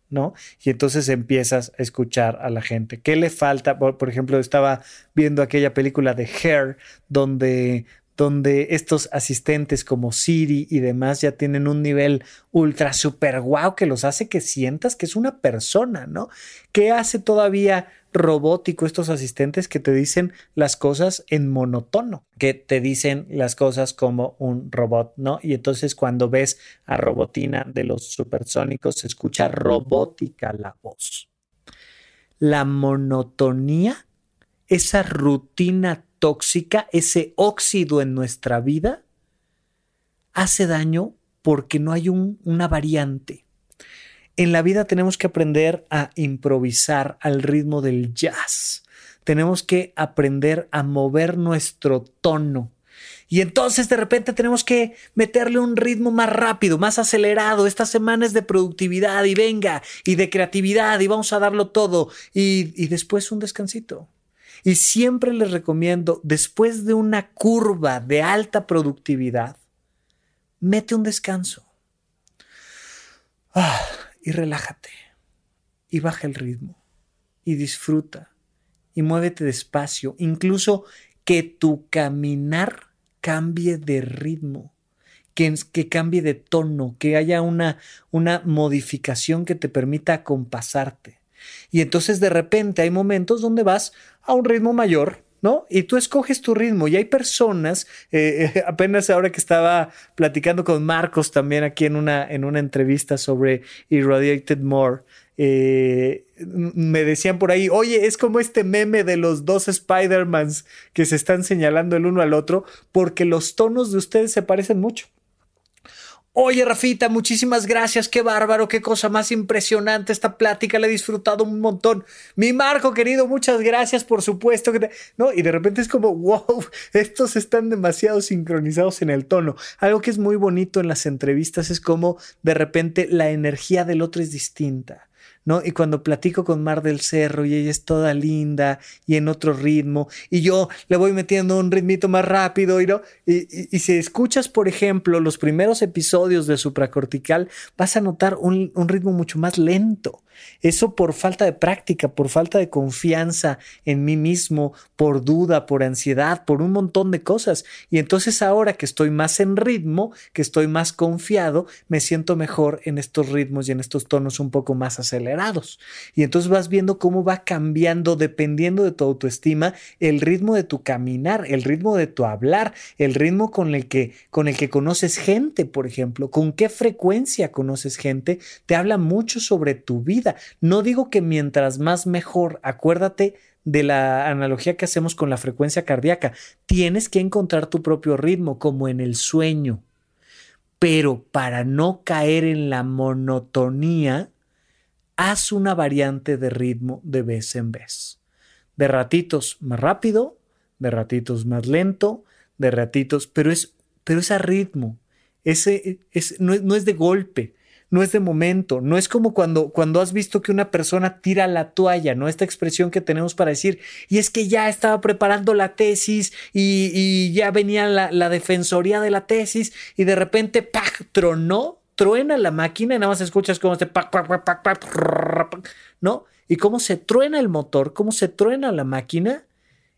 Y 0.63 0.71
entonces 0.71 1.09
empiezas 1.09 1.73
a 1.79 1.83
escuchar 1.83 2.39
a 2.41 2.51
la 2.51 2.63
gente. 2.63 3.01
¿Qué 3.01 3.17
le 3.17 3.31
falta? 3.31 3.79
Por, 3.79 4.09
ejemplo, 4.09 4.39
estaba 4.39 4.83
viendo 5.15 5.43
aquella 5.43 5.75
película 5.75 6.15
de 6.15 6.25
Hair, 6.25 6.77
donde, 7.09 7.87
donde 8.17 8.69
estos 8.71 9.09
asistentes 9.13 9.85
como 9.85 10.13
Siri 10.13 10.67
y 10.71 10.81
demás 10.81 11.21
ya 11.21 11.33
tienen 11.33 11.69
un 11.69 11.83
nivel 11.83 12.25
ultra 12.53 12.93
super 12.93 13.41
guau 13.41 13.75
que 13.75 13.87
los 13.87 14.05
hace 14.05 14.29
que 14.29 14.41
sientas 14.41 14.97
que 14.97 15.07
es 15.07 15.17
una 15.17 15.41
persona, 15.41 16.07
¿no? 16.07 16.29
¿Qué 16.73 16.91
hace 16.91 17.19
todavía 17.19 17.89
robótico 18.15 18.87
estos 18.87 19.09
asistentes 19.11 19.69
que 19.69 19.81
te 19.81 19.93
dicen 19.93 20.33
las 20.55 20.77
cosas 20.77 21.25
en 21.29 21.51
monotono, 21.51 22.25
que 22.39 22.55
te 22.55 22.81
dicen 22.81 23.27
las 23.29 23.57
cosas 23.57 23.93
como 23.93 24.37
un 24.39 24.71
robot, 24.71 25.13
¿no? 25.17 25.41
Y 25.43 25.53
entonces 25.53 25.95
cuando 25.95 26.31
ves 26.31 26.59
a 26.87 26.97
Robotina 26.97 27.67
de 27.67 27.85
los 27.85 28.09
supersónicos, 28.13 28.95
se 29.01 29.09
escucha 29.09 29.49
robótica 29.49 30.53
la 30.53 30.77
voz. 30.81 31.29
La 32.39 32.65
monotonía, 32.65 34.07
esa 34.69 35.03
rutina 35.03 36.07
tóxica, 36.21 36.89
ese 36.93 37.35
óxido 37.37 38.01
en 38.01 38.15
nuestra 38.15 38.61
vida, 38.61 39.03
hace 40.33 40.67
daño 40.67 41.15
porque 41.43 41.81
no 41.81 41.93
hay 41.93 42.09
una 42.09 42.69
variante 42.69 43.44
en 44.37 44.53
la 44.53 44.63
vida 44.63 44.85
tenemos 44.85 45.17
que 45.17 45.27
aprender 45.27 45.87
a 45.91 46.11
improvisar 46.17 47.19
al 47.21 47.43
ritmo 47.43 47.83
del 47.83 48.15
jazz. 48.15 48.85
Tenemos 49.23 49.63
que 49.63 49.93
aprender 49.97 50.69
a 50.71 50.83
mover 50.83 51.39
nuestro 51.39 52.03
tono. 52.21 52.71
Y 53.29 53.41
entonces 53.41 53.89
de 53.89 53.97
repente 53.97 54.33
tenemos 54.33 54.65
que 54.65 54.95
meterle 55.15 55.59
un 55.59 55.77
ritmo 55.77 56.11
más 56.11 56.31
rápido, 56.31 56.79
más 56.79 56.99
acelerado. 56.99 57.67
Esta 57.67 57.87
semana 57.87 58.27
es 58.27 58.33
de 58.33 58.43
productividad 58.43 59.25
y 59.25 59.35
venga, 59.35 59.83
y 60.05 60.17
de 60.17 60.31
creatividad 60.31 61.01
y 61.01 61.07
vamos 61.07 61.33
a 61.33 61.39
darlo 61.39 61.69
todo. 61.69 62.11
Y, 62.33 62.73
y 62.77 62.89
después 62.89 63.33
un 63.33 63.39
descansito. 63.39 64.09
Y 64.63 64.77
siempre 64.77 65.33
les 65.33 65.51
recomiendo, 65.51 66.21
después 66.23 66.85
de 66.85 66.95
una 66.95 67.31
curva 67.31 68.01
de 68.01 68.23
alta 68.23 68.67
productividad, 68.67 69.57
mete 70.61 70.95
un 70.95 71.03
descanso. 71.03 71.67
Ah, 73.55 73.81
y 74.25 74.33
relájate 74.33 74.89
y 75.91 76.01
baja 76.01 76.27
el 76.27 76.35
ritmo 76.35 76.83
y 77.45 77.57
disfruta 77.57 78.33
y 78.95 79.03
muévete 79.03 79.45
despacio, 79.45 80.17
incluso 80.19 80.85
que 81.25 81.43
tu 81.43 81.89
caminar 81.91 82.89
cambie 83.21 83.77
de 83.77 84.01
ritmo, 84.01 84.73
que, 85.35 85.55
que 85.73 85.89
cambie 85.89 86.23
de 86.23 86.35
tono, 86.35 86.97
que 86.99 87.17
haya 87.17 87.43
una, 87.43 87.79
una 88.11 88.43
modificación 88.45 89.45
que 89.45 89.55
te 89.55 89.69
permita 89.69 90.15
acompasarte. 90.15 91.21
Y 91.71 91.83
entonces 91.83 92.19
de 92.21 92.31
repente 92.31 92.83
hay 92.83 92.91
momentos 92.91 93.43
donde 93.43 93.63
vas 93.63 93.93
a 94.23 94.33
un 94.33 94.45
ritmo 94.45 94.73
mayor 94.73 95.24
¿no? 95.45 95.67
Y 95.69 95.83
tú 95.83 95.99
escoges 95.99 96.41
tu 96.41 96.55
ritmo 96.55 96.89
y 96.89 96.97
hay 96.97 97.05
personas, 97.05 97.87
eh, 98.11 98.51
eh, 98.55 98.65
apenas 98.67 99.11
ahora 99.11 99.31
que 99.31 99.37
estaba 99.37 99.91
platicando 100.15 100.65
con 100.65 100.83
Marcos 100.87 101.33
también 101.33 101.65
aquí 101.65 101.85
en 101.85 101.97
una, 101.97 102.27
en 102.27 102.45
una 102.45 102.61
entrevista 102.61 103.19
sobre 103.19 103.61
Irradiated 103.91 104.61
More, 104.61 105.03
eh, 105.37 106.25
me 106.39 107.05
decían 107.05 107.39
por 107.39 107.51
ahí, 107.51 107.69
oye, 107.69 108.07
es 108.07 108.17
como 108.17 108.41
este 108.41 108.65
meme 108.65 109.05
de 109.05 109.19
los 109.19 109.45
dos 109.45 109.69
Spider-Mans 109.69 110.65
que 110.95 111.05
se 111.05 111.17
están 111.17 111.45
señalando 111.45 111.97
el 111.97 112.07
uno 112.07 112.23
al 112.23 112.33
otro 112.33 112.65
porque 112.91 113.27
los 113.27 113.55
tonos 113.55 113.93
de 113.93 113.99
ustedes 113.99 114.33
se 114.33 114.41
parecen 114.41 114.81
mucho. 114.81 115.09
Oye, 116.37 116.65
Rafita, 116.65 117.09
muchísimas 117.09 117.65
gracias. 117.65 118.09
Qué 118.09 118.21
bárbaro, 118.21 118.67
qué 118.67 118.81
cosa 118.83 119.09
más 119.09 119.31
impresionante 119.31 120.13
esta 120.13 120.37
plática. 120.37 120.81
La 120.81 120.89
he 120.89 120.91
disfrutado 120.91 121.45
un 121.45 121.61
montón. 121.61 122.05
Mi 122.35 122.53
Marco, 122.53 122.93
querido, 122.93 123.29
muchas 123.29 123.61
gracias, 123.61 124.03
por 124.03 124.21
supuesto. 124.21 124.73
Que 124.73 124.91
No, 125.17 125.33
y 125.33 125.43
de 125.43 125.53
repente 125.53 125.81
es 125.81 125.87
como, 125.87 126.13
wow, 126.13 126.45
estos 126.93 127.37
están 127.37 127.71
demasiado 127.71 128.21
sincronizados 128.21 129.01
en 129.01 129.11
el 129.11 129.27
tono. 129.27 129.55
Algo 129.79 130.01
que 130.01 130.11
es 130.11 130.19
muy 130.19 130.35
bonito 130.35 130.81
en 130.81 130.89
las 130.89 131.07
entrevistas 131.07 131.71
es 131.71 131.81
como 131.81 132.19
de 132.43 132.55
repente 132.55 133.07
la 133.09 133.31
energía 133.31 133.85
del 133.85 134.03
otro 134.03 134.21
es 134.21 134.33
distinta. 134.33 135.09
¿No? 135.45 135.63
Y 135.65 135.73
cuando 135.73 136.03
platico 136.03 136.45
con 136.45 136.63
Mar 136.63 136.83
del 136.83 137.01
Cerro 137.01 137.45
y 137.45 137.55
ella 137.55 137.71
es 137.71 137.85
toda 137.85 138.15
linda 138.15 138.79
y 139.07 139.17
en 139.17 139.29
otro 139.29 139.53
ritmo, 139.53 140.09
y 140.31 140.41
yo 140.41 140.69
le 140.89 140.97
voy 140.97 141.13
metiendo 141.13 141.59
un 141.59 141.71
ritmito 141.71 142.09
más 142.09 142.25
rápido, 142.25 142.81
¿no? 142.81 143.03
Y, 143.27 143.79
si 143.79 143.93
escuchas, 143.93 144.49
por 144.49 144.69
ejemplo, 144.69 145.21
los 145.21 145.39
primeros 145.39 145.83
episodios 145.83 146.47
de 146.47 146.57
supracortical, 146.57 147.49
vas 147.77 147.97
a 147.97 148.01
notar 148.01 148.37
un, 148.39 148.73
un 148.75 148.89
ritmo 148.89 149.13
mucho 149.13 149.39
más 149.39 149.59
lento. 149.59 150.24
Eso 150.61 150.95
por 150.95 151.13
falta 151.13 151.45
de 151.45 151.53
práctica, 151.53 152.09
por 152.09 152.29
falta 152.29 152.59
de 152.59 152.71
confianza 152.71 153.59
en 153.85 154.05
mí 154.05 154.17
mismo, 154.17 154.73
por 154.97 155.25
duda, 155.25 155.67
por 155.67 155.83
ansiedad, 155.83 156.45
por 156.45 156.63
un 156.63 156.73
montón 156.73 157.11
de 157.11 157.23
cosas. 157.23 157.65
Y 157.91 157.99
entonces 157.99 158.43
ahora 158.43 158.75
que 158.75 158.87
estoy 158.87 159.11
más 159.11 159.41
en 159.41 159.57
ritmo, 159.57 160.13
que 160.33 160.43
estoy 160.43 160.67
más 160.67 160.93
confiado, 160.93 161.67
me 161.89 162.01
siento 162.01 162.37
mejor 162.37 162.81
en 162.85 162.99
estos 162.99 163.29
ritmos 163.31 163.69
y 163.69 163.73
en 163.73 163.81
estos 163.81 164.07
tonos 164.07 164.41
un 164.41 164.51
poco 164.51 164.75
más 164.75 164.99
acelerados. 164.99 165.79
Y 166.15 166.23
entonces 166.23 166.51
vas 166.51 166.69
viendo 166.69 166.99
cómo 166.99 167.25
va 167.25 167.45
cambiando 167.45 168.17
dependiendo 168.17 168.85
de 168.85 168.93
tu 168.93 169.05
autoestima 169.05 169.75
el 170.01 170.21
ritmo 170.21 170.55
de 170.55 170.65
tu 170.65 170.83
caminar, 170.83 171.45
el 171.49 171.63
ritmo 171.63 171.97
de 171.97 172.07
tu 172.07 172.25
hablar, 172.25 172.75
el 172.99 173.15
ritmo 173.15 173.51
con 173.51 173.75
el 173.75 173.87
que 173.89 174.13
con 174.31 174.49
el 174.49 174.57
que 174.57 174.71
conoces 174.71 175.17
gente, 175.17 175.65
por 175.65 175.87
ejemplo, 175.87 176.31
con 176.31 176.53
qué 176.53 176.69
frecuencia 176.69 177.53
conoces 177.53 177.97
gente, 177.97 178.39
te 178.67 178.75
habla 178.75 178.99
mucho 178.99 179.41
sobre 179.41 179.75
tu 179.75 180.03
vida 180.03 180.24
no 180.61 180.83
digo 180.83 181.11
que 181.11 181.21
mientras 181.21 181.79
más 181.79 182.07
mejor, 182.07 182.61
acuérdate 182.63 183.35
de 183.65 183.83
la 183.83 184.29
analogía 184.29 184.77
que 184.77 184.85
hacemos 184.85 185.15
con 185.15 185.31
la 185.31 185.37
frecuencia 185.37 185.85
cardíaca. 185.85 186.33
Tienes 186.67 187.09
que 187.09 187.21
encontrar 187.21 187.67
tu 187.67 187.83
propio 187.83 188.17
ritmo, 188.17 188.59
como 188.59 188.89
en 188.89 189.01
el 189.01 189.15
sueño. 189.17 189.83
Pero 190.79 191.23
para 191.23 191.65
no 191.65 192.03
caer 192.05 192.45
en 192.45 192.69
la 192.69 192.83
monotonía, 192.83 194.31
haz 195.17 195.51
una 195.51 195.75
variante 195.75 196.37
de 196.37 196.51
ritmo 196.51 197.01
de 197.05 197.23
vez 197.23 197.57
en 197.57 197.73
vez. 197.73 198.21
De 198.77 198.89
ratitos 198.89 199.57
más 199.61 199.81
rápido, 199.81 200.37
de 200.79 200.91
ratitos 200.91 201.47
más 201.47 201.67
lento, 201.67 202.25
de 202.59 202.71
ratitos, 202.71 203.27
pero 203.27 203.51
es, 203.51 203.73
pero 204.05 204.21
es 204.21 204.31
a 204.31 204.39
ritmo. 204.39 204.99
Ese 205.45 206.01
es, 206.13 206.41
no 206.41 206.75
es 206.75 206.85
de 206.85 206.93
golpe 206.93 207.55
no 207.91 208.03
es 208.03 208.13
de 208.13 208.21
momento, 208.21 208.81
no 208.81 208.99
es 208.99 209.09
como 209.09 209.35
cuando, 209.35 209.71
cuando 209.71 210.01
has 210.01 210.13
visto 210.13 210.43
que 210.43 210.53
una 210.53 210.71
persona 210.71 211.21
tira 211.21 211.47
la 211.47 211.71
toalla, 211.71 212.15
¿no? 212.15 212.29
Esta 212.29 212.45
expresión 212.45 212.91
que 212.91 213.01
tenemos 213.01 213.35
para 213.35 213.51
decir, 213.51 213.81
y 214.09 214.19
es 214.19 214.31
que 214.31 214.49
ya 214.49 214.69
estaba 214.69 215.01
preparando 215.01 215.55
la 215.55 215.77
tesis 215.77 216.33
y, 216.53 217.33
ya 217.33 217.51
venía 217.51 217.87
la, 217.87 218.29
defensoría 218.29 219.01
de 219.01 219.11
la 219.11 219.27
tesis 219.27 219.73
y 219.97 220.05
de 220.05 220.15
repente, 220.15 220.63
¡pac! 220.63 221.09
tronó, 221.13 221.81
truena 221.95 222.37
la 222.37 222.51
máquina 222.51 222.95
y 222.95 222.99
nada 222.99 223.11
más 223.11 223.21
escuchas 223.21 223.59
como 223.59 223.75
este, 223.75 223.87
¡pac, 223.87 224.11
pac, 224.11 224.45
pac, 224.45 224.63
pac, 224.63 225.71
¿no? 226.01 226.25
y 226.49 226.57
cómo 226.57 226.81
se 226.81 226.97
truena 226.97 227.41
el 227.41 227.49
motor, 227.49 227.93
cómo 227.93 228.13
se 228.13 228.29
truena 228.29 228.73
la 228.73 228.85
máquina 228.85 229.45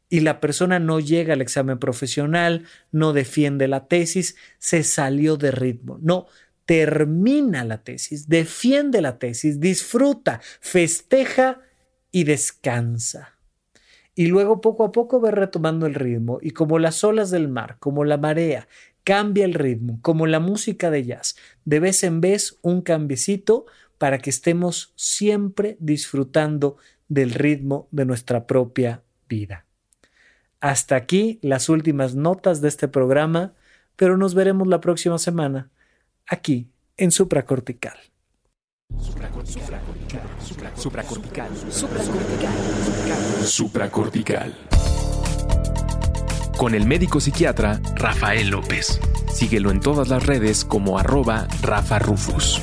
y 0.08 0.20
la 0.20 0.40
persona 0.40 0.78
no 0.78 1.00
llega 1.00 1.34
al 1.34 1.40
examen 1.40 1.78
profesional, 1.78 2.64
no 2.92 3.12
defiende 3.12 3.66
la 3.66 3.88
tesis, 3.88 4.36
se 4.58 4.84
salió 4.84 5.36
de 5.36 5.50
ritmo. 5.50 5.98
No, 6.00 6.26
termina 6.66 7.64
la 7.64 7.78
tesis, 7.78 8.28
defiende 8.28 9.00
la 9.00 9.18
tesis, 9.18 9.60
disfruta, 9.60 10.40
festeja 10.60 11.60
y 12.10 12.24
descansa. 12.24 13.34
Y 14.14 14.26
luego 14.26 14.60
poco 14.60 14.84
a 14.84 14.92
poco 14.92 15.20
va 15.20 15.30
retomando 15.30 15.86
el 15.86 15.94
ritmo 15.94 16.38
y 16.42 16.50
como 16.50 16.78
las 16.78 17.04
olas 17.04 17.30
del 17.30 17.48
mar, 17.48 17.76
como 17.78 18.04
la 18.04 18.16
marea, 18.16 18.66
cambia 19.04 19.44
el 19.44 19.54
ritmo, 19.54 20.00
como 20.02 20.26
la 20.26 20.40
música 20.40 20.90
de 20.90 21.04
jazz, 21.04 21.36
de 21.64 21.80
vez 21.80 22.02
en 22.02 22.20
vez 22.20 22.58
un 22.62 22.82
cambiecito 22.82 23.66
para 23.98 24.18
que 24.18 24.30
estemos 24.30 24.92
siempre 24.96 25.76
disfrutando 25.78 26.76
del 27.08 27.32
ritmo 27.32 27.88
de 27.92 28.04
nuestra 28.04 28.46
propia 28.46 29.02
vida. 29.28 29.66
Hasta 30.60 30.96
aquí 30.96 31.38
las 31.42 31.68
últimas 31.68 32.16
notas 32.16 32.60
de 32.60 32.68
este 32.68 32.88
programa, 32.88 33.54
pero 33.94 34.16
nos 34.16 34.34
veremos 34.34 34.66
la 34.66 34.80
próxima 34.80 35.18
semana 35.18 35.70
aquí 36.26 36.70
en 36.96 37.10
Supracortical. 37.10 37.96
Supracortical. 39.00 39.80
Supracortical. 40.78 41.50
Supracortical. 41.70 42.50
Supracortical. 43.44 44.54
Con 46.56 46.74
el 46.74 46.86
médico 46.86 47.20
psiquiatra 47.20 47.80
Rafael 47.94 48.48
López. 48.48 49.00
Síguelo 49.32 49.70
en 49.70 49.80
todas 49.80 50.08
las 50.08 50.24
redes 50.24 50.64
como 50.64 50.98
arroba 50.98 51.46
Rafa 51.60 51.98
Rufus. 51.98 52.62